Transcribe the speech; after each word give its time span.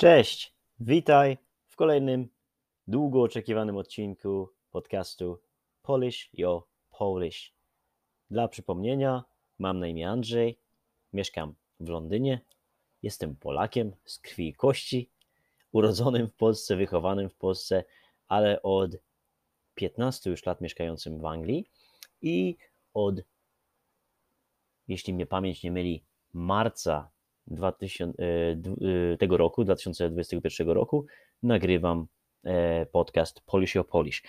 Cześć, 0.00 0.54
witaj 0.78 1.38
w 1.66 1.76
kolejnym 1.76 2.28
długo 2.86 3.22
oczekiwanym 3.22 3.76
odcinku 3.76 4.52
podcastu 4.70 5.40
Polish 5.82 6.30
Your 6.32 6.62
Polish. 6.90 7.54
Dla 8.30 8.48
przypomnienia, 8.48 9.24
mam 9.58 9.78
na 9.78 9.86
imię 9.86 10.08
Andrzej, 10.08 10.58
mieszkam 11.12 11.54
w 11.80 11.88
Londynie, 11.88 12.40
jestem 13.02 13.36
Polakiem 13.36 13.92
z 14.04 14.18
krwi 14.18 14.48
i 14.48 14.54
kości, 14.54 15.10
urodzonym 15.72 16.28
w 16.28 16.34
Polsce, 16.34 16.76
wychowanym 16.76 17.30
w 17.30 17.34
Polsce, 17.34 17.84
ale 18.28 18.62
od 18.62 18.90
15 19.74 20.30
już 20.30 20.46
lat 20.46 20.60
mieszkającym 20.60 21.18
w 21.18 21.26
Anglii 21.26 21.66
i 22.22 22.56
od, 22.94 23.14
jeśli 24.88 25.14
mnie 25.14 25.26
pamięć 25.26 25.62
nie 25.62 25.72
myli, 25.72 26.04
marca 26.32 27.10
2000, 27.50 28.12
e, 28.18 29.12
e, 29.12 29.16
tego 29.16 29.36
roku, 29.36 29.64
2021 29.64 30.68
roku, 30.68 31.06
nagrywam 31.42 32.06
e, 32.44 32.86
podcast 32.86 33.40
Polish 33.40 33.76
o 33.76 33.84
Polish. 33.84 34.22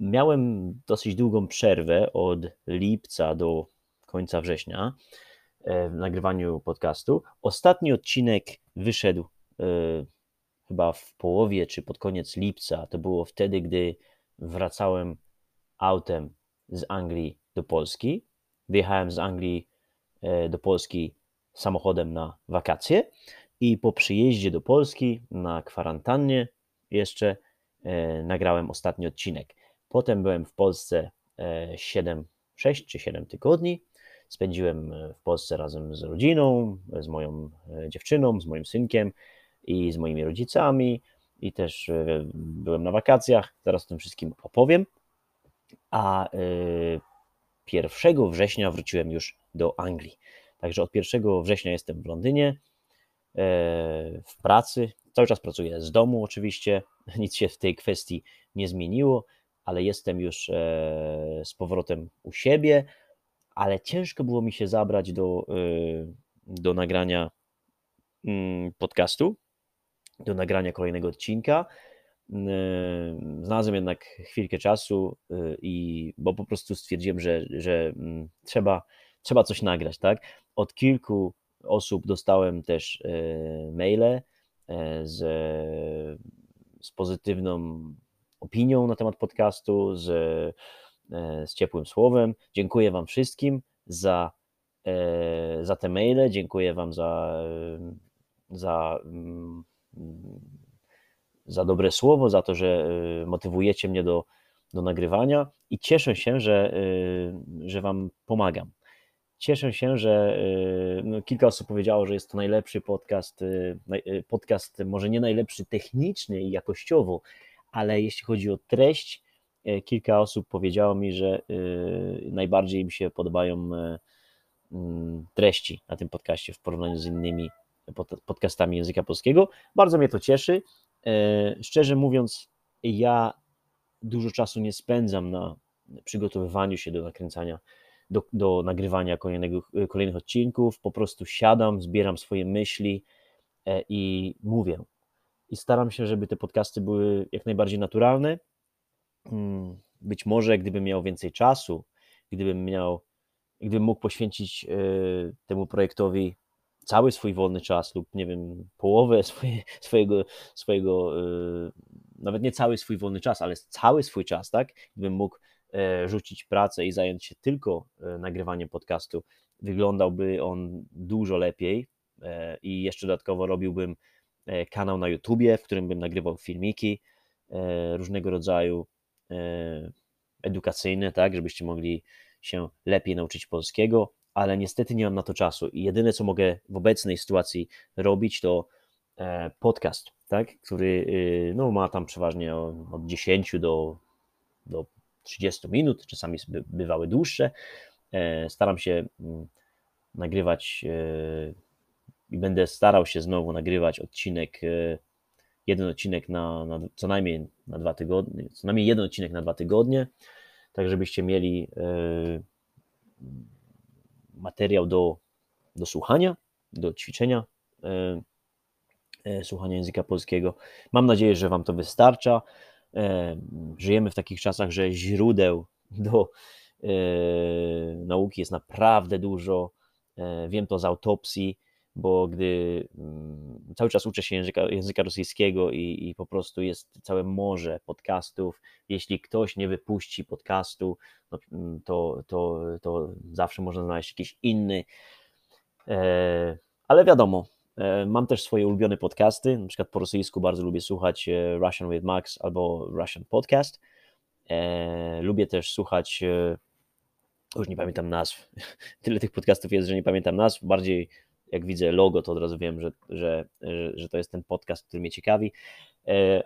Miałem 0.00 0.72
dosyć 0.86 1.14
długą 1.14 1.48
przerwę 1.48 2.12
od 2.12 2.40
lipca 2.66 3.34
do 3.34 3.66
końca 4.06 4.40
września 4.40 4.94
w 5.90 5.94
nagrywaniu 5.94 6.60
podcastu. 6.60 7.22
Ostatni 7.42 7.92
odcinek 7.92 8.44
wyszedł 8.76 9.24
chyba 10.68 10.92
w 10.92 11.14
połowie 11.14 11.66
czy 11.66 11.82
pod 11.82 11.98
koniec 11.98 12.36
lipca. 12.36 12.86
To 12.86 12.98
było 12.98 13.24
wtedy, 13.24 13.60
gdy 13.60 13.96
wracałem 14.38 15.16
autem 15.78 16.34
z 16.68 16.84
Anglii 16.88 17.38
do 17.54 17.62
Polski. 17.62 18.24
Wyjechałem 18.68 19.10
z 19.10 19.18
Anglii 19.18 19.68
do 20.50 20.58
Polski 20.58 21.14
samochodem 21.56 22.12
na 22.12 22.36
wakacje 22.48 23.10
i 23.60 23.78
po 23.78 23.92
przyjeździe 23.92 24.50
do 24.50 24.60
Polski 24.60 25.22
na 25.30 25.62
kwarantannie 25.62 26.48
jeszcze 26.90 27.36
e, 27.84 28.22
nagrałem 28.22 28.70
ostatni 28.70 29.06
odcinek. 29.06 29.54
Potem 29.88 30.22
byłem 30.22 30.44
w 30.44 30.52
Polsce 30.52 31.10
7, 31.76 32.18
e, 32.18 32.24
6 32.56 32.86
czy 32.86 32.98
7 32.98 33.26
tygodni. 33.26 33.82
Spędziłem 34.28 34.92
e, 34.92 35.14
w 35.14 35.20
Polsce 35.20 35.56
razem 35.56 35.94
z 35.94 36.02
rodziną, 36.02 36.76
z 37.00 37.08
moją 37.08 37.50
dziewczyną, 37.88 38.40
z 38.40 38.46
moim 38.46 38.64
synkiem 38.64 39.12
i 39.64 39.92
z 39.92 39.96
moimi 39.96 40.24
rodzicami 40.24 41.02
i 41.40 41.52
też 41.52 41.90
byłem 42.34 42.82
na 42.82 42.90
wakacjach. 42.90 43.54
Zaraz 43.64 43.84
o 43.84 43.88
tym 43.88 43.98
wszystkim 43.98 44.34
opowiem. 44.42 44.86
A 45.90 46.28
1 47.72 48.30
września 48.30 48.70
wróciłem 48.70 49.10
już 49.10 49.38
do 49.54 49.74
Anglii. 49.80 50.18
Także 50.58 50.82
od 50.82 50.94
1 50.94 51.42
września 51.42 51.72
jestem 51.72 52.02
w 52.02 52.06
Londynie, 52.06 52.48
e, 52.48 53.42
w 54.24 54.42
pracy. 54.42 54.92
Cały 55.12 55.26
czas 55.26 55.40
pracuję 55.40 55.80
z 55.80 55.92
domu, 55.92 56.24
oczywiście. 56.24 56.82
Nic 57.18 57.34
się 57.34 57.48
w 57.48 57.58
tej 57.58 57.74
kwestii 57.74 58.22
nie 58.54 58.68
zmieniło, 58.68 59.26
ale 59.64 59.82
jestem 59.82 60.20
już 60.20 60.48
e, 60.48 61.42
z 61.44 61.54
powrotem 61.54 62.08
u 62.22 62.32
siebie. 62.32 62.84
Ale 63.54 63.80
ciężko 63.80 64.24
było 64.24 64.42
mi 64.42 64.52
się 64.52 64.68
zabrać 64.68 65.12
do, 65.12 65.46
e, 65.48 65.54
do 66.46 66.74
nagrania 66.74 67.30
mm, 68.24 68.72
podcastu, 68.78 69.36
do 70.18 70.34
nagrania 70.34 70.72
kolejnego 70.72 71.08
odcinka. 71.08 71.66
Znalazłem 73.42 73.74
jednak 73.74 74.04
chwilkę 74.04 74.58
czasu 74.58 75.16
i 75.62 76.14
bo 76.18 76.34
po 76.34 76.44
prostu 76.44 76.74
stwierdziłem, 76.74 77.20
że, 77.20 77.44
że 77.50 77.92
mm, 77.96 78.28
trzeba, 78.44 78.82
trzeba 79.26 79.44
coś 79.44 79.62
nagrać, 79.62 79.98
tak? 79.98 80.18
Od 80.56 80.74
kilku 80.74 81.34
osób 81.64 82.06
dostałem 82.06 82.62
też 82.62 83.02
e, 83.04 83.72
maile 83.72 84.02
e, 84.02 84.22
z, 85.06 85.18
z 86.80 86.90
pozytywną 86.90 87.80
opinią 88.40 88.86
na 88.86 88.96
temat 88.96 89.16
podcastu, 89.16 89.96
z, 89.96 90.08
e, 91.12 91.46
z 91.46 91.54
ciepłym 91.54 91.86
słowem. 91.86 92.34
Dziękuję 92.54 92.90
Wam 92.90 93.06
wszystkim 93.06 93.62
za, 93.86 94.32
za 95.62 95.76
te 95.76 95.88
maile, 95.88 96.30
dziękuję 96.30 96.74
Wam 96.74 96.92
za, 96.92 97.42
za, 98.50 98.98
mm, 99.04 99.64
za 101.46 101.64
dobre 101.64 101.90
słowo, 101.90 102.30
za 102.30 102.42
to, 102.42 102.54
że 102.54 102.88
motywujecie 103.26 103.88
mnie 103.88 104.02
do, 104.02 104.24
do 104.74 104.82
nagrywania 104.82 105.46
i 105.70 105.78
cieszę 105.78 106.16
się, 106.16 106.40
że, 106.40 106.74
że 107.66 107.80
Wam 107.80 108.10
pomagam. 108.26 108.75
Cieszę 109.38 109.72
się, 109.72 109.98
że 109.98 110.38
y, 110.98 111.02
no, 111.04 111.22
kilka 111.22 111.46
osób 111.46 111.68
powiedziało, 111.68 112.06
że 112.06 112.14
jest 112.14 112.30
to 112.30 112.36
najlepszy 112.36 112.80
podcast, 112.80 113.42
y, 113.42 113.78
y, 114.06 114.24
podcast 114.28 114.82
może 114.84 115.10
nie 115.10 115.20
najlepszy 115.20 115.64
technicznie 115.64 116.40
i 116.40 116.50
jakościowo, 116.50 117.20
ale 117.72 118.00
jeśli 118.00 118.24
chodzi 118.24 118.50
o 118.50 118.58
treść, 118.66 119.22
kilka 119.84 120.20
osób 120.20 120.48
powiedziało 120.48 120.94
mi, 120.94 121.12
że 121.12 121.42
najbardziej 122.30 122.80
im 122.80 122.90
się 122.90 123.10
podobają 123.10 123.70
mm, 124.72 125.26
treści 125.34 125.80
na 125.88 125.96
tym 125.96 126.08
podcaście 126.08 126.52
w 126.52 126.58
porównaniu 126.58 126.96
z 126.96 127.06
innymi 127.06 127.50
podcastami 128.26 128.76
języka 128.76 129.02
polskiego. 129.02 129.48
Bardzo 129.74 129.98
mnie 129.98 130.08
to 130.08 130.20
cieszy. 130.20 130.62
Szczerze 131.62 131.96
mówiąc, 131.96 132.48
ja 132.82 133.32
dużo 134.02 134.30
czasu 134.30 134.60
nie 134.60 134.72
spędzam 134.72 135.30
na 135.30 135.56
przygotowywaniu 136.04 136.76
się 136.76 136.90
do 136.90 137.02
nakręcania 137.02 137.58
do, 138.10 138.22
do 138.32 138.62
nagrywania 138.64 139.16
kolejnego, 139.16 139.62
kolejnych 139.88 140.16
odcinków. 140.16 140.80
Po 140.80 140.90
prostu 140.90 141.26
siadam, 141.26 141.82
zbieram 141.82 142.18
swoje 142.18 142.44
myśli 142.44 143.04
e, 143.66 143.82
i 143.88 144.34
mówię. 144.42 144.78
I 145.48 145.56
staram 145.56 145.90
się, 145.90 146.06
żeby 146.06 146.26
te 146.26 146.36
podcasty 146.36 146.80
były 146.80 147.28
jak 147.32 147.46
najbardziej 147.46 147.78
naturalne. 147.78 148.38
Mm, 149.32 149.78
być 150.00 150.26
może, 150.26 150.58
gdybym 150.58 150.84
miał 150.84 151.02
więcej 151.02 151.32
czasu, 151.32 151.84
gdybym 152.32 152.64
miał, 152.64 153.02
gdybym 153.60 153.82
mógł 153.82 154.00
poświęcić 154.00 154.66
e, 154.68 154.76
temu 155.46 155.66
projektowi 155.66 156.36
cały 156.84 157.12
swój 157.12 157.34
wolny 157.34 157.60
czas 157.60 157.94
lub 157.94 158.14
nie 158.14 158.26
wiem, 158.26 158.68
połowę 158.76 159.22
swoje, 159.22 159.62
swojego, 159.80 160.24
swojego, 160.54 161.20
e, 161.20 161.72
nawet 162.18 162.42
nie 162.42 162.52
cały 162.52 162.78
swój 162.78 162.96
wolny 162.96 163.20
czas, 163.20 163.42
ale 163.42 163.56
cały 163.56 164.02
swój 164.02 164.24
czas, 164.24 164.50
tak? 164.50 164.72
Gdybym 164.96 165.12
mógł 165.12 165.36
rzucić 166.06 166.44
pracę 166.44 166.86
i 166.86 166.92
zająć 166.92 167.24
się 167.24 167.34
tylko 167.40 167.86
e, 168.00 168.18
nagrywaniem 168.18 168.68
podcastu, 168.68 169.24
wyglądałby 169.62 170.42
on 170.42 170.84
dużo 170.92 171.36
lepiej 171.36 171.86
e, 172.22 172.58
i 172.62 172.82
jeszcze 172.82 173.06
dodatkowo 173.06 173.46
robiłbym 173.46 173.96
kanał 174.70 174.98
na 174.98 175.08
YouTubie, 175.08 175.58
w 175.58 175.62
którym 175.62 175.88
bym 175.88 175.98
nagrywał 175.98 176.36
filmiki 176.36 177.00
różnego 177.96 178.30
rodzaju 178.30 178.86
edukacyjne, 180.42 181.12
tak, 181.12 181.34
żebyście 181.34 181.64
mogli 181.64 182.02
się 182.40 182.68
lepiej 182.84 183.16
nauczyć 183.16 183.46
polskiego, 183.46 184.12
ale 184.34 184.58
niestety 184.58 184.94
nie 184.94 185.04
mam 185.04 185.14
na 185.14 185.22
to 185.22 185.34
czasu. 185.34 185.68
I 185.68 185.82
jedyne 185.82 186.12
co 186.12 186.24
mogę 186.24 186.58
w 186.68 186.76
obecnej 186.76 187.18
sytuacji 187.18 187.68
robić 187.96 188.40
to 188.40 188.68
podcast, 189.58 190.10
tak, 190.28 190.48
który 190.60 191.06
no, 191.54 191.70
ma 191.70 191.88
tam 191.88 192.06
przeważnie 192.06 192.56
od 192.56 193.06
10 193.06 193.54
do, 193.58 193.98
do 194.66 194.86
30 195.26 195.68
minut, 195.68 196.06
czasami 196.06 196.38
bywały 196.66 197.06
dłuższe. 197.06 197.50
E, 198.12 198.50
staram 198.50 198.78
się 198.78 199.06
mm, 199.20 199.46
nagrywać 200.14 200.84
e, 200.88 201.54
i 202.30 202.38
będę 202.38 202.66
starał 202.66 203.06
się 203.06 203.20
znowu 203.20 203.52
nagrywać 203.52 204.00
odcinek, 204.00 204.64
e, 204.64 204.98
jeden 205.66 205.88
odcinek 205.88 206.28
na, 206.28 206.64
na 206.64 206.80
co 206.94 207.08
najmniej 207.08 207.46
na 207.66 207.78
dwa 207.78 207.94
tygodnie, 207.94 208.48
co 208.52 208.66
najmniej 208.66 208.86
jeden 208.86 209.04
odcinek 209.04 209.32
na 209.32 209.42
dwa 209.42 209.54
tygodnie, 209.54 210.06
tak 210.72 210.88
żebyście 210.88 211.22
mieli 211.22 211.68
materiał 214.34 214.86
do, 214.86 215.16
do 215.76 215.86
słuchania, 215.86 216.36
do 216.72 216.92
ćwiczenia 216.92 217.44
słuchania 219.42 219.76
języka 219.76 220.04
polskiego. 220.04 220.54
Mam 220.92 221.06
nadzieję, 221.06 221.36
że 221.36 221.48
Wam 221.48 221.64
to 221.64 221.72
wystarcza. 221.72 222.42
E, 222.96 223.36
żyjemy 223.78 224.10
w 224.10 224.14
takich 224.14 224.40
czasach, 224.40 224.70
że 224.70 224.92
źródeł 224.92 225.66
do 225.90 226.30
e, 226.82 226.88
nauki 227.94 228.40
jest 228.40 228.52
naprawdę 228.52 229.18
dużo. 229.18 229.70
E, 230.18 230.48
wiem 230.48 230.66
to 230.66 230.78
z 230.78 230.84
autopsji, 230.84 231.58
bo 231.96 232.28
gdy 232.28 232.88
mm, 232.98 233.74
cały 233.76 233.90
czas 233.90 234.06
uczę 234.06 234.22
się 234.22 234.36
języka, 234.36 234.62
języka 234.62 235.02
rosyjskiego 235.02 235.70
i, 235.70 235.98
i, 236.08 236.14
po 236.14 236.26
prostu 236.26 236.62
jest 236.62 236.98
całe 237.02 237.24
morze 237.24 237.80
podcastów, 237.84 238.60
jeśli 238.88 239.20
ktoś 239.20 239.56
nie 239.56 239.68
wypuści 239.68 240.24
podcastu, 240.24 240.98
no, 241.32 241.38
mm, 241.52 241.80
to, 241.84 242.22
to, 242.26 242.60
to 242.82 243.14
zawsze 243.32 243.62
można 243.62 243.84
znaleźć 243.84 244.10
jakiś 244.10 244.38
inny. 244.42 244.84
Ale 246.88 247.04
wiadomo, 247.04 247.46
E, 247.46 247.55
mam 248.06 248.26
też 248.26 248.42
swoje 248.42 248.66
ulubione 248.66 248.96
podcasty, 248.96 249.58
na 249.58 249.66
przykład 249.66 249.88
po 249.88 249.98
rosyjsku 249.98 250.40
bardzo 250.40 250.62
lubię 250.62 250.80
słuchać 250.80 251.28
e, 251.28 251.58
Russian 251.58 251.90
with 251.90 252.04
Max 252.04 252.38
albo 252.40 252.88
Russian 252.92 253.24
Podcast. 253.24 253.80
E, 254.48 255.22
lubię 255.22 255.46
też 255.46 255.72
słuchać, 255.72 256.24
już 257.56 257.68
nie 257.68 257.76
pamiętam 257.76 258.08
nazw, 258.08 258.50
tyle 259.02 259.20
tych 259.20 259.30
podcastów 259.30 259.72
jest, 259.72 259.88
że 259.88 259.94
nie 259.94 260.02
pamiętam 260.02 260.36
nazw, 260.36 260.64
bardziej 260.64 261.08
jak 261.52 261.66
widzę 261.66 261.92
logo, 261.92 262.22
to 262.22 262.32
od 262.32 262.38
razu 262.38 262.58
wiem, 262.58 262.80
że, 262.80 262.92
że, 263.08 263.48
że 263.94 264.08
to 264.08 264.16
jest 264.16 264.30
ten 264.30 264.44
podcast, 264.44 264.86
który 264.88 265.00
mnie 265.00 265.10
ciekawi. 265.10 265.52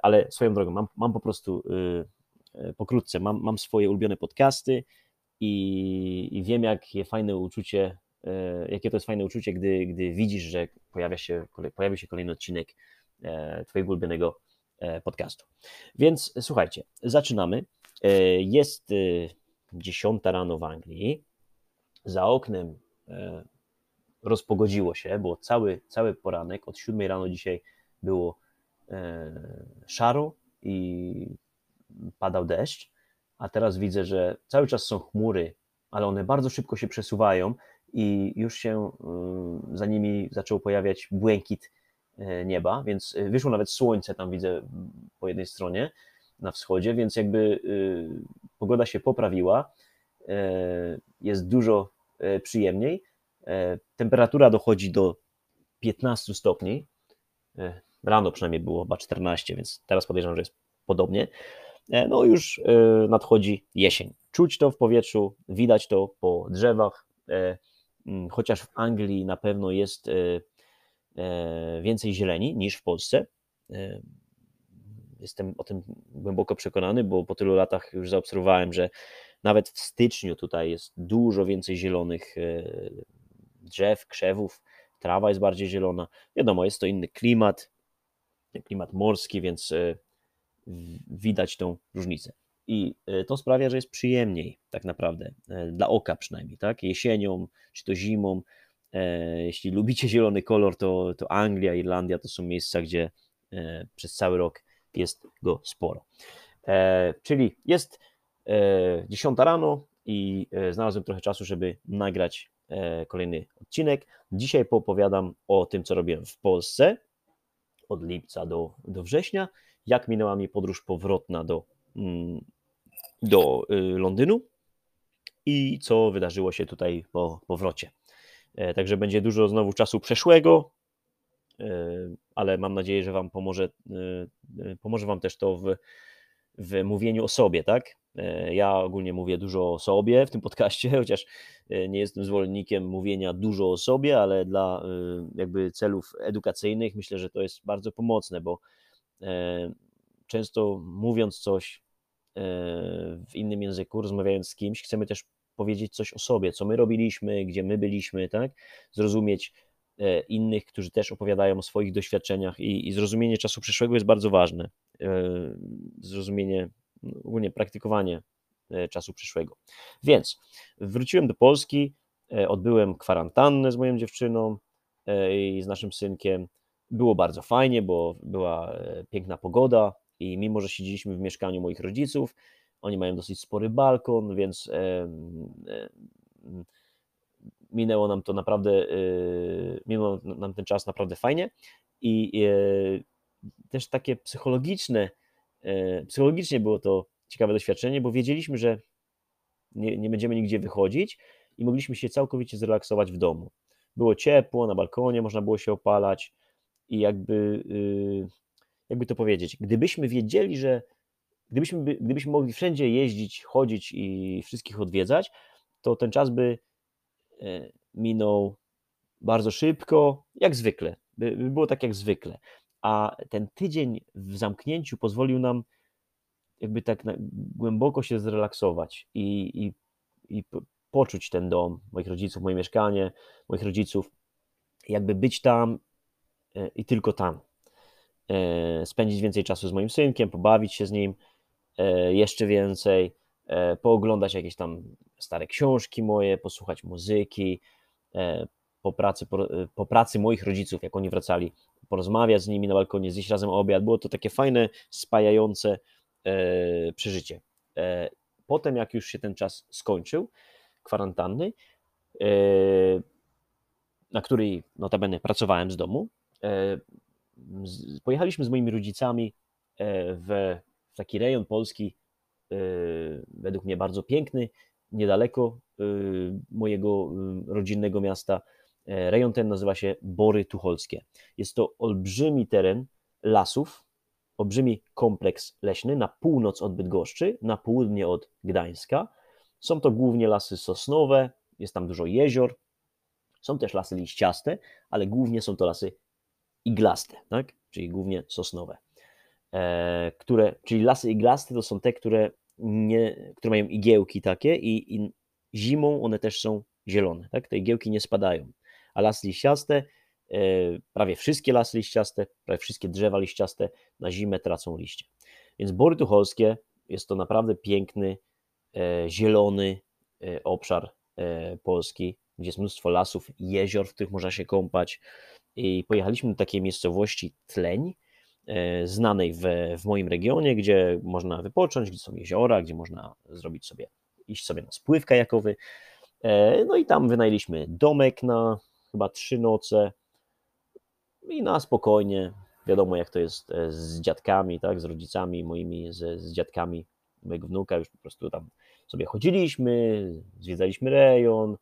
Ale 0.03 0.31
swoją 0.31 0.55
drogą, 0.55 0.71
mam, 0.71 0.87
mam 0.97 1.12
po 1.12 1.21
prostu 1.21 1.62
pokrótce, 2.76 3.21
mam, 3.21 3.41
mam 3.43 3.59
swoje 3.59 3.91
ulubione 3.91 4.17
podcasty 4.17 4.85
i, 5.41 6.29
i 6.33 6.43
wiem, 6.43 6.62
jakie 6.62 7.05
fajne 7.05 7.37
uczucie, 7.37 7.99
jakie 8.69 8.90
to 8.90 8.96
jest 8.96 9.06
fajne 9.06 9.25
uczucie, 9.25 9.52
gdy, 9.52 9.87
gdy 9.87 10.12
widzisz, 10.12 10.43
że 10.43 10.69
pojawia 10.93 11.17
się, 11.17 11.46
pojawi 11.75 11.99
się 11.99 12.06
kolejny 12.06 12.32
odcinek 12.32 12.69
Twojego 13.67 13.90
ulubionego 13.90 14.40
podcastu. 15.05 15.46
Więc 15.99 16.32
słuchajcie, 16.40 16.82
zaczynamy. 17.02 17.64
Jest 18.38 18.93
dziesiąta 19.72 20.32
rano 20.32 20.58
w 20.58 20.64
Anglii. 20.64 21.25
Za 22.05 22.26
oknem 22.26 22.78
e, 23.08 23.44
rozpogodziło 24.23 24.94
się, 24.94 25.19
było 25.19 25.37
cały, 25.37 25.81
cały 25.88 26.14
poranek, 26.14 26.69
od 26.69 26.78
7 26.78 27.00
rano 27.00 27.28
dzisiaj 27.28 27.62
było 28.02 28.38
e, 28.88 29.31
szaro 29.87 30.32
i 30.62 31.37
padał 32.19 32.44
deszcz, 32.44 32.90
a 33.38 33.49
teraz 33.49 33.78
widzę, 33.78 34.05
że 34.05 34.37
cały 34.46 34.66
czas 34.66 34.82
są 34.82 34.99
chmury, 34.99 35.55
ale 35.90 36.06
one 36.06 36.25
bardzo 36.25 36.50
szybko 36.50 36.76
się 36.76 36.88
przesuwają 36.88 37.55
i 37.92 38.32
już 38.37 38.54
się 38.54 38.90
e, 39.00 39.76
za 39.76 39.87
nimi 39.87 40.28
zaczął 40.32 40.60
pojawiać 40.60 41.08
błękit 41.10 41.72
nieba, 42.44 42.82
więc 42.82 43.16
wyszło 43.28 43.50
nawet 43.50 43.70
słońce, 43.70 44.14
tam 44.14 44.31
widzę 44.31 44.62
po 45.20 45.28
jednej 45.28 45.46
stronie 45.46 45.90
na 46.38 46.52
wschodzie, 46.52 46.94
więc 46.94 47.16
jakby 47.16 47.60
pogoda 48.58 48.87
się 48.87 49.00
poprawiła. 49.00 49.72
E, 50.28 50.98
jest 51.20 51.48
dużo 51.48 51.90
e, 52.19 52.40
przyjemniej. 52.40 53.02
E, 53.46 53.78
temperatura 53.96 54.50
dochodzi 54.50 54.90
do 54.90 55.16
15 55.81 56.34
stopni. 56.34 56.87
Rano 58.04 58.32
przynajmniej 58.32 58.60
było 58.60 58.82
chyba 58.82 58.96
14, 58.96 59.56
więc 59.56 59.82
teraz 59.87 60.06
podejrzewam, 60.06 60.37
że 60.37 60.40
jest 60.40 60.54
podobnie. 60.87 61.28
No 62.08 62.25
już 62.25 62.60
nadchodzi 63.08 63.66
jesień. 63.75 64.14
Czuć 64.32 64.58
to 64.58 64.70
w 64.70 64.76
powietrzu, 64.76 65.34
widać 65.48 65.88
to 65.88 66.14
po 66.20 66.46
drzewach, 66.50 67.06
chociaż 68.31 68.62
w 68.62 68.69
Anglii 68.75 69.25
na 69.25 69.37
pewno 69.37 69.70
jest 69.70 70.11
więcej 71.82 72.14
zieleni 72.14 72.56
niż 72.56 72.76
w 72.76 72.82
Polsce. 72.82 73.26
Jestem 75.20 75.55
o 75.58 75.64
tym 75.64 75.82
głęboko 76.12 76.56
przekonany, 76.56 77.05
bo 77.05 77.25
po 77.25 77.35
tylu 77.35 77.55
latach 77.55 77.93
już 77.93 78.11
zaobserwowałem, 78.11 78.73
że 78.73 78.91
nawet 79.43 79.69
w 79.69 79.79
styczniu 79.79 80.37
tutaj 80.37 80.70
jest 80.70 80.93
dużo 80.97 81.47
więcej 81.47 81.76
zielonych 81.76 82.38
e, 82.38 82.62
drzew, 83.62 84.06
krzewów, 84.06 84.62
trawa 84.99 85.29
jest 85.29 85.41
bardziej 85.41 85.69
zielona. 85.69 86.08
Wiadomo, 86.37 86.64
jest 86.64 86.81
to 86.81 86.87
inny 86.87 87.08
klimat, 87.08 87.70
klimat 88.64 88.93
morski, 88.93 89.41
więc 89.41 89.73
e, 89.73 89.97
widać 91.06 91.56
tą 91.56 91.76
różnicę. 91.94 92.32
I 92.67 92.95
e, 93.07 93.25
to 93.25 93.37
sprawia, 93.37 93.71
że 93.71 93.77
jest 93.77 93.91
przyjemniej, 93.91 94.59
tak 94.71 94.85
naprawdę, 94.85 95.35
dla 95.73 95.89
oka 95.89 96.17
przynajmniej, 96.17 96.59
tak? 96.59 96.83
Jesienią 96.83 97.49
czy 97.73 97.85
to 97.85 97.95
zimą. 97.95 98.43
Jeśli 99.37 99.71
lubicie 99.71 100.09
zielony 100.09 100.43
kolor, 100.43 100.77
to, 100.77 101.15
to 101.19 101.33
Anglia, 101.33 101.75
Irlandia 101.75 102.19
to 102.19 102.29
są 102.29 102.43
miejsca, 102.43 102.83
gdzie 102.83 103.11
przez 103.95 104.15
cały 104.15 104.39
rok 104.39 104.62
jest 104.95 105.27
go 105.43 105.61
sporo. 105.65 106.05
Czyli 107.23 107.57
jest 107.65 107.99
10 109.09 109.39
rano 109.39 109.87
i 110.07 110.47
e, 110.53 110.73
znalazłem 110.73 111.05
trochę 111.05 111.21
czasu, 111.21 111.45
żeby 111.45 111.77
nagrać 111.89 112.51
e, 112.69 113.07
kolejny 113.07 113.47
odcinek. 113.62 114.07
Dzisiaj 114.33 114.65
poopowiadam 114.65 115.35
o 115.49 115.67
tym, 115.67 115.85
co 115.85 115.95
robiłem 115.95 116.27
w 116.27 116.39
Polsce 116.39 116.97
od 117.89 118.05
lipca 118.05 118.47
do, 118.47 118.75
do 118.85 119.03
września, 119.03 119.49
jak 119.87 120.09
minęła 120.09 120.37
mi 120.37 120.49
podróż 120.49 120.83
powrotna 120.83 121.45
do, 121.45 121.65
do 123.22 123.62
y, 123.70 123.75
Londynu 123.98 124.40
i 125.46 125.78
co 125.78 126.10
wydarzyło 126.10 126.52
się 126.52 126.66
tutaj 126.66 127.04
po 127.12 127.40
powrocie. 127.46 127.90
E, 128.54 128.75
także 128.75 128.96
będzie 128.96 129.20
dużo 129.20 129.48
znowu 129.48 129.72
czasu 129.72 130.00
przeszłego, 130.00 130.70
ale 132.34 132.58
mam 132.58 132.75
nadzieję, 132.75 133.02
że 133.02 133.12
Wam 133.12 133.31
pomoże, 133.31 133.69
pomoże 134.82 135.06
Wam 135.06 135.20
też 135.20 135.37
to 135.37 135.56
w, 135.56 135.76
w 136.58 136.84
mówieniu 136.84 137.25
o 137.25 137.28
sobie, 137.28 137.64
tak? 137.64 137.96
E, 138.16 138.54
ja 138.54 138.76
ogólnie 138.76 139.12
mówię 139.12 139.38
dużo 139.38 139.72
o 139.72 139.78
sobie 139.78 140.26
w 140.26 140.31
tym 140.31 140.40
podcaście, 140.40 140.90
chociaż 140.98 141.26
e, 141.70 141.88
nie 141.88 141.98
jestem 141.98 142.25
zwolennikiem 142.25 142.87
mówienia 142.87 143.32
dużo 143.32 143.70
o 143.70 143.76
sobie, 143.76 144.20
ale 144.20 144.44
dla 144.44 144.82
e, 144.84 145.28
jakby 145.34 145.70
celów 145.70 146.12
edukacyjnych 146.20 146.94
myślę, 146.94 147.19
że 147.19 147.31
to 147.31 147.42
jest 147.42 147.60
bardzo 147.64 147.92
pomocne, 147.92 148.40
bo 148.40 148.58
często 150.31 150.81
mówiąc 150.85 151.38
coś 151.38 151.82
w 153.29 153.35
innym 153.35 153.62
języku, 153.62 154.03
rozmawiając 154.03 154.49
z 154.49 154.55
kimś, 154.55 154.82
chcemy 154.82 155.06
też 155.06 155.25
powiedzieć 155.56 155.94
coś 155.94 156.12
o 156.12 156.19
sobie, 156.19 156.53
co 156.53 156.65
my 156.65 156.77
robiliśmy, 156.77 157.44
gdzie 157.44 157.62
my 157.62 157.79
byliśmy, 157.79 158.29
tak? 158.29 158.53
Zrozumieć 158.93 159.53
innych, 160.29 160.65
którzy 160.65 160.91
też 160.91 161.12
opowiadają 161.12 161.59
o 161.59 161.62
swoich 161.62 161.93
doświadczeniach 161.93 162.61
i, 162.61 162.88
i 162.88 162.93
zrozumienie 162.93 163.38
czasu 163.38 163.61
przyszłego 163.61 163.94
jest 163.94 164.06
bardzo 164.06 164.31
ważne. 164.31 164.71
Zrozumienie 166.00 166.69
ogólnie 167.25 167.50
praktykowanie 167.50 168.23
e, 168.71 168.88
czasu 168.88 169.12
przyszłego. 169.15 169.56
Więc 170.03 170.38
wróciłem 170.81 171.26
do 171.26 171.35
Polski, 171.35 171.94
e, 172.33 172.49
odbyłem 172.49 172.94
kwarantannę 172.94 173.73
z 173.73 173.76
moją 173.76 173.99
dziewczyną 173.99 174.59
e, 175.06 175.37
i 175.49 175.62
z 175.62 175.67
naszym 175.67 175.93
synkiem. 175.93 176.47
Było 176.91 177.15
bardzo 177.15 177.43
fajnie, 177.43 177.83
bo 177.83 178.17
była 178.23 178.79
piękna 179.11 179.38
pogoda 179.38 179.93
i 180.20 180.38
mimo, 180.38 180.61
że 180.61 180.69
siedzieliśmy 180.69 181.17
w 181.17 181.20
mieszkaniu 181.20 181.61
moich 181.61 181.81
rodziców, 181.81 182.34
oni 182.82 182.99
mają 182.99 183.17
dosyć 183.17 183.40
spory 183.40 183.70
balkon, 183.70 184.37
więc 184.37 184.70
minęło 187.72 188.08
nam 188.08 188.22
to 188.22 188.32
naprawdę, 188.32 188.87
minął 189.87 190.20
nam 190.25 190.55
ten 190.55 190.64
czas 190.64 190.87
naprawdę 190.87 191.17
fajnie 191.17 191.50
i 192.00 192.43
też 193.70 193.88
takie 193.88 194.17
psychologiczne 194.17 195.11
E, 195.62 196.06
psychologicznie 196.06 196.61
było 196.61 196.78
to 196.78 197.06
ciekawe 197.28 197.52
doświadczenie, 197.52 198.00
bo 198.00 198.12
wiedzieliśmy, 198.12 198.58
że 198.58 198.78
nie, 199.75 199.99
nie 199.99 200.11
będziemy 200.11 200.34
nigdzie 200.34 200.58
wychodzić 200.58 201.19
i 201.58 201.64
mogliśmy 201.64 201.96
się 201.96 202.08
całkowicie 202.08 202.56
zrelaksować 202.56 203.12
w 203.12 203.19
domu. 203.19 203.50
Było 203.96 204.14
ciepło, 204.14 204.66
na 204.66 204.75
balkonie 204.75 205.23
można 205.23 205.43
było 205.43 205.58
się 205.58 205.73
opalać 205.73 206.34
i 206.88 206.99
jakby, 206.99 207.62
y, 207.71 208.28
jakby 208.90 209.06
to 209.06 209.14
powiedzieć, 209.14 209.56
gdybyśmy 209.61 210.09
wiedzieli, 210.09 210.59
że 210.59 210.82
gdybyśmy, 211.50 211.94
gdybyśmy 211.94 212.32
mogli 212.32 212.52
wszędzie 212.52 212.90
jeździć, 212.90 213.44
chodzić 213.44 213.92
i 213.92 214.42
wszystkich 214.44 214.80
odwiedzać, 214.80 215.30
to 215.80 215.97
ten 215.97 216.11
czas 216.11 216.30
by 216.30 216.59
e, 217.42 217.70
minął 217.94 218.56
bardzo 219.20 219.50
szybko, 219.50 220.25
jak 220.35 220.54
zwykle. 220.54 220.97
By, 221.18 221.37
by 221.37 221.50
było 221.50 221.66
tak 221.66 221.82
jak 221.82 221.94
zwykle 221.94 222.38
a 222.82 223.16
ten 223.30 223.49
tydzień 223.54 224.00
w 224.14 224.37
zamknięciu 224.37 224.97
pozwolił 224.97 225.38
nam 225.38 225.64
jakby 226.61 226.82
tak 226.82 227.02
głęboko 227.56 228.02
się 228.02 228.20
zrelaksować 228.20 229.09
i, 229.14 229.50
i, 229.64 229.73
i 230.38 230.44
poczuć 230.90 231.30
ten 231.30 231.49
dom 231.49 231.80
moich 231.92 232.06
rodziców, 232.06 232.42
moje 232.42 232.56
mieszkanie, 232.56 233.12
moich 233.49 233.62
rodziców, 233.62 234.11
jakby 234.88 235.14
być 235.14 235.40
tam 235.40 235.78
e, 236.54 236.68
i 236.68 236.85
tylko 236.85 237.12
tam. 237.12 237.40
E, 238.30 238.87
spędzić 238.87 239.20
więcej 239.20 239.44
czasu 239.44 239.68
z 239.68 239.72
moim 239.72 239.90
synkiem, 239.90 240.30
pobawić 240.30 240.75
się 240.75 240.87
z 240.87 240.90
nim 240.90 241.14
e, 241.78 242.14
jeszcze 242.14 242.46
więcej, 242.46 243.12
pooglądać 243.82 244.34
jakieś 244.34 244.56
tam 244.56 244.82
stare 245.18 245.46
książki 245.46 246.02
moje, 246.02 246.38
posłuchać 246.38 246.84
muzyki, 246.84 247.60
po 248.82 248.92
pracy, 248.92 249.26
po, 249.26 249.49
po 249.75 249.87
pracy 249.87 250.18
moich 250.18 250.42
rodziców, 250.42 250.82
jak 250.82 250.96
oni 250.96 251.10
wracali 251.10 251.52
porozmawiać 251.88 252.42
z 252.42 252.49
nimi 252.49 252.68
na 252.68 252.75
balkonie, 252.75 253.10
zjeść 253.10 253.30
razem 253.30 253.50
obiad. 253.50 253.84
Było 253.84 253.99
to 253.99 254.08
takie 254.08 254.30
fajne, 254.30 254.68
spajające 254.90 255.78
e, 256.25 256.92
przeżycie. 256.92 257.40
E, 257.76 258.10
potem, 258.46 258.76
jak 258.76 258.94
już 258.94 259.06
się 259.06 259.18
ten 259.18 259.34
czas 259.34 259.66
skończył, 259.70 260.28
kwarantanny, 260.82 261.52
e, 262.20 262.26
na 264.12 264.22
której 264.22 264.62
notabene 264.76 265.20
pracowałem 265.20 265.70
z 265.70 265.76
domu, 265.76 266.08
e, 266.42 266.78
pojechaliśmy 268.04 268.45
z 268.45 268.49
moimi 268.49 268.71
rodzicami 268.71 269.35
e, 269.78 270.14
w, 270.14 270.57
taki 270.95 271.19
rejon 271.19 271.47
Polski, 271.47 271.97
e, 272.52 272.57
według 273.28 273.64
mnie 273.64 273.76
bardzo 273.76 274.02
piękny, 274.02 274.49
niedaleko 274.92 275.59
mojego 276.50 277.12
rodzinnego 277.47 278.00
miasta 278.00 278.40
E, 278.87 279.11
rejon 279.11 279.33
ten 279.33 279.49
nazywa 279.49 279.75
się 279.75 279.97
Bory 280.02 280.45
Tucholskie. 280.45 281.04
Jest 281.37 281.54
to 281.54 281.75
olbrzymi 281.78 282.47
teren 282.47 282.87
lasów, 283.23 283.85
olbrzymi 284.38 284.83
kompleks 284.95 285.59
leśny 285.62 285.97
na 285.97 286.09
północ 286.09 286.62
od 286.62 286.75
Bydgoszczy, 286.75 287.38
na 287.42 287.57
południe 287.57 288.09
od 288.09 288.30
Gdańska. 288.45 289.09
Są 289.61 289.80
to 289.80 289.90
głównie 289.90 290.28
lasy 290.28 290.57
sosnowe, 290.57 291.30
jest 291.59 291.75
tam 291.75 291.87
dużo 291.87 292.07
jezior, 292.07 292.57
Są 293.40 293.59
też 293.59 293.75
lasy 293.75 293.97
liściaste, 293.97 294.59
ale 294.90 295.07
głównie 295.07 295.42
są 295.42 295.57
to 295.57 295.66
lasy 295.66 295.92
iglaste, 296.64 297.17
tak? 297.29 297.52
czyli 297.71 297.88
głównie 297.88 298.23
sosnowe. 298.29 298.76
E, 299.55 300.12
które, 300.19 300.55
czyli 300.64 300.83
lasy 300.83 301.11
iglaste 301.11 301.55
to 301.55 301.62
są 301.62 301.81
te, 301.81 301.93
które, 301.93 302.31
nie, 302.59 303.33
które 303.37 303.50
mają 303.50 303.69
igiełki 303.69 304.23
takie 304.23 304.57
i, 304.57 304.97
i 304.97 305.12
zimą 305.55 306.02
one 306.02 306.19
też 306.19 306.40
są 306.40 306.62
zielone. 306.88 307.29
Tak? 307.33 307.49
Te 307.49 307.57
igiełki 307.57 307.90
nie 307.90 308.00
spadają. 308.00 308.52
A 308.95 309.00
lasy 309.00 309.26
liściaste, 309.26 309.83
e, 310.31 310.38
prawie 310.93 311.17
wszystkie 311.17 311.52
lasy 311.52 311.76
liściaste, 311.76 312.26
prawie 312.45 312.59
wszystkie 312.59 312.88
drzewa 312.88 313.19
liściaste 313.19 313.69
na 314.00 314.11
zimę 314.11 314.40
tracą 314.40 314.76
liście. 314.76 315.05
Więc 315.59 315.73
Bory 315.73 315.97
Tucholskie 315.97 316.57
jest 316.88 317.09
to 317.09 317.14
naprawdę 317.14 317.55
piękny, 317.55 318.19
e, 318.76 319.05
zielony 319.09 319.81
obszar 320.45 320.90
Polski, 321.62 322.17
gdzie 322.38 322.49
jest 322.49 322.59
mnóstwo 322.59 322.88
lasów, 322.88 323.31
jezior, 323.38 323.87
w 323.87 323.95
których 323.95 324.12
można 324.12 324.31
się 324.31 324.45
kąpać. 324.45 325.00
I 325.57 325.85
pojechaliśmy 325.88 326.30
do 326.30 326.37
takiej 326.37 326.62
miejscowości 326.62 327.35
Tleń, 327.47 327.95
e, 328.47 328.87
znanej 328.87 329.33
w, 329.33 329.42
w 329.78 329.85
moim 329.85 330.09
regionie, 330.09 330.57
gdzie 330.57 331.00
można 331.02 331.42
wypocząć, 331.42 331.90
gdzie 331.90 331.99
są 331.99 332.14
jeziora, 332.14 332.62
gdzie 332.62 332.75
można 332.75 333.14
zrobić 333.28 333.66
sobie, 333.66 333.87
iść 334.28 334.47
sobie 334.47 334.62
na 334.62 334.73
spływ 334.73 335.07
kajakowy. 335.07 335.57
E, 336.23 336.64
no 336.64 336.76
i 336.76 336.87
tam 336.87 337.09
wynajęliśmy 337.09 337.66
domek 337.69 338.23
na 338.23 338.59
chyba 338.92 339.09
trzy 339.09 339.38
noce 339.38 339.92
i 341.23 341.42
na 341.42 341.61
spokojnie. 341.61 342.33
Wiadomo, 342.66 342.97
jak 342.97 343.11
to 343.11 343.19
jest 343.19 343.50
e, 343.50 343.73
z 343.73 344.00
dziadkami, 344.00 344.61
tak, 344.61 344.80
z 344.80 344.85
rodzicami 344.85 345.45
moimi, 345.45 345.92
z, 345.92 346.21
z 346.21 346.33
dziadkami 346.33 346.87
mojego 347.23 347.47
wnuka, 347.47 347.76
już 347.76 347.88
po 347.88 347.99
prostu 347.99 348.30
tam 348.30 348.49
sobie 348.87 349.07
chodziliśmy, 349.07 350.04
zwiedzaliśmy 350.40 350.90
rejon, 350.90 351.57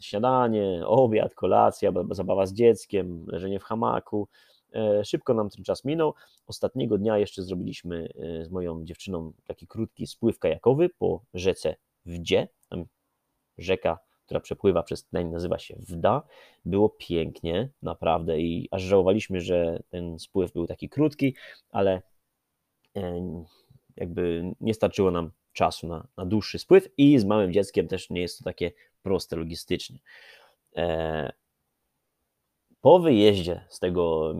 śniadanie, 0.00 0.82
obiad, 0.86 1.34
kolacja, 1.34 1.92
zabawa 2.10 2.46
z 2.46 2.52
dzieckiem, 2.52 3.26
leżenie 3.26 3.60
w 3.60 3.64
hamaku. 3.64 4.28
E, 4.74 5.04
szybko 5.04 5.34
nam 5.34 5.50
ten 5.50 5.64
czas 5.64 5.84
minął. 5.84 6.14
Ostatniego 6.46 6.98
dnia 6.98 7.18
jeszcze 7.18 7.42
zrobiliśmy 7.42 8.08
e, 8.18 8.44
z 8.44 8.50
moją 8.50 8.84
dziewczyną 8.84 9.32
taki 9.46 9.66
krótki 9.66 10.06
spływ 10.06 10.38
kajakowy 10.38 10.88
po 10.88 11.24
rzece 11.34 11.76
Wdzie. 12.06 12.48
Tam 12.68 12.84
rzeka, 13.58 13.98
która 14.24 14.40
przepływa 14.40 14.82
przez 14.82 15.04
Tneń, 15.04 15.28
nazywa 15.28 15.58
się 15.58 15.76
Wda. 15.78 16.22
Było 16.64 16.88
pięknie, 16.88 17.70
naprawdę 17.82 18.40
i 18.40 18.68
aż 18.70 18.82
żałowaliśmy, 18.82 19.40
że 19.40 19.82
ten 19.88 20.18
spływ 20.18 20.52
był 20.52 20.66
taki 20.66 20.88
krótki, 20.88 21.34
ale 21.70 22.02
e, 22.96 23.44
jakby 23.96 24.52
nie 24.60 24.74
starczyło 24.74 25.10
nam 25.10 25.30
czasu 25.52 25.86
na, 25.86 26.06
na 26.16 26.26
dłuższy 26.26 26.58
spływ 26.58 26.88
i 26.96 27.18
z 27.18 27.24
małym 27.24 27.52
dzieckiem 27.52 27.88
też 27.88 28.10
nie 28.10 28.20
jest 28.20 28.38
to 28.38 28.44
takie 28.44 28.72
proste 29.04 29.36
logistycznie. 29.36 29.98
E, 30.76 31.32
po 32.80 32.98
wyjeździe 32.98 33.64
z 33.68 33.78
tego 33.78 34.34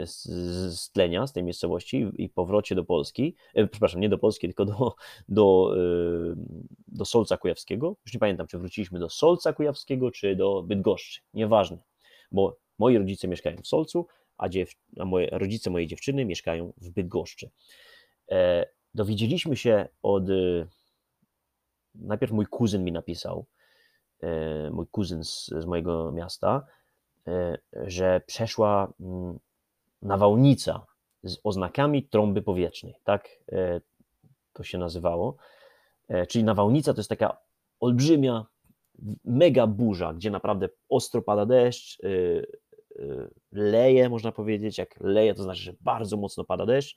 e, 0.00 0.06
z 0.06 0.90
tlenia, 0.90 1.26
z 1.26 1.32
tej 1.32 1.42
miejscowości 1.42 2.10
i 2.16 2.28
powrocie 2.28 2.74
do 2.74 2.84
Polski, 2.84 3.36
e, 3.54 3.66
przepraszam, 3.66 4.00
nie 4.00 4.08
do 4.08 4.18
Polski, 4.18 4.46
tylko 4.46 4.64
do, 4.64 4.94
do, 5.28 5.74
do 6.88 7.04
Solca 7.04 7.36
Kujawskiego, 7.36 7.96
już 8.06 8.14
nie 8.14 8.20
pamiętam, 8.20 8.46
czy 8.46 8.58
wróciliśmy 8.58 8.98
do 8.98 9.08
Solca 9.08 9.52
Kujawskiego, 9.52 10.10
czy 10.10 10.36
do 10.36 10.62
Bydgoszczy, 10.62 11.20
nieważne, 11.34 11.78
bo 12.32 12.58
moi 12.78 12.98
rodzice 12.98 13.28
mieszkają 13.28 13.56
w 13.56 13.66
Solcu, 13.66 14.06
a, 14.36 14.48
dziew, 14.48 14.72
a 14.98 15.04
moje, 15.04 15.28
rodzice 15.32 15.70
mojej 15.70 15.88
dziewczyny 15.88 16.24
mieszkają 16.24 16.72
w 16.76 16.90
Bydgoszczy. 16.90 17.50
dowiedzieliśmy 18.94 19.56
się 19.56 19.88
od, 20.02 20.24
najpierw 21.94 22.32
mój 22.32 22.46
kuzyn 22.46 22.84
mi 22.84 22.92
napisał, 22.92 23.46
E, 23.46 23.61
mój 24.72 24.86
kuzyn 24.86 25.24
z, 25.24 25.46
z 25.46 25.66
mojego 25.66 26.12
miasta, 26.12 26.66
e, 27.26 27.58
że 27.72 28.20
przeszła 28.26 28.92
mm, 29.00 29.38
nawałnica 30.02 30.86
z 31.22 31.38
oznakami 31.44 32.02
trąby 32.02 32.42
powietrznej, 32.42 32.94
tak 33.04 33.28
e, 33.52 33.80
to 34.52 34.64
się 34.64 34.78
nazywało. 34.78 35.36
Czyli 36.28 36.44
nawałnica 36.44 36.94
to 36.94 37.00
jest 37.00 37.10
taka 37.10 37.36
olbrzymia, 37.80 38.46
mega 39.24 39.66
burza, 39.66 40.14
gdzie 40.14 40.30
naprawdę 40.30 40.68
ostro 40.88 41.22
pada 41.22 41.46
deszcz, 41.46 41.98
leje, 43.52 44.08
można 44.08 44.32
powiedzieć, 44.32 44.78
jak 44.78 45.00
leje, 45.00 45.34
to 45.34 45.42
znaczy, 45.42 45.62
że 45.62 45.74
bardzo 45.80 46.16
mocno 46.16 46.44
pada 46.44 46.66
deszcz, 46.66 46.96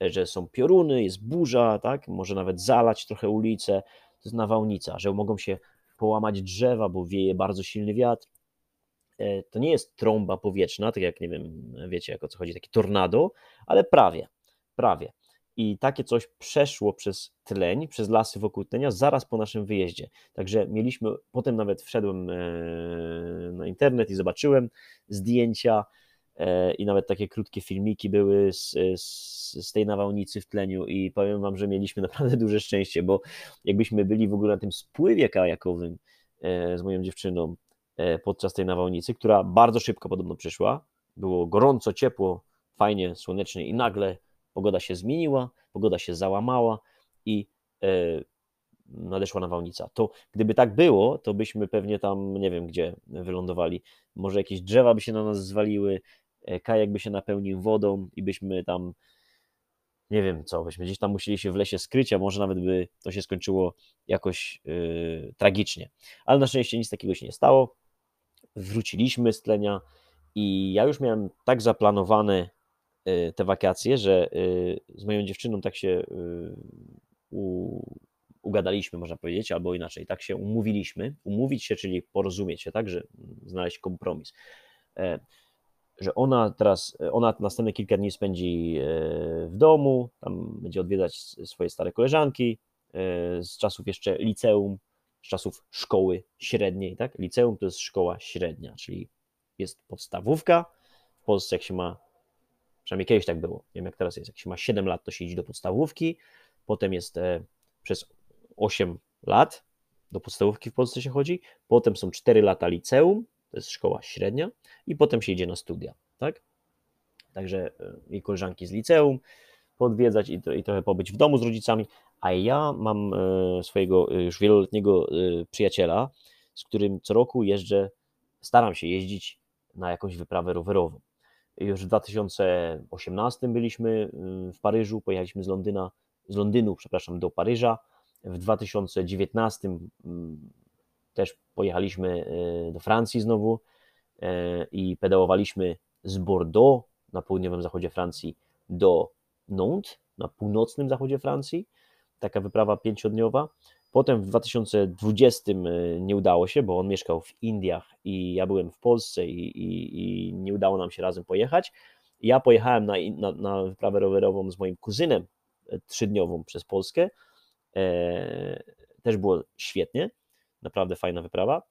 że 0.00 0.26
są 0.26 0.48
pioruny, 0.48 1.02
jest 1.02 1.28
burza, 1.28 1.78
tak, 1.78 2.08
może 2.08 2.34
nawet 2.34 2.60
zalać 2.60 3.06
trochę 3.06 3.28
ulicę, 3.28 3.82
to 4.22 4.28
jest 4.28 4.36
nawałnica, 4.36 4.98
że 4.98 5.12
mogą 5.12 5.38
się 5.38 5.58
połamać 6.02 6.42
drzewa, 6.42 6.88
bo 6.88 7.06
wieje 7.06 7.34
bardzo 7.34 7.62
silny 7.62 7.94
wiatr. 7.94 8.26
E, 9.18 9.42
to 9.42 9.58
nie 9.58 9.70
jest 9.70 9.96
trąba 9.96 10.36
powietrzna, 10.36 10.92
tak 10.92 11.02
jak 11.02 11.20
nie 11.20 11.28
wiem, 11.28 11.72
wiecie, 11.88 12.12
jak 12.12 12.24
o 12.24 12.28
co 12.28 12.38
chodzi, 12.38 12.54
taki 12.54 12.70
tornado, 12.70 13.32
ale 13.66 13.84
prawie, 13.84 14.28
prawie. 14.76 15.12
I 15.56 15.78
takie 15.78 16.04
coś 16.04 16.28
przeszło 16.38 16.92
przez 16.92 17.34
tleń, 17.44 17.88
przez 17.88 18.08
lasy 18.08 18.40
wokół 18.40 18.64
tlenia 18.64 18.90
zaraz 18.90 19.24
po 19.24 19.36
naszym 19.36 19.66
wyjeździe. 19.66 20.08
Także 20.32 20.66
mieliśmy, 20.68 21.10
potem 21.30 21.56
nawet 21.56 21.82
wszedłem 21.82 22.30
e, 22.30 22.34
na 23.52 23.66
internet 23.66 24.10
i 24.10 24.14
zobaczyłem 24.14 24.70
zdjęcia 25.08 25.84
i 26.78 26.86
nawet 26.86 27.06
takie 27.06 27.28
krótkie 27.28 27.60
filmiki 27.60 28.10
były 28.10 28.52
z, 28.52 28.74
z, 28.96 29.66
z, 29.66 29.72
tej 29.72 29.86
nawałnicy 29.86 30.40
w 30.40 30.46
tleniu 30.46 30.86
i 30.86 31.10
powiem 31.10 31.40
wam, 31.40 31.56
że 31.56 31.68
mieliśmy 31.68 32.02
naprawdę 32.08 32.36
duże 32.36 32.60
szczęście, 32.60 33.02
bo 33.02 33.20
jakbyśmy 33.64 34.04
byli 34.04 34.28
w 34.28 34.34
ogóle 34.34 34.54
na 34.54 34.60
tym 34.60 34.72
spływie 34.72 35.28
kajakowym 35.28 35.98
e, 36.40 36.78
z 36.78 36.82
moją 36.82 37.02
dziewczyną 37.02 37.56
e, 37.96 38.18
podczas 38.18 38.52
tej 38.52 38.66
nawałnicy, 38.66 39.14
która 39.14 39.44
bardzo 39.44 39.80
szybko 39.80 40.08
podobno 40.08 40.36
przyszła, 40.36 40.84
było 41.16 41.46
gorąco, 41.46 41.92
ciepło, 41.92 42.44
fajnie, 42.76 43.16
słonecznie 43.16 43.66
i 43.66 43.74
nagle 43.74 44.16
pogoda 44.52 44.80
się 44.80 44.96
zmieniła, 44.96 45.50
pogoda 45.72 45.98
się 45.98 46.14
załamała 46.14 46.78
i 47.26 47.46
e, 47.82 47.88
nadeszła 48.88 49.40
nawałnica. 49.40 49.88
To 49.94 50.10
gdyby 50.32 50.54
tak 50.54 50.74
było, 50.74 51.18
to 51.18 51.34
byśmy 51.34 51.68
pewnie 51.68 51.98
tam, 51.98 52.34
nie 52.34 52.50
wiem 52.50 52.66
gdzie, 52.66 52.96
wylądowali. 53.06 53.82
Może 54.16 54.40
jakieś 54.40 54.60
drzewa 54.60 54.94
by 54.94 55.00
się 55.00 55.12
na 55.12 55.24
nas 55.24 55.46
zwaliły, 55.46 56.00
kajak 56.62 56.92
by 56.92 56.98
się 56.98 57.10
napełnił 57.10 57.60
wodą 57.60 58.08
i 58.16 58.22
byśmy 58.22 58.64
tam 58.64 58.92
nie 60.12 60.22
wiem 60.22 60.44
co, 60.44 60.64
byśmy 60.64 60.84
gdzieś 60.84 60.98
tam 60.98 61.10
musieli 61.10 61.38
się 61.38 61.52
w 61.52 61.56
lesie 61.56 61.78
skryć, 61.78 62.12
a 62.12 62.18
może 62.18 62.40
nawet 62.40 62.60
by 62.60 62.88
to 63.02 63.12
się 63.12 63.22
skończyło 63.22 63.74
jakoś 64.08 64.60
yy, 64.64 65.34
tragicznie. 65.36 65.90
Ale 66.24 66.38
na 66.38 66.46
szczęście 66.46 66.78
nic 66.78 66.90
takiego 66.90 67.14
się 67.14 67.26
nie 67.26 67.32
stało. 67.32 67.76
Wróciliśmy 68.56 69.32
z 69.32 69.42
tlenia 69.42 69.80
i 70.34 70.72
ja 70.72 70.84
już 70.84 71.00
miałem 71.00 71.30
tak 71.44 71.62
zaplanowane 71.62 72.50
yy, 73.06 73.32
te 73.32 73.44
wakacje, 73.44 73.98
że 73.98 74.28
yy, 74.32 74.80
z 74.94 75.04
moją 75.04 75.24
dziewczyną 75.24 75.60
tak 75.60 75.76
się 75.76 75.88
y, 75.88 76.04
u, 77.30 77.80
ugadaliśmy, 78.42 78.98
można 78.98 79.16
powiedzieć, 79.16 79.52
albo 79.52 79.74
inaczej, 79.74 80.06
tak 80.06 80.22
się 80.22 80.36
umówiliśmy. 80.36 81.14
Umówić 81.24 81.64
się, 81.64 81.76
czyli 81.76 82.02
porozumieć 82.02 82.62
się, 82.62 82.72
tak, 82.72 82.88
że 82.88 83.02
znaleźć 83.46 83.78
kompromis. 83.78 84.32
E, 86.02 86.04
że 86.04 86.14
ona 86.14 86.50
teraz, 86.50 86.96
ona 87.12 87.34
następne 87.40 87.72
kilka 87.72 87.96
dni 87.96 88.10
spędzi 88.10 88.76
e, 88.78 88.84
w 89.46 89.56
domu, 89.56 90.08
tam 90.20 90.58
będzie 90.62 90.80
odwiedzać 90.80 91.16
swoje 91.44 91.70
stare 91.70 91.92
koleżanki 91.92 92.58
e, 92.94 92.98
z 93.42 93.58
czasów 93.58 93.86
jeszcze 93.86 94.18
liceum, 94.18 94.78
z 95.22 95.28
czasów 95.28 95.64
szkoły 95.70 96.22
średniej, 96.38 96.96
tak? 96.96 97.18
Liceum 97.18 97.56
to 97.56 97.64
jest 97.64 97.78
szkoła 97.78 98.20
średnia, 98.20 98.74
czyli 98.76 99.08
jest 99.58 99.78
podstawówka. 99.88 100.64
W 101.20 101.24
Polsce 101.24 101.56
jak 101.56 101.62
się 101.62 101.74
ma, 101.74 101.96
przynajmniej 102.84 103.06
kiedyś 103.06 103.26
tak 103.26 103.40
było, 103.40 103.56
nie 103.56 103.78
wiem 103.78 103.84
jak 103.84 103.96
teraz 103.96 104.16
jest, 104.16 104.28
jak 104.28 104.38
się 104.38 104.50
ma 104.50 104.56
7 104.56 104.86
lat, 104.86 105.04
to 105.04 105.10
się 105.10 105.24
idzie 105.24 105.36
do 105.36 105.44
podstawówki, 105.44 106.16
potem 106.66 106.92
jest 106.92 107.16
e, 107.16 107.42
przez 107.82 108.06
8 108.56 108.98
lat 109.26 109.64
do 110.12 110.20
podstawówki 110.20 110.70
w 110.70 110.74
Polsce 110.74 111.02
się 111.02 111.10
chodzi, 111.10 111.40
potem 111.68 111.96
są 111.96 112.10
4 112.10 112.42
lata 112.42 112.68
liceum, 112.68 113.24
to 113.52 113.58
jest 113.58 113.70
szkoła 113.70 114.02
średnia, 114.02 114.50
i 114.86 114.96
potem 114.96 115.22
się 115.22 115.32
idzie 115.32 115.46
na 115.46 115.56
studia, 115.56 115.94
tak? 116.18 116.42
Także 117.32 117.72
e, 117.80 117.96
i 118.10 118.22
koleżanki 118.22 118.66
z 118.66 118.72
liceum 118.72 119.18
podwiedzać 119.76 120.28
i, 120.28 120.40
i 120.56 120.64
trochę 120.64 120.82
pobyć 120.82 121.12
w 121.12 121.16
domu 121.16 121.38
z 121.38 121.42
rodzicami, 121.42 121.86
a 122.20 122.32
ja 122.32 122.72
mam 122.72 123.14
e, 123.14 123.62
swojego 123.62 124.10
e, 124.10 124.22
już 124.22 124.40
wieloletniego 124.40 125.06
przyjaciela, 125.50 126.10
z 126.54 126.64
którym 126.64 127.00
co 127.00 127.14
roku 127.14 127.42
jeżdżę, 127.42 127.90
staram 128.40 128.74
się 128.74 128.86
jeździć 128.86 129.40
na 129.74 129.90
jakąś 129.90 130.16
wyprawę 130.16 130.52
rowerową. 130.52 131.00
Już 131.56 131.84
w 131.84 131.86
2018 131.86 133.48
byliśmy 133.48 134.10
w 134.54 134.60
Paryżu, 134.60 135.00
pojechaliśmy 135.00 135.44
z 135.44 135.48
Londyna, 135.48 135.90
z 136.28 136.36
Londynu, 136.36 136.76
przepraszam, 136.76 137.20
do 137.20 137.30
Paryża. 137.30 137.78
W 138.24 138.38
2019 138.38 139.78
też 141.14 141.36
pojechaliśmy 141.54 142.26
do 142.72 142.80
Francji 142.80 143.20
znowu 143.20 143.60
E, 144.22 144.66
i 144.72 144.96
pedałowaliśmy 144.96 145.76
z 146.04 146.18
Bordeaux 146.18 146.88
na 147.12 147.22
południowym 147.22 147.62
zachodzie 147.62 147.90
Francji 147.90 148.36
do 148.68 149.10
Nantes 149.48 149.98
na 150.18 150.28
północnym 150.28 150.88
zachodzie 150.88 151.18
Francji. 151.18 151.66
Taka 152.18 152.40
wyprawa 152.40 152.76
pięciodniowa. 152.76 153.48
Potem 153.92 154.22
w 154.22 154.26
2020 154.26 155.52
nie 156.00 156.16
udało 156.16 156.46
się, 156.46 156.62
bo 156.62 156.78
on 156.78 156.88
mieszkał 156.88 157.20
w 157.20 157.42
Indiach 157.42 157.90
i 158.04 158.34
ja 158.34 158.46
byłem 158.46 158.70
w 158.70 158.78
Polsce 158.78 159.26
i, 159.26 159.58
i, 159.58 160.28
i 160.28 160.34
nie 160.34 160.54
udało 160.54 160.78
nam 160.78 160.90
się 160.90 161.02
razem 161.02 161.24
pojechać. 161.24 161.72
Ja 162.20 162.40
pojechałem 162.40 162.86
na, 162.86 162.94
na, 163.16 163.32
na 163.32 163.62
wyprawę 163.62 164.00
rowerową 164.00 164.50
z 164.50 164.58
moim 164.58 164.76
kuzynem 164.76 165.26
trzydniową 165.86 166.44
przez 166.44 166.64
Polskę. 166.64 167.10
E, 167.76 168.62
też 169.02 169.16
było 169.16 169.42
świetnie, 169.56 170.10
naprawdę 170.62 170.96
fajna 170.96 171.22
wyprawa 171.22 171.62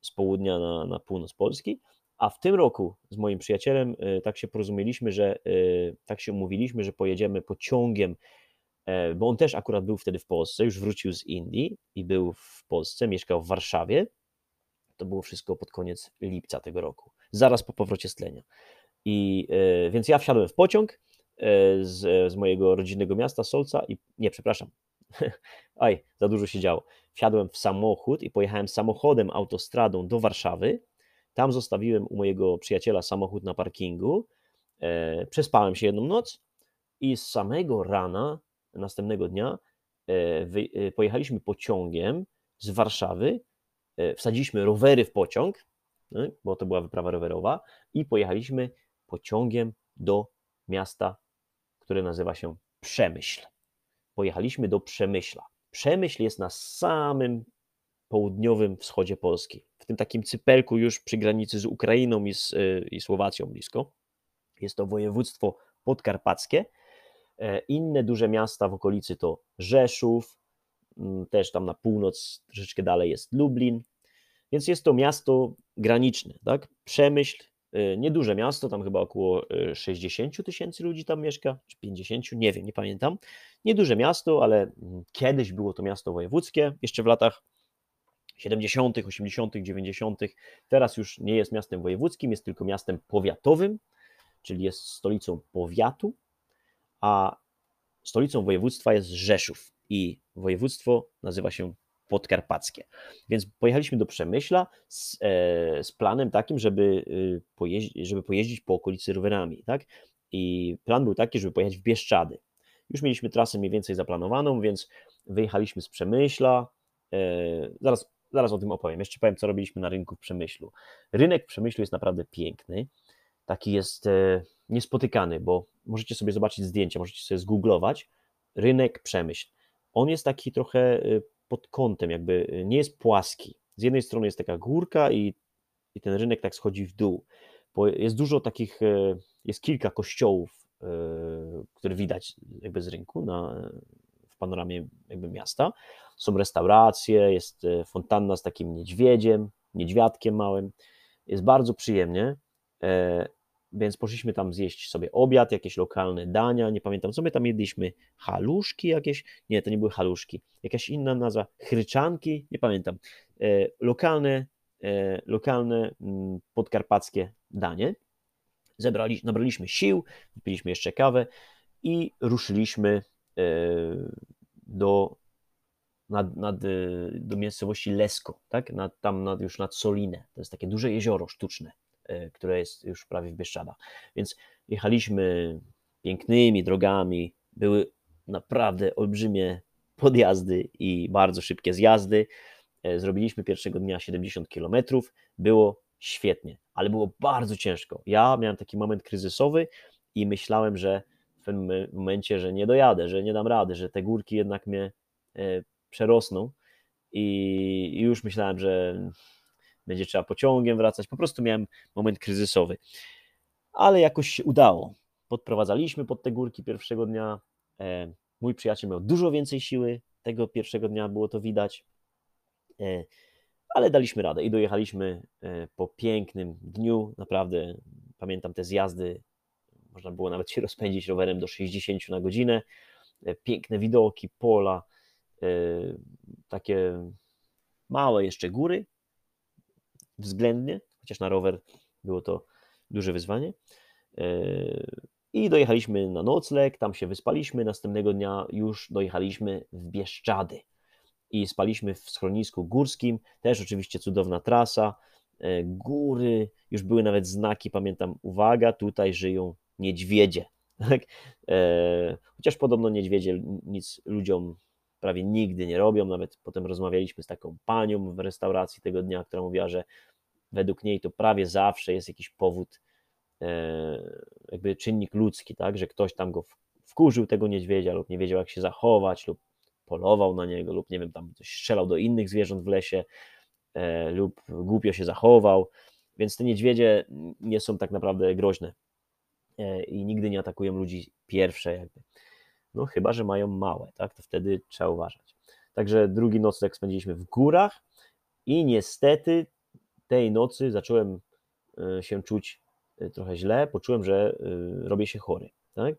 z 0.00 0.10
południa 0.10 0.58
na, 0.58 0.86
na 0.86 0.98
północ 0.98 1.34
Polski. 1.34 1.80
A 2.20 2.30
w 2.30 2.40
tym 2.40 2.54
roku 2.54 2.96
z 3.10 3.16
moim 3.16 3.38
przyjacielem 3.38 3.96
e, 3.98 4.20
tak 4.20 4.38
się 4.38 4.48
porozumieliśmy, 4.48 5.12
że 5.12 5.36
e, 5.36 5.50
tak 6.04 6.20
się 6.20 6.32
umówiliśmy, 6.32 6.84
że 6.84 6.92
pojedziemy 6.92 7.42
pociągiem, 7.42 8.16
e, 8.86 9.14
bo 9.14 9.28
on 9.28 9.36
też 9.36 9.54
akurat 9.54 9.84
był 9.84 9.98
wtedy 9.98 10.18
w 10.18 10.26
Polsce, 10.26 10.64
już 10.64 10.80
wrócił 10.80 11.12
z 11.12 11.26
Indii 11.26 11.76
i 11.94 12.04
był 12.04 12.32
w 12.32 12.64
Polsce, 12.68 13.08
mieszkał 13.08 13.42
w 13.42 13.48
Warszawie. 13.48 14.06
To 14.96 15.04
było 15.04 15.22
wszystko 15.22 15.56
pod 15.56 15.70
koniec 15.70 16.10
lipca 16.20 16.60
tego 16.60 16.80
roku, 16.80 17.10
zaraz 17.32 17.62
po 17.62 17.72
powrocie 17.72 18.08
z 18.08 18.14
tlenia. 18.14 18.42
I 19.04 19.48
więc 19.90 20.08
ja 20.08 20.18
wsiadłem 20.18 20.48
w 20.48 20.54
pociąg 20.54 21.00
z, 21.80 22.32
z 22.32 22.36
mojego 22.36 22.76
rodzinnego 22.76 23.16
miasta 23.16 23.44
Solca 23.44 23.84
i 23.88 23.98
nie, 24.18 24.30
przepraszam, 24.30 24.70
aj, 25.76 26.04
za 26.20 26.28
dużo 26.28 26.46
się 26.46 26.60
działo. 26.60 26.84
Wsiadłem 27.14 27.48
w 27.48 27.56
samochód 27.56 28.22
i 28.22 28.30
pojechałem 28.30 28.68
samochodem 28.68 29.30
autostradą 29.30 30.08
do 30.08 30.20
Warszawy 30.20 30.80
tam 31.34 31.52
zostawiłem 31.52 32.06
u 32.06 32.16
mojego 32.16 32.58
przyjaciela 32.58 33.02
samochód 33.02 33.44
na 33.44 33.54
parkingu. 33.54 34.28
E, 34.80 35.26
przespałem 35.26 35.74
się 35.74 35.86
jedną 35.86 36.04
noc 36.04 36.42
i 37.00 37.16
z 37.16 37.26
samego 37.30 37.82
rana 37.82 38.38
następnego 38.74 39.28
dnia 39.28 39.58
e, 40.08 40.12
e, 40.74 40.92
pojechaliśmy 40.92 41.40
pociągiem 41.40 42.26
z 42.58 42.70
Warszawy, 42.70 43.40
wsadziliśmy 44.16 44.64
rowery 44.64 45.04
w 45.04 45.12
pociąg, 45.12 45.66
no, 46.10 46.20
bo 46.44 46.56
to 46.56 46.66
była 46.66 46.80
wyprawa 46.80 47.10
rowerowa, 47.10 47.60
i 47.94 48.04
pojechaliśmy 48.04 48.70
pociągiem 49.06 49.72
do 49.96 50.26
miasta, 50.68 51.16
które 51.78 52.02
nazywa 52.02 52.34
się 52.34 52.56
Przemyśl. 52.80 53.46
Pojechaliśmy 54.14 54.68
do 54.68 54.80
Przemyśla. 54.80 55.42
Przemyśl 55.70 56.22
jest 56.22 56.38
na 56.38 56.50
samym 56.50 57.44
południowym 58.08 58.76
wschodzie 58.76 59.16
Polski, 59.16 59.64
w 59.78 59.86
tym 59.86 59.96
takim 59.96 60.22
cypelku 60.22 60.78
już 60.78 61.00
przy 61.00 61.16
granicy 61.16 61.58
z 61.58 61.66
Ukrainą 61.66 62.24
i, 62.24 62.34
z, 62.34 62.52
y, 62.52 62.88
i 62.90 63.00
Słowacją 63.00 63.46
blisko. 63.46 63.92
Jest 64.60 64.76
to 64.76 64.86
województwo 64.86 65.56
podkarpackie. 65.84 66.64
E, 67.38 67.58
inne 67.58 68.04
duże 68.04 68.28
miasta 68.28 68.68
w 68.68 68.74
okolicy 68.74 69.16
to 69.16 69.42
Rzeszów, 69.58 70.40
też 71.30 71.52
tam 71.52 71.64
na 71.64 71.74
północ, 71.74 72.42
troszeczkę 72.46 72.82
dalej 72.82 73.10
jest 73.10 73.32
Lublin. 73.32 73.82
Więc 74.52 74.68
jest 74.68 74.84
to 74.84 74.94
miasto 74.94 75.54
graniczne, 75.76 76.34
tak? 76.44 76.68
Przemyśl, 76.84 77.44
nieduże 77.72 78.34
miasto, 78.34 78.68
tam 78.68 78.82
chyba 78.82 79.00
około 79.00 79.46
60 79.74 80.40
y, 80.40 80.42
tysięcy 80.42 80.84
ludzi 80.84 81.04
tam 81.04 81.20
mieszka, 81.20 81.58
czy 81.66 81.76
50, 81.76 82.32
nie 82.32 82.52
wiem, 82.52 82.66
nie 82.66 82.72
pamiętam. 82.72 83.18
Nieduże 83.64 83.96
miasto, 83.96 84.42
ale 84.42 84.62
mm, 84.82 85.04
kiedyś 85.12 85.52
było 85.52 85.72
to 85.72 85.82
miasto 85.82 86.12
wojewódzkie, 86.12 86.72
jeszcze 86.82 87.02
w 87.02 87.06
latach 87.06 87.42
70., 88.36 88.98
80., 88.98 89.54
90. 89.56 90.20
Teraz 90.68 90.96
już 90.96 91.18
nie 91.18 91.36
jest 91.36 91.52
miastem 91.52 91.82
wojewódzkim, 91.82 92.30
jest 92.30 92.44
tylko 92.44 92.64
miastem 92.64 92.98
powiatowym, 93.06 93.78
czyli 94.42 94.64
jest 94.64 94.86
stolicą 94.86 95.40
powiatu, 95.52 96.14
a 97.00 97.36
stolicą 98.02 98.44
województwa 98.44 98.94
jest 98.94 99.08
Rzeszów 99.08 99.72
i 99.88 100.18
województwo 100.36 101.06
nazywa 101.22 101.50
się 101.50 101.74
podkarpackie. 102.10 102.84
Więc 103.28 103.46
pojechaliśmy 103.46 103.98
do 103.98 104.06
Przemyśla 104.06 104.66
z, 104.88 105.18
e, 105.20 105.84
z 105.84 105.92
planem 105.92 106.30
takim, 106.30 106.58
żeby, 106.58 107.04
y, 107.06 107.42
pojeździć, 107.54 108.08
żeby 108.08 108.22
pojeździć 108.22 108.60
po 108.60 108.74
okolicy 108.74 109.12
rowerami. 109.12 109.62
Tak? 109.66 109.82
I 110.32 110.76
plan 110.84 111.04
był 111.04 111.14
taki, 111.14 111.38
żeby 111.38 111.52
pojechać 111.52 111.78
w 111.78 111.82
Bieszczady. 111.82 112.38
Już 112.90 113.02
mieliśmy 113.02 113.30
trasę 113.30 113.58
mniej 113.58 113.70
więcej 113.70 113.96
zaplanowaną, 113.96 114.60
więc 114.60 114.88
wyjechaliśmy 115.26 115.82
z 115.82 115.88
Przemyśla. 115.88 116.66
E, 117.12 117.18
zaraz 117.80 118.10
zaraz 118.32 118.52
o 118.52 118.58
tym 118.58 118.72
opowiem. 118.72 119.00
Jeszcze 119.00 119.18
powiem, 119.18 119.36
co 119.36 119.46
robiliśmy 119.46 119.82
na 119.82 119.88
rynku 119.88 120.16
w 120.16 120.18
Przemyślu. 120.18 120.72
Rynek 121.12 121.44
w 121.44 121.46
Przemyślu 121.46 121.82
jest 121.82 121.92
naprawdę 121.92 122.24
piękny. 122.24 122.86
Taki 123.44 123.72
jest 123.72 124.06
e, 124.06 124.42
niespotykany, 124.68 125.40
bo 125.40 125.66
możecie 125.86 126.14
sobie 126.14 126.32
zobaczyć 126.32 126.64
zdjęcia, 126.64 126.98
możecie 126.98 127.22
sobie 127.22 127.38
zgooglować. 127.38 128.10
Rynek 128.54 129.02
Przemyśl. 129.02 129.48
On 129.92 130.08
jest 130.08 130.24
taki 130.24 130.52
trochę 130.52 130.80
e, 130.80 131.20
pod 131.50 131.68
kątem, 131.68 132.10
jakby 132.10 132.46
e, 132.52 132.64
nie 132.64 132.76
jest 132.76 132.98
płaski. 132.98 133.54
Z 133.76 133.82
jednej 133.82 134.02
strony 134.02 134.26
jest 134.26 134.38
taka 134.38 134.58
górka 134.58 135.10
i, 135.10 135.34
i 135.94 136.00
ten 136.00 136.14
rynek 136.14 136.40
tak 136.40 136.54
schodzi 136.54 136.86
w 136.86 136.92
dół. 136.92 137.24
Bo 137.74 137.88
jest 137.88 138.16
dużo 138.16 138.40
takich, 138.40 138.80
jest 139.44 139.60
kilka 139.60 139.90
kościołów, 139.90 140.66
które 141.74 141.94
widać 141.94 142.34
jakby 142.62 142.82
z 142.82 142.88
rynku 142.88 143.24
na, 143.24 143.70
w 144.30 144.36
panoramie 144.36 144.88
jakby 145.08 145.28
miasta 145.28 145.72
są 146.16 146.36
restauracje, 146.36 147.32
jest 147.32 147.66
fontanna 147.86 148.36
z 148.36 148.42
takim 148.42 148.74
niedźwiedziem, 148.74 149.50
niedźwiadkiem 149.74 150.34
małym. 150.34 150.70
Jest 151.26 151.44
bardzo 151.44 151.74
przyjemnie, 151.74 152.36
e, 152.82 153.28
więc 153.72 153.96
poszliśmy 153.96 154.32
tam 154.32 154.54
zjeść 154.54 154.90
sobie 154.90 155.12
obiad, 155.12 155.52
jakieś 155.52 155.76
lokalne 155.76 156.26
dania, 156.26 156.70
nie 156.70 156.80
pamiętam, 156.80 157.12
co 157.12 157.22
my 157.22 157.30
tam 157.30 157.46
jedliśmy, 157.46 157.92
haluszki 158.16 158.88
jakieś, 158.88 159.24
nie, 159.50 159.62
to 159.62 159.70
nie 159.70 159.78
były 159.78 159.90
haluszki, 159.90 160.40
jakaś 160.62 160.88
inna 160.88 161.14
nazwa, 161.14 161.46
chryczanki, 161.58 162.46
nie 162.50 162.58
pamiętam, 162.58 162.98
e, 163.40 163.66
lokalne, 163.80 164.46
lokalne 165.26 165.94
mm, 166.00 166.38
podkarpackie 166.54 167.32
danie. 167.50 167.94
Zebrali, 168.78 169.20
nabraliśmy 169.24 169.68
sił, 169.68 170.04
wypiliśmy 170.36 170.70
jeszcze 170.70 170.92
kawę 170.92 171.26
i 171.82 172.12
ruszyliśmy 172.20 173.02
do 174.66 175.16
nad, 176.10 176.36
nad, 176.36 176.64
y, 176.64 177.10
do 177.14 177.36
miejscowości 177.36 177.90
Lesko, 177.90 178.40
tak? 178.48 178.72
Nad, 178.72 179.00
tam 179.00 179.24
nad, 179.24 179.40
już 179.40 179.58
nad 179.58 179.74
Solinę. 179.74 180.24
To 180.34 180.40
jest 180.40 180.50
takie 180.50 180.66
duże 180.66 180.92
jezioro 180.92 181.26
sztuczne, 181.28 181.72
które 182.32 182.58
jest 182.58 182.84
już 182.84 183.06
prawie 183.06 183.32
w 183.32 183.36
Bieszczadach. 183.36 183.76
Więc 184.16 184.36
jechaliśmy 184.68 185.60
pięknymi 186.02 186.64
drogami, 186.64 187.34
były 187.52 187.86
naprawdę 188.26 188.96
olbrzymie 188.96 189.60
podjazdy 189.96 190.68
i 190.78 191.08
bardzo 191.08 191.42
szybkie 191.42 191.74
zjazdy. 191.74 192.26
E, 192.82 193.00
zrobiliśmy 193.00 193.44
pierwszego 193.44 193.80
dnia 193.80 194.00
70 194.00 194.48
km, 194.48 194.74
było 195.38 195.82
świetnie, 195.98 196.56
ale 196.74 196.90
było 196.90 197.12
bardzo 197.20 197.56
ciężko. 197.56 198.02
Ja 198.06 198.36
miałem 198.36 198.56
taki 198.56 198.76
moment 198.76 199.02
kryzysowy 199.02 199.68
i 200.14 200.26
myślałem, 200.26 200.76
że 200.76 201.02
w 201.40 201.44
pewnym 201.44 201.88
momencie, 201.92 202.38
że 202.38 202.52
nie 202.52 202.66
dojadę, 202.66 203.08
że 203.08 203.22
nie 203.22 203.32
dam 203.32 203.46
rady, 203.46 203.74
że 203.74 203.88
te 203.88 204.02
górki 204.02 204.36
jednak 204.36 204.66
mnie 204.66 204.92
e, 205.36 205.62
przerosną 205.90 206.50
i 207.12 208.00
już 208.00 208.24
myślałem, 208.24 208.58
że 208.58 209.00
będzie 209.90 210.06
trzeba 210.06 210.24
pociągiem 210.24 210.76
wracać. 210.76 211.06
Po 211.06 211.16
prostu 211.16 211.42
miałem 211.42 211.66
moment 211.94 212.18
kryzysowy. 212.18 212.76
Ale 213.72 214.00
jakoś 214.00 214.28
się 214.28 214.44
udało. 214.44 214.94
Podprowadzaliśmy 215.28 216.04
pod 216.04 216.22
te 216.22 216.32
górki 216.32 216.64
pierwszego 216.64 217.06
dnia. 217.06 217.40
E, 217.80 218.12
mój 218.40 218.54
przyjaciel 218.54 218.90
miał 218.90 219.00
dużo 219.00 219.30
więcej 219.30 219.60
siły. 219.60 220.00
Tego 220.22 220.48
pierwszego 220.48 220.88
dnia 220.88 221.08
było 221.08 221.28
to 221.28 221.40
widać. 221.40 221.84
E, 222.80 223.04
ale 223.74 223.90
daliśmy 223.90 224.22
radę 224.22 224.44
i 224.44 224.50
dojechaliśmy 224.50 225.22
e, 225.42 225.68
po 225.76 225.88
pięknym 225.88 226.58
dniu. 226.62 227.14
Naprawdę 227.18 227.74
pamiętam 228.18 228.54
te 228.54 228.64
zjazdy. 228.64 229.22
Można 229.92 230.10
było 230.10 230.30
nawet 230.30 230.50
się 230.50 230.60
rozpędzić 230.70 231.08
rowerem 231.08 231.40
do 231.40 231.46
60 231.46 232.08
na 232.08 232.20
godzinę. 232.20 232.62
Piękne 233.42 233.78
widoki, 233.78 234.28
pola 234.38 234.82
takie 236.48 237.10
małe 237.88 238.24
jeszcze 238.24 238.50
góry, 238.50 238.86
względnie, 240.20 240.80
chociaż 241.00 241.20
na 241.20 241.28
rower 241.28 241.60
było 242.04 242.20
to 242.20 242.44
duże 242.90 243.12
wyzwanie. 243.12 243.52
Y, 244.18 245.02
I 245.32 245.50
dojechaliśmy 245.50 246.08
na 246.08 246.22
nocleg, 246.22 246.78
tam 246.78 246.94
się 246.94 247.06
wyspaliśmy. 247.06 247.64
Następnego 247.64 248.12
dnia 248.12 248.46
już 248.52 248.88
dojechaliśmy 248.90 249.64
w 249.72 249.90
Bieszczady 249.90 250.60
i 251.30 251.46
spaliśmy 251.46 251.94
w 251.94 252.10
schronisku 252.10 252.64
górskim. 252.64 253.18
Też 253.40 253.60
oczywiście 253.60 253.98
cudowna 253.98 254.40
trasa, 254.40 254.94
y, 255.40 255.62
góry, 255.66 256.50
już 256.70 256.82
były 256.82 257.02
nawet 257.02 257.26
znaki, 257.26 257.70
pamiętam, 257.70 258.14
uwaga, 258.22 258.72
tutaj 258.72 259.14
żyją 259.14 259.54
niedźwiedzie. 259.78 260.44
Tak? 260.88 261.00
Chociaż 262.36 262.56
podobno 262.56 262.88
niedźwiedzie 262.88 263.42
nic 263.66 264.00
ludziom 264.04 264.56
prawie 265.00 265.24
nigdy 265.24 265.66
nie 265.66 265.78
robią. 265.78 266.04
Nawet 266.04 266.38
potem 266.42 266.66
rozmawialiśmy 266.66 267.22
z 267.22 267.26
taką 267.26 267.56
panią 267.64 268.14
w 268.14 268.18
restauracji 268.18 268.82
tego 268.82 269.02
dnia, 269.02 269.24
która 269.24 269.42
mówiła, 269.42 269.68
że 269.68 269.84
według 270.52 270.84
niej 270.84 271.00
to 271.00 271.10
prawie 271.10 271.46
zawsze 271.46 271.92
jest 271.92 272.08
jakiś 272.08 272.30
powód, 272.30 272.80
e, 273.42 274.20
jakby 274.52 274.76
czynnik 274.76 275.14
ludzki, 275.14 275.54
tak, 275.56 275.78
że 275.78 275.86
ktoś 275.86 276.14
tam 276.14 276.32
go 276.32 276.44
wkurzył 276.84 277.26
tego 277.26 277.46
niedźwiedzia 277.46 277.92
lub 277.92 278.08
nie 278.08 278.18
wiedział 278.18 278.38
jak 278.38 278.50
się 278.50 278.60
zachować 278.60 279.26
lub 279.26 279.38
polował 279.86 280.34
na 280.34 280.46
niego 280.46 280.72
lub 280.72 280.90
nie 280.90 280.98
wiem, 280.98 281.12
tam 281.12 281.32
strzelał 281.44 281.86
do 281.86 281.96
innych 281.96 282.28
zwierząt 282.28 282.64
w 282.64 282.66
lesie 282.66 283.04
e, 283.74 284.10
lub 284.10 284.40
głupio 284.48 284.92
się 284.92 285.04
zachował, 285.04 285.70
więc 286.16 286.36
te 286.36 286.44
niedźwiedzie 286.44 287.04
nie 287.40 287.60
są 287.60 287.78
tak 287.78 287.90
naprawdę 287.90 288.34
groźne 288.34 288.72
e, 289.58 289.82
i 289.82 290.04
nigdy 290.04 290.30
nie 290.30 290.38
atakują 290.38 290.76
ludzi 290.76 291.12
pierwsze 291.26 291.76
jakby. 291.76 292.00
No 292.74 292.86
chyba, 292.86 293.12
że 293.12 293.24
mają 293.24 293.46
małe, 293.46 293.92
tak, 293.94 294.14
to 294.14 294.22
wtedy 294.22 294.60
trzeba 294.68 294.90
uważać. 294.90 295.36
Także 295.74 296.08
drugi 296.08 296.40
nocleg 296.40 296.76
spędziliśmy 296.76 297.14
w 297.14 297.24
górach 297.24 297.82
i 298.46 298.64
niestety 298.64 299.46
tej 300.10 300.30
nocy 300.30 300.70
zacząłem 300.70 301.20
e, 301.78 302.02
się 302.02 302.22
czuć 302.22 302.60
e, 303.00 303.10
trochę 303.10 303.36
źle, 303.36 303.66
poczułem, 303.66 304.04
że 304.04 304.38
e, 304.84 304.88
robię 304.88 305.06
się 305.06 305.18
chory. 305.18 305.50
Tak? 305.74 305.94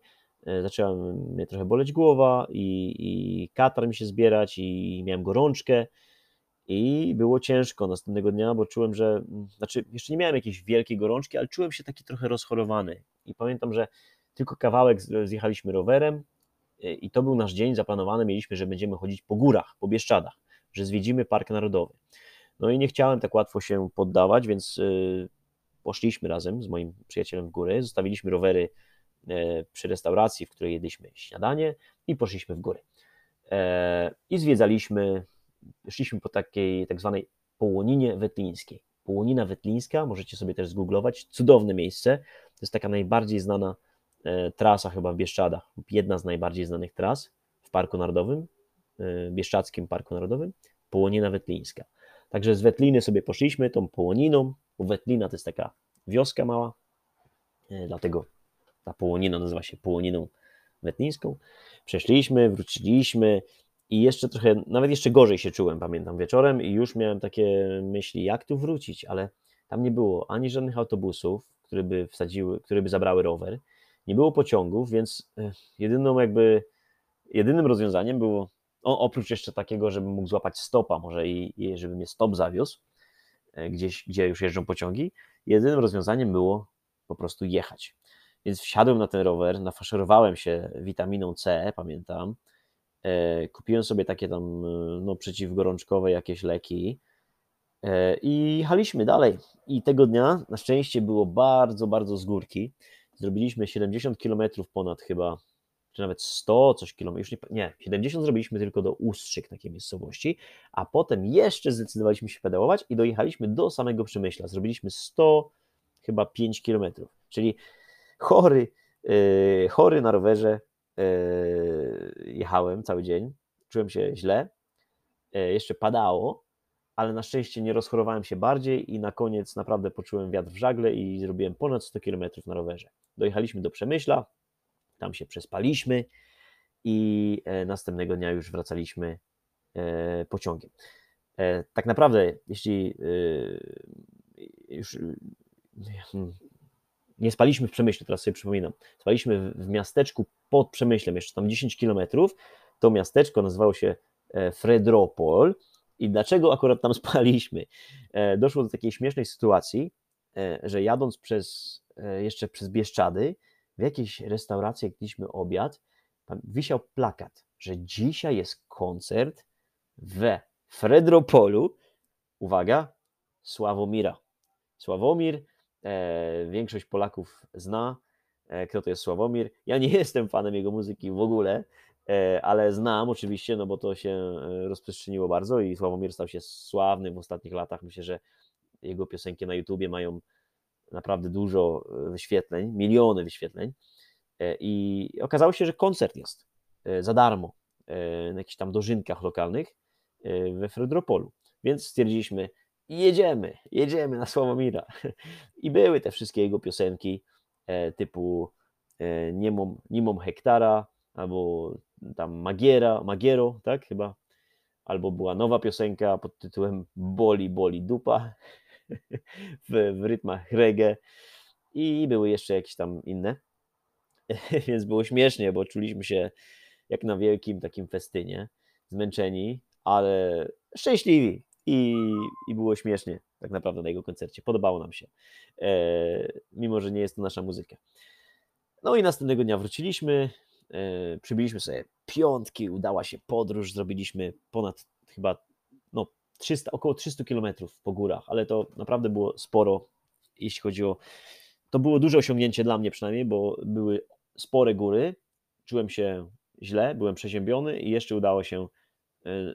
Zaczęła 0.62 1.12
mnie 1.14 1.46
trochę 1.46 1.64
boleć 1.64 1.92
głowa 1.92 2.46
i, 2.50 2.94
i 2.98 3.48
katar 3.48 3.88
mi 3.88 3.94
się 3.94 4.06
zbierać 4.06 4.58
i 4.58 5.02
miałem 5.06 5.22
gorączkę 5.22 5.86
i 6.66 7.14
było 7.16 7.40
ciężko 7.40 7.86
następnego 7.86 8.32
dnia, 8.32 8.54
bo 8.54 8.66
czułem, 8.66 8.94
że, 8.94 9.22
znaczy 9.48 9.84
jeszcze 9.92 10.12
nie 10.12 10.16
miałem 10.16 10.36
jakiejś 10.36 10.62
wielkiej 10.62 10.96
gorączki, 10.96 11.38
ale 11.38 11.48
czułem 11.48 11.72
się 11.72 11.84
taki 11.84 12.04
trochę 12.04 12.28
rozchorowany 12.28 13.02
i 13.26 13.34
pamiętam, 13.34 13.72
że 13.72 13.88
tylko 14.34 14.56
kawałek 14.56 15.00
zjechaliśmy 15.24 15.72
rowerem 15.72 16.22
i 16.78 17.10
to 17.10 17.22
był 17.22 17.34
nasz 17.34 17.52
dzień 17.52 17.74
zaplanowany, 17.74 18.24
mieliśmy, 18.24 18.56
że 18.56 18.66
będziemy 18.66 18.96
chodzić 18.96 19.22
po 19.22 19.36
górach, 19.36 19.74
po 19.80 19.88
Bieszczadach, 19.88 20.34
że 20.72 20.84
zwiedzimy 20.84 21.24
Park 21.24 21.50
Narodowy. 21.50 21.94
No 22.60 22.70
i 22.70 22.78
nie 22.78 22.88
chciałem 22.88 23.20
tak 23.20 23.34
łatwo 23.34 23.60
się 23.60 23.88
poddawać, 23.94 24.46
więc 24.46 24.78
y, 24.78 25.28
poszliśmy 25.82 26.28
razem 26.28 26.62
z 26.62 26.68
moim 26.68 26.92
przyjacielem 27.08 27.48
w 27.48 27.50
góry, 27.50 27.82
zostawiliśmy 27.82 28.30
rowery 28.30 28.68
e, 29.28 29.64
przy 29.64 29.88
restauracji, 29.88 30.46
w 30.46 30.50
której 30.50 30.72
jedliśmy 30.72 31.10
śniadanie 31.14 31.74
i 32.06 32.16
poszliśmy 32.16 32.54
w 32.54 32.60
góry. 32.60 32.82
E, 33.50 34.14
I 34.30 34.38
zwiedzaliśmy, 34.38 35.24
szliśmy 35.90 36.20
po 36.20 36.28
takiej 36.28 36.86
tak 36.86 37.00
zwanej 37.00 37.28
połoninie 37.58 38.16
wetlińskiej. 38.16 38.82
Połonina 39.04 39.46
wetlińska, 39.46 40.06
możecie 40.06 40.36
sobie 40.36 40.54
też 40.54 40.68
zgooglować, 40.68 41.24
cudowne 41.24 41.74
miejsce. 41.74 42.18
To 42.54 42.58
jest 42.62 42.72
taka 42.72 42.88
najbardziej 42.88 43.40
znana 43.40 43.76
e, 44.24 44.52
trasa 44.52 44.90
chyba 44.90 45.12
w 45.12 45.16
Bieszczadach, 45.16 45.72
jedna 45.90 46.18
z 46.18 46.24
najbardziej 46.24 46.64
znanych 46.64 46.92
tras 46.92 47.30
w 47.62 47.70
Parku 47.70 47.98
Narodowym, 47.98 48.46
Bieszczadzkim 49.30 49.88
Parku 49.88 50.14
Narodowym, 50.14 50.52
Połonina 50.90 51.30
Wetlińska. 51.30 51.84
Także 52.32 52.54
z 52.54 52.62
Wetliny 52.62 53.00
sobie 53.00 53.22
poszliśmy 53.22 53.70
tą 53.70 53.88
Połoniną, 53.88 54.54
bo 54.78 54.84
Wetlina 54.84 55.28
to 55.28 55.34
jest 55.34 55.44
taka 55.44 55.70
wioska 56.06 56.44
mała, 56.44 56.72
e, 57.70 57.86
dlatego 57.86 58.26
ta 58.84 58.92
Połonina 58.92 59.38
nazywa 59.38 59.62
się 59.62 59.76
Połoniną 59.76 60.28
Wetlińską. 60.82 61.36
Przeszliśmy, 61.84 62.50
wróciliśmy 62.50 63.42
i 63.90 64.02
jeszcze 64.02 64.28
trochę, 64.28 64.62
nawet 64.66 64.90
jeszcze 64.90 65.10
gorzej 65.10 65.38
się 65.38 65.50
czułem, 65.50 65.78
pamiętam, 65.78 66.18
wieczorem 66.18 66.62
i 66.62 66.70
już 66.70 66.96
miałem 66.96 67.20
takie 67.20 67.68
myśli, 67.82 68.24
jak 68.24 68.44
tu 68.44 68.58
wrócić, 68.58 69.04
ale 69.04 69.28
tam 69.68 69.82
nie 69.82 69.90
było 69.90 70.30
ani 70.30 70.50
żadnych 70.50 70.78
autobusów, 70.78 71.42
które 71.62 71.82
by 71.82 72.08
wsadziły, 72.08 72.60
które 72.60 72.82
by 72.82 72.88
zabrały 72.88 73.22
rower, 73.22 73.58
nie 74.06 74.14
było 74.14 74.32
pociągów, 74.32 74.90
więc 74.90 75.32
e, 75.38 75.52
jedyną 75.78 76.20
jakby, 76.20 76.64
jedynym 77.34 77.66
rozwiązaniem 77.66 78.18
było 78.18 78.50
o, 78.82 78.98
oprócz 78.98 79.30
jeszcze 79.30 79.52
takiego, 79.52 79.90
żebym 79.90 80.10
mógł 80.10 80.28
złapać 80.28 80.58
stopa 80.58 80.98
może 80.98 81.28
i, 81.28 81.64
i 81.64 81.78
żeby 81.78 81.94
mnie 81.94 82.06
stop 82.06 82.36
zawiózł, 82.36 82.78
e, 83.52 83.70
gdzieś, 83.70 84.04
gdzie 84.08 84.28
już 84.28 84.40
jeżdżą 84.40 84.66
pociągi, 84.66 85.12
jedynym 85.46 85.78
rozwiązaniem 85.78 86.32
było 86.32 86.66
po 87.06 87.16
prostu 87.16 87.44
jechać. 87.44 87.96
Więc 88.44 88.60
wsiadłem 88.60 88.98
na 88.98 89.08
ten 89.08 89.20
rower, 89.20 89.60
nafaszerowałem 89.60 90.36
się 90.36 90.70
witaminą 90.74 91.34
C, 91.34 91.72
pamiętam, 91.76 92.34
e, 93.02 93.48
kupiłem 93.48 93.84
sobie 93.84 94.04
takie 94.04 94.28
tam 94.28 94.64
e, 94.64 94.68
no, 95.00 95.16
przeciwgorączkowe 95.16 96.10
jakieś 96.10 96.42
leki 96.42 97.00
i 98.22 98.58
jechaliśmy 98.58 99.04
dalej. 99.04 99.38
I 99.66 99.82
tego 99.82 100.06
dnia 100.06 100.44
na 100.48 100.56
szczęście 100.56 101.00
było 101.00 101.26
bardzo, 101.26 101.86
bardzo 101.86 102.16
z 102.16 102.24
górki. 102.24 102.72
Zrobiliśmy 103.14 103.66
70 103.66 104.18
km 104.18 104.42
ponad 104.72 105.02
chyba 105.02 105.36
czy 105.92 106.02
nawet 106.02 106.22
100 106.22 106.74
coś 106.74 106.94
kilometrów, 106.94 107.32
już 107.32 107.40
nie, 107.50 107.56
nie, 107.56 107.72
70 107.78 108.24
zrobiliśmy 108.24 108.58
tylko 108.58 108.82
do 108.82 108.92
Ustrzyk, 108.92 109.48
takiej 109.48 109.70
miejscowości, 109.70 110.38
a 110.72 110.86
potem 110.86 111.24
jeszcze 111.24 111.72
zdecydowaliśmy 111.72 112.28
się 112.28 112.40
pedałować 112.40 112.84
i 112.88 112.96
dojechaliśmy 112.96 113.48
do 113.48 113.70
samego 113.70 114.04
Przemyśla. 114.04 114.48
Zrobiliśmy 114.48 114.90
100, 114.90 115.52
chyba 116.02 116.26
5 116.26 116.62
kilometrów, 116.62 117.08
czyli 117.28 117.56
chory, 118.18 118.68
yy, 119.04 119.68
chory 119.70 120.02
na 120.02 120.10
rowerze 120.10 120.60
yy, 120.96 122.24
jechałem 122.26 122.82
cały 122.82 123.02
dzień, 123.02 123.32
czułem 123.68 123.88
się 123.88 124.16
źle, 124.16 124.48
yy, 125.32 125.52
jeszcze 125.52 125.74
padało, 125.74 126.44
ale 126.96 127.12
na 127.12 127.22
szczęście 127.22 127.62
nie 127.62 127.72
rozchorowałem 127.72 128.24
się 128.24 128.36
bardziej 128.36 128.94
i 128.94 129.00
na 129.00 129.12
koniec 129.12 129.56
naprawdę 129.56 129.90
poczułem 129.90 130.30
wiatr 130.30 130.50
w 130.50 130.56
żagle 130.56 130.92
i 130.92 131.18
zrobiłem 131.18 131.54
ponad 131.54 131.84
100 131.84 132.00
km 132.00 132.24
na 132.46 132.54
rowerze. 132.54 132.88
Dojechaliśmy 133.16 133.60
do 133.60 133.70
Przemyśla, 133.70 134.26
tam 135.02 135.14
się 135.14 135.26
przespaliśmy 135.26 136.04
i 136.84 137.42
e, 137.44 137.64
następnego 137.64 138.16
dnia 138.16 138.30
już 138.30 138.52
wracaliśmy 138.52 139.18
e, 139.74 140.24
pociągiem. 140.24 140.70
E, 141.38 141.64
tak 141.72 141.86
naprawdę, 141.86 142.32
jeśli 142.48 142.94
już 144.68 144.98
hmm, 146.12 146.32
nie 147.18 147.30
spaliśmy 147.30 147.68
w 147.68 147.70
Przemyśle, 147.70 148.06
teraz 148.06 148.22
sobie 148.22 148.34
przypominam, 148.34 148.72
spaliśmy 148.98 149.52
w 149.54 149.68
miasteczku 149.68 150.26
pod 150.48 150.70
Przemyślem, 150.70 151.16
jeszcze 151.16 151.34
tam 151.34 151.50
10 151.50 151.76
kilometrów, 151.76 152.34
to 152.78 152.90
miasteczko 152.90 153.42
nazywało 153.42 153.74
się 153.74 153.96
Fredropol 154.54 155.54
i 155.98 156.10
dlaczego 156.10 156.52
akurat 156.52 156.82
tam 156.82 156.94
spaliśmy? 157.04 157.64
Doszło 158.38 158.62
do 158.62 158.68
takiej 158.68 158.92
śmiesznej 158.92 159.26
sytuacji, 159.26 159.92
że 160.62 160.82
jadąc 160.82 161.18
przez, 161.18 161.78
jeszcze 162.18 162.48
przez 162.48 162.68
Bieszczady, 162.68 163.34
w 163.78 163.82
jakiejś 163.82 164.20
restauracji, 164.20 164.86
jak 164.86 164.92
jedliśmy 164.92 165.28
obiad, 165.28 165.80
wisiał 166.44 166.80
plakat, 166.80 167.44
że 167.58 167.78
dzisiaj 167.78 168.36
jest 168.36 168.64
koncert 168.68 169.44
we 169.98 170.40
Fredropolu, 170.68 171.76
uwaga, 172.38 172.92
Sławomira. 173.42 174.16
Sławomir, 174.78 175.44
e, 175.84 176.46
większość 176.50 176.84
Polaków 176.84 177.42
zna, 177.54 177.96
e, 178.48 178.66
kto 178.66 178.82
to 178.82 178.90
jest 178.90 179.02
Sławomir. 179.02 179.50
Ja 179.66 179.78
nie 179.78 179.88
jestem 179.98 180.28
fanem 180.28 180.54
jego 180.54 180.70
muzyki 180.70 181.10
w 181.10 181.20
ogóle, 181.20 181.64
e, 182.08 182.40
ale 182.42 182.72
znam 182.72 183.08
oczywiście, 183.08 183.56
no 183.56 183.66
bo 183.66 183.78
to 183.78 183.94
się 183.94 184.10
e, 184.10 184.68
rozprzestrzeniło 184.68 185.28
bardzo 185.28 185.60
i 185.60 185.76
Sławomir 185.76 186.12
stał 186.12 186.28
się 186.28 186.40
sławny 186.40 187.12
w 187.12 187.18
ostatnich 187.18 187.54
latach. 187.54 187.82
Myślę, 187.82 188.02
że 188.02 188.20
jego 188.82 189.06
piosenki 189.06 189.46
na 189.46 189.54
YouTubie 189.54 189.88
mają 189.88 190.20
naprawdę 190.92 191.30
dużo 191.30 191.84
e, 192.06 192.10
wyświetleń, 192.10 192.72
miliony 192.72 193.24
wyświetleń. 193.24 193.72
E, 194.38 194.56
I 194.60 195.08
okazało 195.22 195.52
się, 195.52 195.66
że 195.66 195.72
koncert 195.72 196.16
jest 196.16 196.46
e, 196.84 197.02
za 197.02 197.14
darmo 197.14 197.52
na 198.32 198.38
jakichś 198.38 198.56
tam 198.56 198.72
dożynkach 198.72 199.22
lokalnych 199.22 199.76
we 200.54 200.68
Fredropolu. 200.68 201.32
Więc 201.64 201.86
stwierdziliśmy, 201.86 202.48
jedziemy, 202.88 203.58
jedziemy 203.70 204.18
na 204.18 204.26
Sławomira. 204.26 204.86
I 205.62 205.70
były 205.70 206.00
te 206.00 206.10
wszystkie 206.10 206.42
jego 206.42 206.58
piosenki 206.58 207.22
typu 207.96 208.52
Niemom, 209.32 209.80
Nimom 209.90 210.18
Hektara, 210.18 210.86
albo 211.14 211.70
tam 212.16 212.32
Magiera, 212.32 213.02
Magiero, 213.04 213.60
tak 213.62 213.86
chyba, 213.86 214.14
albo 214.84 215.10
była 215.10 215.34
nowa 215.34 215.58
piosenka 215.58 216.18
pod 216.18 216.38
tytułem 216.38 216.84
Boli, 216.96 217.50
boli 217.50 217.82
dupa, 217.82 218.34
w, 219.68 219.98
w 220.00 220.04
rytmach 220.04 220.52
reggae 220.52 220.96
i 221.74 222.08
były 222.08 222.30
jeszcze 222.30 222.54
jakieś 222.54 222.74
tam 222.74 223.02
inne. 223.04 223.36
Więc 224.66 224.84
było 224.84 225.04
śmiesznie, 225.04 225.52
bo 225.52 225.64
czuliśmy 225.64 226.04
się 226.04 226.30
jak 226.88 227.04
na 227.04 227.16
wielkim 227.16 227.60
takim 227.60 227.88
festynie, 227.88 228.48
zmęczeni, 228.90 229.60
ale 229.84 230.48
szczęśliwi 230.76 231.42
i, 231.66 231.96
i 232.48 232.54
było 232.54 232.76
śmiesznie 232.76 233.20
tak 233.38 233.50
naprawdę 233.50 233.82
na 233.82 233.88
jego 233.88 234.02
koncercie. 234.02 234.42
Podobało 234.42 234.78
nam 234.78 234.92
się, 234.92 235.06
e, 235.62 236.32
mimo 236.52 236.80
że 236.80 236.90
nie 236.90 237.00
jest 237.00 237.16
to 237.16 237.22
nasza 237.22 237.42
muzyka. 237.42 237.76
No 238.82 238.96
i 238.96 239.02
następnego 239.02 239.44
dnia 239.44 239.58
wróciliśmy, 239.58 240.30
e, 240.70 241.18
przybiliśmy 241.18 241.60
sobie 241.60 241.84
piątki, 242.06 242.70
udała 242.70 243.04
się 243.04 243.18
podróż, 243.26 243.72
zrobiliśmy 243.72 244.32
ponad 244.50 244.86
chyba 245.06 245.36
no, 245.92 246.06
300, 246.42 246.70
około 246.70 246.94
300 246.94 247.24
km 247.24 247.54
po 247.82 247.92
górach, 247.92 248.24
ale 248.26 248.46
to 248.46 248.66
naprawdę 248.76 249.08
było 249.08 249.38
sporo, 249.38 249.88
jeśli 250.38 250.60
chodzi 250.60 250.84
o. 250.84 250.96
To 251.70 251.78
było 251.78 251.98
duże 251.98 252.18
osiągnięcie 252.18 252.64
dla 252.64 252.78
mnie 252.78 252.90
przynajmniej, 252.90 253.24
bo 253.24 253.56
były 253.64 254.06
spore 254.38 254.74
góry, 254.74 255.14
czułem 255.64 255.88
się 255.88 256.30
źle, 256.62 256.94
byłem 256.94 257.14
przeziębiony 257.14 257.80
i 257.80 257.90
jeszcze 257.90 258.16
udało 258.16 258.42
się 258.42 258.68
e, 259.26 259.54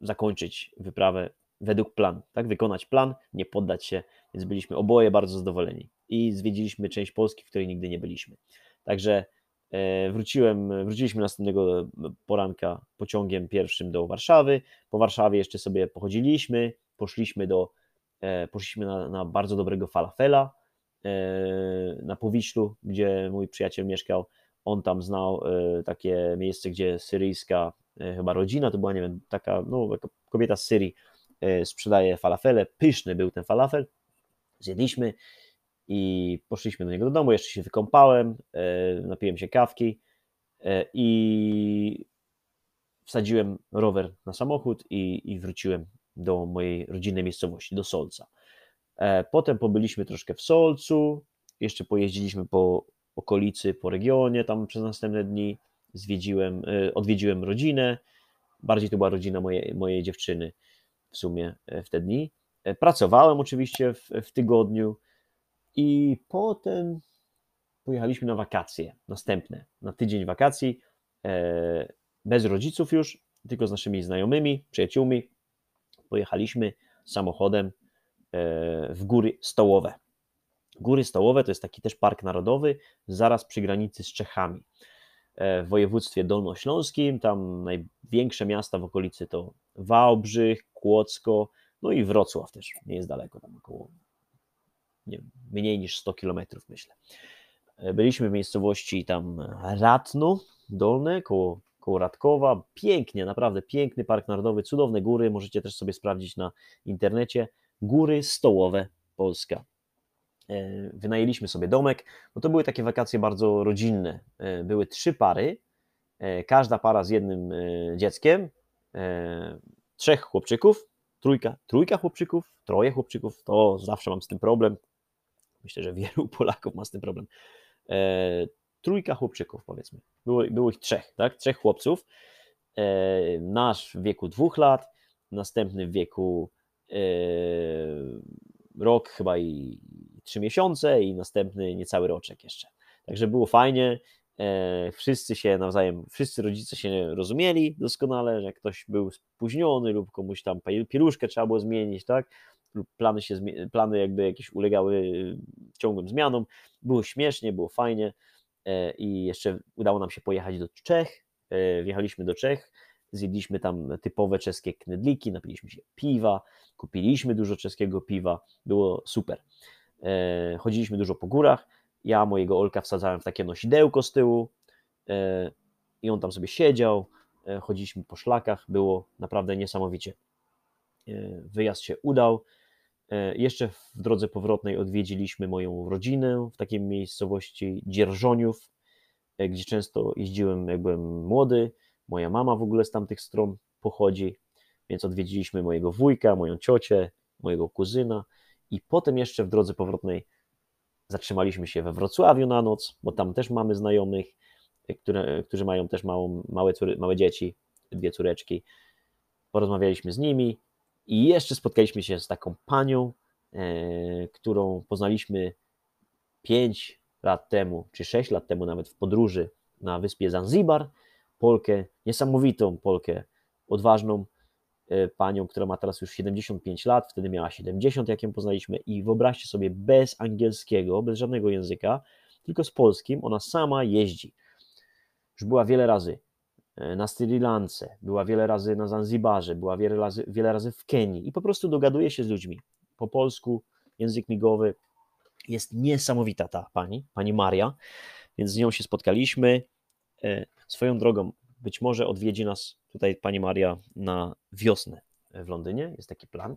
zakończyć 0.00 0.74
wyprawę 0.76 1.30
według 1.60 1.94
planu, 1.94 2.22
tak? 2.32 2.48
Wykonać 2.48 2.86
plan, 2.86 3.14
nie 3.32 3.44
poddać 3.44 3.84
się, 3.84 4.02
więc 4.34 4.44
byliśmy 4.44 4.76
oboje 4.76 5.10
bardzo 5.10 5.38
zadowoleni 5.38 5.90
i 6.08 6.32
zwiedziliśmy 6.32 6.88
część 6.88 7.12
Polski, 7.12 7.44
w 7.44 7.48
której 7.48 7.68
nigdy 7.68 7.88
nie 7.88 7.98
byliśmy. 7.98 8.36
Także 8.84 9.24
wróciłem, 10.12 10.84
wróciliśmy 10.84 11.20
następnego 11.20 11.88
poranka 12.26 12.84
pociągiem 12.96 13.48
pierwszym 13.48 13.92
do 13.92 14.06
Warszawy. 14.06 14.62
Po 14.90 14.98
Warszawie 14.98 15.38
jeszcze 15.38 15.58
sobie 15.58 15.86
pochodziliśmy, 15.86 16.72
poszliśmy 16.96 17.46
do, 17.46 17.72
e, 18.20 18.48
poszliśmy 18.48 18.86
na, 18.86 19.08
na 19.08 19.24
bardzo 19.24 19.56
dobrego 19.56 19.86
falafela 19.86 20.52
na 22.02 22.16
Powiślu, 22.16 22.76
gdzie 22.82 23.28
mój 23.32 23.48
przyjaciel 23.48 23.86
mieszkał. 23.86 24.26
On 24.64 24.82
tam 24.82 25.02
znał 25.02 25.44
takie 25.84 26.34
miejsce, 26.38 26.70
gdzie 26.70 26.98
syryjska 26.98 27.72
chyba 28.16 28.32
rodzina, 28.32 28.70
to 28.70 28.78
była, 28.78 28.92
nie 28.92 29.00
wiem, 29.00 29.20
taka 29.28 29.62
no, 29.66 29.88
kobieta 30.30 30.56
z 30.56 30.64
Syrii 30.64 30.94
sprzedaje 31.64 32.16
falafele. 32.16 32.66
Pyszny 32.66 33.14
był 33.14 33.30
ten 33.30 33.44
falafel. 33.44 33.86
Zjedliśmy 34.58 35.14
i 35.88 36.38
poszliśmy 36.48 36.86
do 36.86 36.92
niego 36.92 37.04
do 37.04 37.10
domu, 37.10 37.32
jeszcze 37.32 37.48
się 37.48 37.62
wykąpałem, 37.62 38.36
e, 38.52 39.00
napiłem 39.00 39.38
się 39.38 39.48
kawki 39.48 40.00
e, 40.60 40.84
i 40.94 42.06
wsadziłem 43.04 43.58
rower 43.72 44.14
na 44.26 44.32
samochód 44.32 44.84
i, 44.90 45.32
i 45.32 45.40
wróciłem 45.40 45.86
do 46.16 46.46
mojej 46.46 46.86
rodzinnej 46.86 47.24
miejscowości, 47.24 47.74
do 47.74 47.84
Solca. 47.84 48.26
E, 48.96 49.24
potem 49.24 49.58
pobyliśmy 49.58 50.04
troszkę 50.04 50.34
w 50.34 50.40
Solcu, 50.40 51.24
jeszcze 51.60 51.84
pojeździliśmy 51.84 52.46
po 52.46 52.86
okolicy, 53.16 53.74
po 53.74 53.90
regionie 53.90 54.44
tam 54.44 54.66
przez 54.66 54.82
następne 54.82 55.24
dni, 55.24 55.58
zwiedziłem, 55.94 56.62
odwiedziłem 56.94 57.44
rodzinę, 57.44 57.98
bardziej 58.62 58.90
to 58.90 58.96
była 58.96 59.08
rodzina 59.08 59.40
mojej, 59.40 59.74
mojej 59.74 60.02
dziewczyny 60.02 60.52
w 61.10 61.16
sumie 61.16 61.54
w 61.84 61.90
te 61.90 62.00
dni. 62.00 62.32
Pracowałem 62.80 63.40
oczywiście 63.40 63.94
w, 63.94 64.08
w 64.22 64.32
tygodniu, 64.32 64.96
i 65.76 66.16
potem 66.28 67.00
pojechaliśmy 67.84 68.26
na 68.26 68.34
wakacje 68.34 68.96
następne, 69.08 69.64
na 69.82 69.92
tydzień 69.92 70.24
wakacji, 70.24 70.78
e, 71.24 71.92
bez 72.24 72.44
rodziców 72.44 72.92
już, 72.92 73.18
tylko 73.48 73.66
z 73.66 73.70
naszymi 73.70 74.02
znajomymi, 74.02 74.64
przyjaciółmi. 74.70 75.30
Pojechaliśmy 76.08 76.72
samochodem 77.04 77.66
e, 77.66 77.72
w 78.94 79.04
góry 79.04 79.38
stołowe. 79.40 79.94
Góry 80.80 81.04
Stołowe 81.04 81.44
to 81.44 81.50
jest 81.50 81.62
taki 81.62 81.82
też 81.82 81.94
park 81.94 82.22
narodowy, 82.22 82.78
zaraz 83.06 83.44
przy 83.44 83.60
granicy 83.60 84.04
z 84.04 84.12
Czechami. 84.12 84.64
E, 85.34 85.62
w 85.62 85.68
województwie 85.68 86.24
dolnośląskim, 86.24 87.20
tam 87.20 87.64
największe 87.64 88.46
miasta 88.46 88.78
w 88.78 88.84
okolicy 88.84 89.26
to 89.26 89.54
Wałbrzych, 89.76 90.62
Kłodzko, 90.72 91.50
no 91.82 91.92
i 91.92 92.04
Wrocław 92.04 92.52
też, 92.52 92.70
nie 92.86 92.96
jest 92.96 93.08
daleko, 93.08 93.40
tam 93.40 93.56
około 93.56 93.88
nie, 95.06 95.22
mniej 95.52 95.78
niż 95.78 95.98
100 95.98 96.14
kilometrów, 96.14 96.68
myślę. 96.68 96.94
E, 97.76 97.94
byliśmy 97.94 98.28
w 98.28 98.32
miejscowości 98.32 99.04
tam 99.04 99.40
Ratno 99.80 100.40
Dolne, 100.68 101.22
koło, 101.22 101.60
koło 101.80 101.98
Radkowa. 101.98 102.62
Pięknie, 102.74 103.24
naprawdę 103.24 103.62
piękny 103.62 104.04
park 104.04 104.28
narodowy, 104.28 104.62
cudowne 104.62 105.02
góry. 105.02 105.30
Możecie 105.30 105.62
też 105.62 105.76
sobie 105.76 105.92
sprawdzić 105.92 106.36
na 106.36 106.52
internecie. 106.84 107.48
Góry 107.82 108.22
Stołowe 108.22 108.88
Polska. 109.16 109.64
E, 110.48 110.90
wynajęliśmy 110.94 111.48
sobie 111.48 111.68
domek, 111.68 112.04
bo 112.34 112.40
to 112.40 112.50
były 112.50 112.64
takie 112.64 112.82
wakacje 112.82 113.18
bardzo 113.18 113.64
rodzinne. 113.64 114.20
E, 114.38 114.64
były 114.64 114.86
trzy 114.86 115.14
pary, 115.14 115.58
każda 116.46 116.78
para 116.78 117.04
z 117.04 117.10
jednym 117.10 117.50
dzieckiem, 117.96 118.48
trzech 119.96 120.22
chłopczyków, 120.22 120.88
trójka, 121.20 121.56
trójka 121.66 121.96
chłopczyków, 121.96 122.52
troje 122.64 122.90
chłopczyków, 122.90 123.42
to 123.44 123.78
zawsze 123.78 124.10
mam 124.10 124.22
z 124.22 124.26
tym 124.26 124.38
problem. 124.38 124.76
Myślę, 125.64 125.82
że 125.82 125.92
wielu 126.02 126.28
Polaków 126.28 126.74
ma 126.74 126.84
z 126.84 126.90
tym 126.90 127.00
problem. 127.00 127.26
E, 127.88 128.46
trójka 128.80 129.14
chłopczyków, 129.14 129.64
powiedzmy. 129.64 130.00
Było, 130.26 130.44
było 130.50 130.70
ich 130.70 130.78
trzech, 130.78 131.12
tak? 131.16 131.36
Trzech 131.36 131.56
chłopców. 131.56 132.06
E, 132.76 133.40
nasz 133.40 133.92
w 133.94 134.02
wieku 134.02 134.28
dwóch 134.28 134.58
lat, 134.58 134.86
następny 135.32 135.86
w 135.86 135.92
wieku 135.92 136.50
e, 136.90 136.96
rok 138.80 139.08
chyba 139.08 139.38
i 139.38 139.80
trzy 140.24 140.40
miesiące 140.40 141.02
i 141.02 141.14
następny 141.14 141.76
niecały 141.76 142.08
roczek 142.08 142.44
jeszcze. 142.44 142.68
Także 143.06 143.26
było 143.26 143.46
fajnie. 143.46 144.00
E, 144.38 144.92
wszyscy 144.92 145.36
się 145.36 145.58
nawzajem, 145.58 146.04
wszyscy 146.10 146.42
rodzice 146.42 146.76
się 146.76 147.14
rozumieli 147.14 147.76
doskonale, 147.78 148.42
że 148.42 148.52
ktoś 148.52 148.84
był 148.88 149.10
spóźniony 149.10 149.92
lub 149.92 150.10
komuś 150.10 150.42
tam 150.42 150.60
pieluszkę 150.88 151.28
trzeba 151.28 151.46
było 151.46 151.60
zmienić, 151.60 152.04
tak? 152.04 152.30
Plany, 152.96 153.22
się, 153.22 153.40
plany 153.72 153.98
jakby 153.98 154.24
jakieś 154.26 154.52
ulegały 154.52 154.94
y, 154.94 155.36
ciągłym 155.78 156.08
zmianom. 156.08 156.46
Było 156.82 157.02
śmiesznie, 157.02 157.52
było 157.52 157.68
fajnie 157.68 158.12
e, 158.64 158.92
i 158.94 159.24
jeszcze 159.24 159.58
udało 159.76 159.98
nam 159.98 160.10
się 160.10 160.20
pojechać 160.20 160.58
do 160.58 160.68
Czech. 160.82 161.24
E, 161.50 161.82
wjechaliśmy 161.82 162.24
do 162.24 162.34
Czech, 162.34 162.72
zjedliśmy 163.12 163.60
tam 163.60 163.98
typowe 164.02 164.38
czeskie 164.38 164.74
knedliki, 164.74 165.32
napiliśmy 165.32 165.70
się 165.70 165.80
piwa, 165.94 166.42
kupiliśmy 166.76 167.34
dużo 167.34 167.56
czeskiego 167.56 168.00
piwa, 168.00 168.40
było 168.66 169.02
super. 169.06 169.42
E, 170.02 170.56
chodziliśmy 170.58 170.98
dużo 170.98 171.14
po 171.14 171.26
górach. 171.26 171.68
Ja 172.04 172.26
mojego 172.26 172.60
Olka 172.60 172.80
wsadzałem 172.80 173.20
w 173.20 173.24
takie 173.24 173.44
nosidełko 173.44 174.02
z 174.02 174.12
tyłu 174.12 174.48
i 176.02 176.10
on 176.10 176.20
tam 176.20 176.32
sobie 176.32 176.48
siedział. 176.48 177.06
Chodziliśmy 177.60 178.04
po 178.04 178.16
szlakach, 178.16 178.64
było 178.68 179.08
naprawdę 179.18 179.56
niesamowicie. 179.56 180.14
Wyjazd 181.44 181.82
się 181.82 181.96
udał. 182.02 182.44
E, 183.10 183.36
jeszcze 183.36 183.68
w 183.68 184.02
drodze 184.02 184.28
powrotnej 184.28 184.76
odwiedziliśmy 184.76 185.48
moją 185.48 185.88
rodzinę 185.88 186.50
w 186.54 186.56
takiej 186.56 186.80
miejscowości 186.80 187.82
Dzierżoniów, 187.86 188.70
e, 189.38 189.48
gdzie 189.48 189.64
często 189.64 190.12
jeździłem, 190.16 190.68
jak 190.68 190.82
byłem 190.82 191.26
młody. 191.26 191.72
Moja 192.08 192.30
mama 192.30 192.56
w 192.56 192.62
ogóle 192.62 192.84
z 192.84 192.90
tamtych 192.90 193.20
stron 193.20 193.56
pochodzi, 193.80 194.36
więc 194.90 195.04
odwiedziliśmy 195.04 195.62
mojego 195.62 195.92
wujka, 195.92 196.36
moją 196.36 196.58
ciocię, 196.58 197.10
mojego 197.40 197.68
kuzyna 197.68 198.24
i 198.70 198.80
potem 198.80 199.18
jeszcze 199.18 199.44
w 199.44 199.48
drodze 199.48 199.74
powrotnej 199.74 200.26
zatrzymaliśmy 201.08 201.66
się 201.66 201.82
we 201.82 201.92
Wrocławiu 201.92 202.46
na 202.46 202.62
noc, 202.62 202.98
bo 203.02 203.12
tam 203.12 203.34
też 203.34 203.50
mamy 203.50 203.74
znajomych, 203.74 204.26
e, 204.88 204.94
które, 204.94 205.44
którzy 205.48 205.64
mają 205.64 205.88
też 205.88 206.04
małą, 206.04 206.42
małe, 206.48 206.72
małe 206.98 207.16
dzieci, 207.16 207.56
dwie 207.92 208.10
córeczki. 208.10 208.62
Porozmawialiśmy 209.50 210.12
z 210.12 210.18
nimi, 210.18 210.60
i 211.06 211.24
jeszcze 211.24 211.54
spotkaliśmy 211.54 212.02
się 212.02 212.20
z 212.20 212.26
taką 212.26 212.54
panią, 212.66 213.12
e, 213.52 214.28
którą 214.28 214.84
poznaliśmy 214.88 215.52
5 216.42 217.00
lat 217.22 217.48
temu, 217.48 217.88
czy 217.92 218.04
6 218.04 218.30
lat 218.30 218.46
temu 218.46 218.66
nawet 218.66 218.88
w 218.88 218.94
podróży 218.94 219.50
na 219.80 219.98
wyspie 219.98 220.30
Zanzibar. 220.30 220.90
Polkę, 221.38 221.84
niesamowitą 222.06 222.76
Polkę, 222.76 223.24
odważną 223.68 224.26
e, 224.88 225.08
panią, 225.08 225.46
która 225.46 225.66
ma 225.66 225.76
teraz 225.76 226.00
już 226.00 226.10
75 226.10 226.86
lat, 226.86 227.12
wtedy 227.12 227.28
miała 227.28 227.50
70, 227.50 228.08
jak 228.08 228.22
ją 228.22 228.32
poznaliśmy, 228.32 228.76
i 228.76 229.02
wyobraźcie 229.02 229.48
sobie, 229.48 229.70
bez 229.70 230.20
angielskiego, 230.20 231.02
bez 231.02 231.18
żadnego 231.18 231.50
języka, 231.50 232.00
tylko 232.42 232.64
z 232.64 232.70
polskim, 232.70 233.24
ona 233.24 233.40
sama 233.40 233.84
jeździ. 233.84 234.34
Już 235.40 235.48
była 235.48 235.64
wiele 235.64 235.86
razy 235.86 236.18
na 236.76 237.06
Sri 237.06 237.38
Lance, 237.38 237.96
była 238.02 238.24
wiele 238.24 238.46
razy 238.46 238.76
na 238.76 238.88
Zanzibarze, 238.88 239.54
była 239.54 239.76
wiele 239.76 239.96
razy, 239.96 240.24
wiele 240.26 240.52
razy 240.52 240.72
w 240.72 240.84
Kenii 240.84 241.28
i 241.28 241.32
po 241.32 241.42
prostu 241.42 241.68
dogaduje 241.68 242.10
się 242.10 242.24
z 242.24 242.28
ludźmi 242.28 242.60
po 242.96 243.08
polsku, 243.08 243.62
język 243.98 244.28
migowy. 244.28 244.74
Jest 245.48 245.72
niesamowita 245.72 246.48
ta 246.48 246.66
pani, 246.72 247.04
pani 247.14 247.32
Maria, 247.32 247.74
więc 248.38 248.50
z 248.50 248.56
nią 248.56 248.70
się 248.70 248.84
spotkaliśmy. 248.84 249.62
E, 250.22 250.46
swoją 250.68 250.98
drogą, 250.98 251.32
być 251.60 251.80
może 251.80 252.06
odwiedzi 252.06 252.44
nas 252.44 252.76
tutaj 252.88 253.16
pani 253.16 253.40
Maria 253.40 253.76
na 253.96 254.34
wiosnę 254.52 255.00
w 255.30 255.48
Londynie, 255.48 255.94
jest 255.96 256.08
taki 256.08 256.26
plan. 256.26 256.56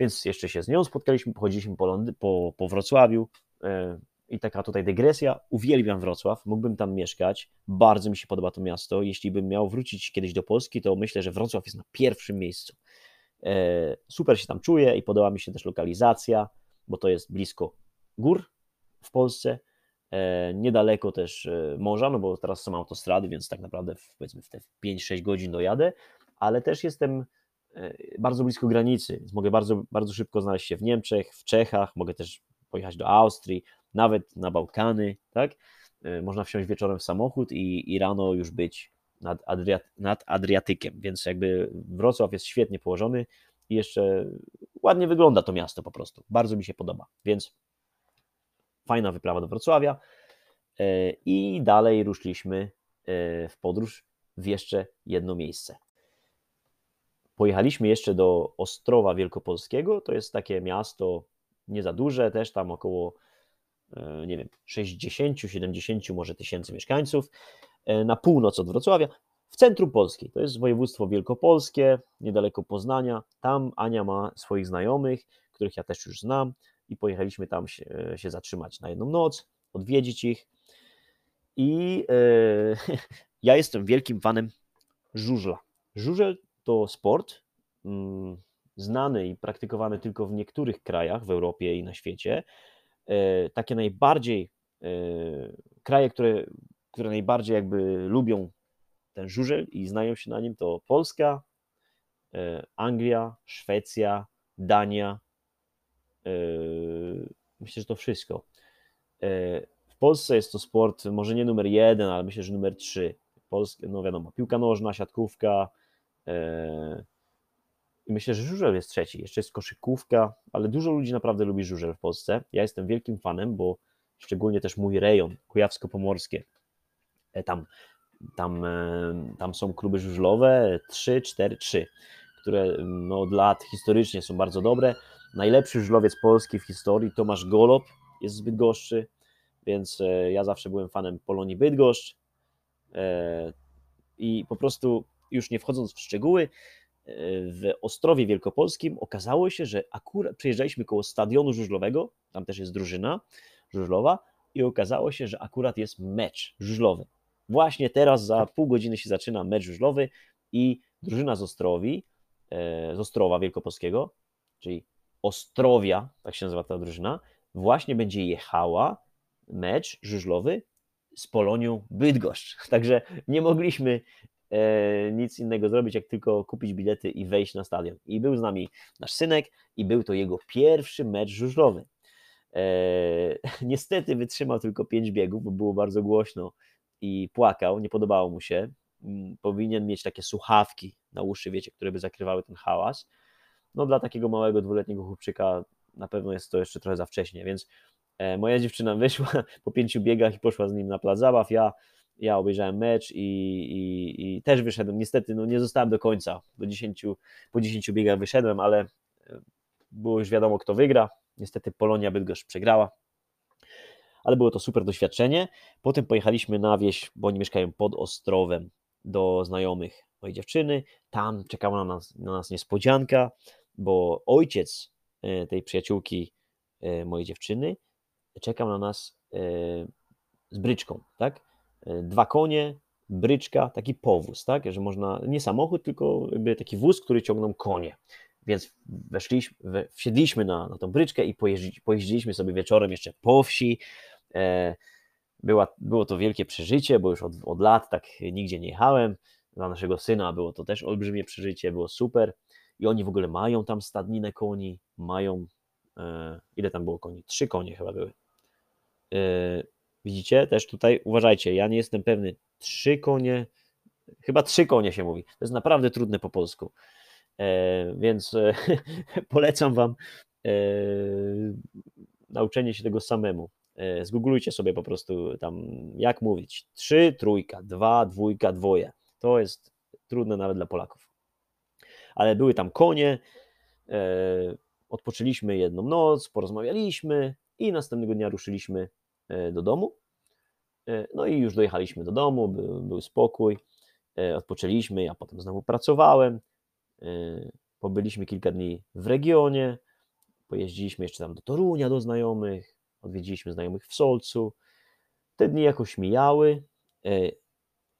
Więc 0.00 0.24
jeszcze 0.24 0.48
się 0.48 0.62
z 0.62 0.68
nią 0.68 0.84
spotkaliśmy, 0.84 1.32
pochodziliśmy 1.32 1.76
po, 1.76 1.86
Londy- 1.86 2.12
po, 2.18 2.52
po 2.56 2.68
Wrocławiu, 2.68 3.28
e, 3.64 3.98
i 4.32 4.40
taka 4.40 4.62
tutaj 4.62 4.84
dygresja. 4.84 5.40
Uwielbiam 5.50 6.00
Wrocław, 6.00 6.46
mógłbym 6.46 6.76
tam 6.76 6.94
mieszkać. 6.94 7.50
Bardzo 7.68 8.10
mi 8.10 8.16
się 8.16 8.26
podoba 8.26 8.50
to 8.50 8.60
miasto. 8.60 9.02
Jeśli 9.02 9.30
bym 9.30 9.48
miał 9.48 9.68
wrócić 9.68 10.12
kiedyś 10.12 10.32
do 10.32 10.42
Polski, 10.42 10.80
to 10.80 10.96
myślę, 10.96 11.22
że 11.22 11.32
Wrocław 11.32 11.66
jest 11.66 11.76
na 11.76 11.84
pierwszym 11.92 12.38
miejscu. 12.38 12.76
E, 13.42 13.96
super 14.08 14.40
się 14.40 14.46
tam 14.46 14.60
czuję 14.60 14.96
i 14.96 15.02
podoba 15.02 15.30
mi 15.30 15.40
się 15.40 15.52
też 15.52 15.64
lokalizacja, 15.64 16.48
bo 16.88 16.96
to 16.96 17.08
jest 17.08 17.32
blisko 17.32 17.76
gór 18.18 18.50
w 19.02 19.10
Polsce. 19.10 19.58
E, 20.10 20.54
niedaleko 20.54 21.12
też 21.12 21.46
e, 21.46 21.76
morza, 21.78 22.10
no 22.10 22.18
bo 22.18 22.36
teraz 22.36 22.62
są 22.62 22.76
autostrady, 22.76 23.28
więc 23.28 23.48
tak 23.48 23.60
naprawdę 23.60 23.94
w, 23.94 24.14
powiedzmy 24.18 24.42
w 24.42 24.48
te 24.48 24.60
5-6 24.86 25.22
godzin 25.22 25.52
dojadę, 25.52 25.92
ale 26.36 26.62
też 26.62 26.84
jestem 26.84 27.24
bardzo 28.18 28.44
blisko 28.44 28.66
granicy, 28.66 29.18
więc 29.18 29.32
mogę 29.32 29.50
bardzo, 29.50 29.82
bardzo 29.92 30.12
szybko 30.14 30.40
znaleźć 30.40 30.66
się 30.66 30.76
w 30.76 30.82
Niemczech, 30.82 31.34
w 31.34 31.44
Czechach, 31.44 31.96
mogę 31.96 32.14
też 32.14 32.42
pojechać 32.70 32.96
do 32.96 33.08
Austrii, 33.08 33.64
nawet 33.94 34.36
na 34.36 34.50
Bałkany, 34.50 35.16
tak? 35.30 35.50
E, 36.02 36.22
można 36.22 36.44
wsiąść 36.44 36.68
wieczorem 36.68 36.98
w 36.98 37.02
samochód 37.02 37.52
i, 37.52 37.94
i 37.94 37.98
rano 37.98 38.34
już 38.34 38.50
być 38.50 38.92
nad, 39.20 39.42
Adriat, 39.46 39.82
nad 39.98 40.24
Adriatykiem, 40.26 40.94
więc 41.00 41.26
jakby 41.26 41.70
Wrocław 41.72 42.32
jest 42.32 42.46
świetnie 42.46 42.78
położony 42.78 43.26
i 43.68 43.74
jeszcze 43.74 44.26
ładnie 44.82 45.06
wygląda 45.06 45.42
to 45.42 45.52
miasto 45.52 45.82
po 45.82 45.90
prostu. 45.90 46.24
Bardzo 46.30 46.56
mi 46.56 46.64
się 46.64 46.74
podoba, 46.74 47.06
więc 47.24 47.56
fajna 48.86 49.12
wyprawa 49.12 49.40
do 49.40 49.48
Wrocławia. 49.48 49.96
i 51.26 51.60
dalej 51.62 52.04
ruszyliśmy 52.04 52.70
w 53.48 53.54
podróż 53.60 54.04
w 54.36 54.46
jeszcze 54.46 54.86
jedno 55.06 55.34
miejsce. 55.34 55.76
Pojechaliśmy 57.36 57.88
jeszcze 57.88 58.14
do 58.14 58.54
Ostrowa 58.56 59.14
Wielkopolskiego, 59.14 60.00
to 60.00 60.12
jest 60.12 60.32
takie 60.32 60.60
miasto 60.60 61.24
nie 61.68 61.82
za 61.82 61.92
duże, 61.92 62.30
też 62.30 62.52
tam 62.52 62.70
około 62.70 63.14
nie 64.26 64.36
wiem, 64.36 64.48
60-70 64.68 66.14
może 66.14 66.34
tysięcy 66.34 66.72
mieszkańców, 66.72 67.30
na 68.04 68.16
północ 68.16 68.58
od 68.58 68.66
Wrocławia, 68.66 69.08
w 69.52 69.56
centrum 69.56 69.90
Polski. 69.90 70.30
To 70.30 70.40
jest 70.40 70.60
województwo 70.60 71.08
wielkopolskie, 71.08 71.98
niedaleko 72.20 72.62
Poznania. 72.62 73.22
Tam 73.40 73.72
Ania 73.76 74.04
ma 74.04 74.30
swoich 74.36 74.66
znajomych, 74.66 75.24
których 75.52 75.76
ja 75.76 75.84
też 75.84 76.06
już 76.06 76.20
znam 76.20 76.52
i 76.88 76.96
pojechaliśmy 76.96 77.46
tam 77.46 77.68
się, 77.68 78.12
się 78.16 78.30
zatrzymać 78.30 78.80
na 78.80 78.88
jedną 78.88 79.10
noc, 79.10 79.48
odwiedzić 79.72 80.24
ich. 80.24 80.46
I 81.56 82.04
e, 82.08 82.96
ja 83.42 83.56
jestem 83.56 83.84
wielkim 83.84 84.20
fanem 84.20 84.50
żużla. 85.14 85.58
Żużel 85.96 86.38
to 86.64 86.88
sport 86.88 87.42
mm, 87.84 88.36
znany 88.76 89.28
i 89.28 89.36
praktykowany 89.36 89.98
tylko 89.98 90.26
w 90.26 90.32
niektórych 90.32 90.82
krajach 90.82 91.24
w 91.24 91.30
Europie 91.30 91.76
i 91.76 91.82
na 91.82 91.94
świecie. 91.94 92.42
E, 93.06 93.50
takie 93.50 93.74
najbardziej 93.74 94.50
e, 94.82 94.88
kraje, 95.82 96.10
które, 96.10 96.46
które 96.90 97.10
najbardziej 97.10 97.54
jakby 97.54 98.06
lubią 98.08 98.50
ten 99.12 99.28
żużel 99.28 99.66
i 99.70 99.86
znają 99.86 100.14
się 100.14 100.30
na 100.30 100.40
nim, 100.40 100.56
to 100.56 100.80
Polska, 100.86 101.42
e, 102.34 102.66
Anglia, 102.76 103.36
Szwecja, 103.44 104.26
Dania. 104.58 105.18
Myślę, 107.60 107.80
że 107.80 107.84
to 107.84 107.96
wszystko. 107.96 108.44
W 109.86 109.96
Polsce 109.98 110.36
jest 110.36 110.52
to 110.52 110.58
sport 110.58 111.04
może 111.04 111.34
nie 111.34 111.44
numer 111.44 111.66
jeden, 111.66 112.08
ale 112.08 112.22
myślę, 112.22 112.42
że 112.42 112.52
numer 112.52 112.76
trzy. 112.76 113.14
Polskie, 113.48 113.88
no 113.88 114.02
wiadomo, 114.02 114.32
piłka 114.32 114.58
nożna, 114.58 114.92
siatkówka. 114.92 115.68
I 118.06 118.12
myślę, 118.12 118.34
że 118.34 118.42
żużel 118.42 118.74
jest 118.74 118.90
trzeci. 118.90 119.20
Jeszcze 119.20 119.40
jest 119.40 119.52
koszykówka, 119.52 120.34
ale 120.52 120.68
dużo 120.68 120.90
ludzi 120.90 121.12
naprawdę 121.12 121.44
lubi 121.44 121.64
żużel 121.64 121.94
w 121.94 121.98
Polsce. 121.98 122.44
Ja 122.52 122.62
jestem 122.62 122.86
wielkim 122.86 123.18
fanem, 123.18 123.56
bo 123.56 123.78
szczególnie 124.18 124.60
też 124.60 124.76
mój 124.76 125.00
rejon, 125.00 125.36
kujawsko-pomorskie. 125.48 126.42
Tam 127.44 127.66
tam, 128.36 128.64
e, 128.64 129.34
tam 129.38 129.54
są 129.54 129.74
kluby 129.74 129.98
żużlowe, 129.98 130.80
3, 130.88 131.20
4, 131.20 131.56
3, 131.56 131.86
które 132.40 132.76
no, 132.84 133.20
od 133.20 133.32
lat 133.32 133.64
historycznie 133.70 134.22
są 134.22 134.36
bardzo 134.36 134.60
dobre. 134.60 134.94
Najlepszy 135.34 135.80
żużlowiec 135.80 136.16
polski 136.22 136.58
w 136.58 136.66
historii, 136.66 137.12
Tomasz 137.16 137.44
Golob, 137.44 137.82
jest 138.20 138.34
z 138.34 138.40
Bydgoszczy, 138.40 139.06
więc 139.66 140.00
e, 140.00 140.32
ja 140.32 140.44
zawsze 140.44 140.70
byłem 140.70 140.88
fanem 140.88 141.18
Polonii 141.26 141.56
Bydgoszcz 141.56 142.16
e, 142.94 143.52
i 144.18 144.44
po 144.48 144.56
prostu 144.56 145.04
już 145.30 145.50
nie 145.50 145.58
wchodząc 145.58 145.94
w 145.94 146.00
szczegóły, 146.00 146.48
w 147.06 147.72
Ostrowie 147.82 148.26
Wielkopolskim 148.26 148.98
okazało 148.98 149.50
się, 149.50 149.66
że 149.66 149.84
akurat 149.90 150.36
przejeżdżaliśmy 150.36 150.84
koło 150.84 151.02
stadionu 151.02 151.52
żużlowego, 151.52 152.12
tam 152.32 152.44
też 152.44 152.58
jest 152.58 152.72
drużyna 152.72 153.20
żużlowa 153.70 154.18
i 154.54 154.62
okazało 154.62 155.12
się, 155.12 155.26
że 155.26 155.42
akurat 155.42 155.76
jest 155.76 155.98
mecz 155.98 156.54
żużlowy. 156.60 157.06
Właśnie 157.48 157.90
teraz 157.90 158.26
za 158.26 158.46
pół 158.46 158.66
godziny 158.66 158.96
się 158.96 159.08
zaczyna 159.08 159.44
mecz 159.44 159.62
żużlowy 159.62 160.08
i 160.52 160.80
drużyna 161.02 161.36
z 161.36 161.42
Ostrowi, 161.42 162.04
e, 162.50 162.96
z 162.96 163.00
Ostrowa 163.00 163.38
Wielkopolskiego, 163.38 164.14
czyli 164.60 164.84
Ostrowia, 165.22 166.08
tak 166.22 166.34
się 166.34 166.46
nazywa 166.46 166.64
ta 166.64 166.78
drużyna, 166.78 167.20
właśnie 167.54 167.94
będzie 167.94 168.26
jechała 168.26 168.96
mecz 169.48 169.98
żużlowy 170.02 170.62
z 171.16 171.26
Polonią 171.26 171.86
Bydgoszcz. 171.90 172.56
Także 172.70 173.02
nie 173.28 173.42
mogliśmy 173.42 174.00
nic 175.12 175.38
innego 175.38 175.68
zrobić, 175.68 175.94
jak 175.94 176.06
tylko 176.06 176.44
kupić 176.44 176.74
bilety 176.74 177.10
i 177.10 177.26
wejść 177.26 177.54
na 177.54 177.64
stadion. 177.64 177.96
I 178.06 178.20
był 178.20 178.36
z 178.36 178.40
nami 178.40 178.68
nasz 179.00 179.12
synek 179.12 179.50
i 179.76 179.84
był 179.84 180.04
to 180.04 180.12
jego 180.12 180.38
pierwszy 180.48 181.04
mecz 181.04 181.30
żużlowy. 181.30 181.84
E, 182.54 182.62
niestety 183.62 184.16
wytrzymał 184.16 184.58
tylko 184.58 184.84
pięć 184.84 185.10
biegów, 185.10 185.42
bo 185.44 185.50
było 185.50 185.74
bardzo 185.74 186.02
głośno 186.02 186.52
i 187.00 187.28
płakał, 187.32 187.78
nie 187.78 187.88
podobało 187.88 188.30
mu 188.30 188.40
się. 188.40 188.68
Mm, 189.02 189.36
powinien 189.42 189.86
mieć 189.86 190.02
takie 190.02 190.22
słuchawki 190.22 190.96
na 191.12 191.22
uszy, 191.22 191.50
wiecie, 191.50 191.70
które 191.70 191.92
by 191.92 191.98
zakrywały 191.98 192.42
ten 192.42 192.56
hałas. 192.56 193.08
No 193.74 193.86
dla 193.86 194.00
takiego 194.00 194.28
małego 194.28 194.62
dwuletniego 194.62 195.04
chłopczyka 195.04 195.64
na 195.94 196.08
pewno 196.08 196.32
jest 196.32 196.50
to 196.50 196.58
jeszcze 196.58 196.80
trochę 196.80 196.96
za 196.96 197.06
wcześnie, 197.06 197.44
więc 197.44 197.66
e, 198.18 198.38
moja 198.38 198.58
dziewczyna 198.58 198.96
wyszła 198.96 199.26
po 199.64 199.70
pięciu 199.70 200.00
biegach 200.00 200.34
i 200.34 200.38
poszła 200.38 200.68
z 200.68 200.72
nim 200.72 200.88
na 200.88 200.98
plac 200.98 201.18
zabaw. 201.18 201.50
Ja, 201.50 201.72
ja 202.18 202.38
obejrzałem 202.38 202.76
mecz 202.76 203.10
i, 203.10 203.20
i, 203.20 204.36
i 204.36 204.42
też 204.42 204.62
wyszedłem. 204.62 204.98
Niestety 204.98 205.34
no, 205.34 205.46
nie 205.46 205.60
zostałem 205.60 205.90
do 205.90 205.98
końca. 205.98 206.40
Do 206.58 206.66
10, 206.66 207.06
po 207.52 207.60
10 207.60 207.90
biegach 207.92 208.18
wyszedłem, 208.18 208.60
ale 208.60 208.80
e, 208.80 208.86
było 209.90 210.18
już 210.18 210.30
wiadomo, 210.30 210.58
kto 210.58 210.74
wygra. 210.74 211.08
Niestety 211.38 211.72
Polonia 211.72 212.10
Bydgoszcz 212.10 212.46
przegrała 212.46 212.90
ale 214.24 214.36
było 214.36 214.50
to 214.50 214.58
super 214.58 214.84
doświadczenie. 214.84 215.48
Potem 215.82 216.06
pojechaliśmy 216.06 216.58
na 216.58 216.78
wieś, 216.78 217.10
bo 217.16 217.28
oni 217.28 217.38
mieszkają 217.38 217.72
pod 217.72 217.94
Ostrowem, 217.94 218.70
do 219.04 219.44
znajomych 219.44 220.02
mojej 220.22 220.34
dziewczyny. 220.34 220.84
Tam 221.10 221.44
czekała 221.48 221.84
na 221.84 221.94
nas, 221.94 222.14
na 222.16 222.32
nas 222.32 222.50
niespodzianka, 222.50 223.30
bo 223.78 224.22
ojciec 224.26 224.92
e, 225.22 225.46
tej 225.46 225.62
przyjaciółki 225.62 226.32
e, 226.80 227.04
mojej 227.04 227.26
dziewczyny 227.26 227.76
czekał 228.40 228.68
na 228.68 228.78
nas 228.78 229.18
z 230.50 230.58
bryczką, 230.58 231.00
tak? 231.16 231.40
Dwa 232.02 232.26
konie, 232.26 232.74
bryczka, 233.08 233.70
taki 233.70 233.94
powóz, 233.94 234.44
tak? 234.44 234.72
Że 234.72 234.80
można, 234.80 235.20
nie 235.26 235.40
samochód, 235.40 235.82
tylko 235.82 236.28
jakby 236.32 236.56
taki 236.56 236.76
wóz, 236.76 237.00
który 237.00 237.22
ciągną 237.22 237.54
konie. 237.54 237.96
Więc 238.46 238.72
weszliśmy, 239.10 239.88
wsiedliśmy 239.90 240.44
na, 240.44 240.68
na 240.68 240.78
tą 240.78 240.86
bryczkę 240.86 241.24
i 241.24 241.34
pojeździ, 241.34 241.80
pojeździliśmy 241.80 242.34
sobie 242.34 242.52
wieczorem 242.52 242.90
jeszcze 242.90 243.12
po 243.20 243.42
wsi, 243.42 243.78
E, 244.34 244.76
była, 245.42 245.68
było 245.78 246.04
to 246.04 246.18
wielkie 246.18 246.44
przeżycie, 246.44 246.98
bo 246.98 247.10
już 247.10 247.22
od, 247.22 247.32
od 247.44 247.60
lat 247.60 247.90
tak 247.90 248.06
nigdzie 248.20 248.60
nie 248.60 248.68
jechałem. 248.68 249.16
Dla 249.56 249.68
naszego 249.68 249.98
syna 249.98 250.32
było 250.32 250.52
to 250.52 250.64
też 250.64 250.82
olbrzymie 250.82 251.24
przeżycie, 251.24 251.72
było 251.72 251.88
super. 251.88 252.34
I 252.78 252.86
oni 252.86 253.04
w 253.04 253.08
ogóle 253.08 253.28
mają 253.28 253.64
tam 253.64 253.82
stadninę 253.82 254.32
koni, 254.32 254.78
mają. 254.98 255.46
E, 255.96 256.40
ile 256.56 256.70
tam 256.70 256.84
było 256.84 256.98
koni? 256.98 257.22
Trzy 257.26 257.48
konie 257.48 257.76
chyba 257.76 257.92
były. 257.92 258.12
Widzicie? 260.04 260.46
Też 260.46 260.66
tutaj 260.66 261.00
uważajcie, 261.04 261.54
ja 261.54 261.68
nie 261.68 261.76
jestem 261.76 262.02
pewny. 262.02 262.34
Trzy 262.58 262.98
konie, 262.98 263.46
chyba 264.20 264.42
trzy 264.42 264.66
konie 264.66 264.92
się 264.92 265.04
mówi. 265.04 265.24
To 265.24 265.36
jest 265.40 265.52
naprawdę 265.52 265.90
trudne 265.90 266.18
po 266.18 266.30
polsku. 266.30 266.72
E, 267.38 267.94
więc 267.98 268.34
e, 268.34 268.54
polecam 269.28 269.74
Wam 269.74 269.94
e, 270.46 270.52
nauczenie 272.30 272.74
się 272.74 272.82
tego 272.82 273.00
samemu. 273.00 273.50
E, 273.76 274.04
zgooglujcie 274.04 274.52
sobie 274.52 274.72
po 274.72 274.82
prostu 274.82 275.38
tam, 275.38 275.66
jak 275.96 276.22
mówić. 276.22 276.66
Trzy, 276.74 277.16
trójka, 277.18 277.62
dwa, 277.62 278.06
dwójka, 278.06 278.52
dwoje. 278.52 278.92
To 279.18 279.38
jest 279.38 279.72
trudne 280.08 280.36
nawet 280.36 280.56
dla 280.56 280.66
Polaków. 280.66 281.08
Ale 282.14 282.36
były 282.36 282.54
tam 282.54 282.70
konie, 282.70 283.18
e, 283.88 284.56
odpoczęliśmy 284.88 285.56
jedną 285.56 285.82
noc, 285.82 286.28
porozmawialiśmy 286.28 287.34
i 287.58 287.72
następnego 287.72 288.14
dnia 288.14 288.28
ruszyliśmy 288.28 288.88
do 289.52 289.62
domu. 289.62 289.96
No 291.14 291.26
i 291.26 291.38
już 291.38 291.54
dojechaliśmy 291.54 292.04
do 292.04 292.12
domu, 292.12 292.48
był, 292.48 292.80
był 292.80 293.00
spokój, 293.00 293.58
odpoczęliśmy, 294.36 295.04
ja 295.04 295.14
potem 295.14 295.40
znowu 295.40 295.62
pracowałem, 295.62 296.40
pobyliśmy 297.80 298.26
kilka 298.26 298.50
dni 298.50 298.82
w 298.94 299.06
regionie, 299.06 299.78
pojeździliśmy 300.48 301.04
jeszcze 301.04 301.24
tam 301.24 301.34
do 301.34 301.42
Torunia, 301.42 301.88
do 301.88 302.00
znajomych, 302.00 302.76
odwiedziliśmy 303.02 303.52
znajomych 303.52 303.86
w 303.86 303.94
Solcu. 303.94 304.52
Te 305.36 305.48
dni 305.48 305.62
jakoś 305.62 305.98
mijały. 305.98 306.62
E, 307.04 307.30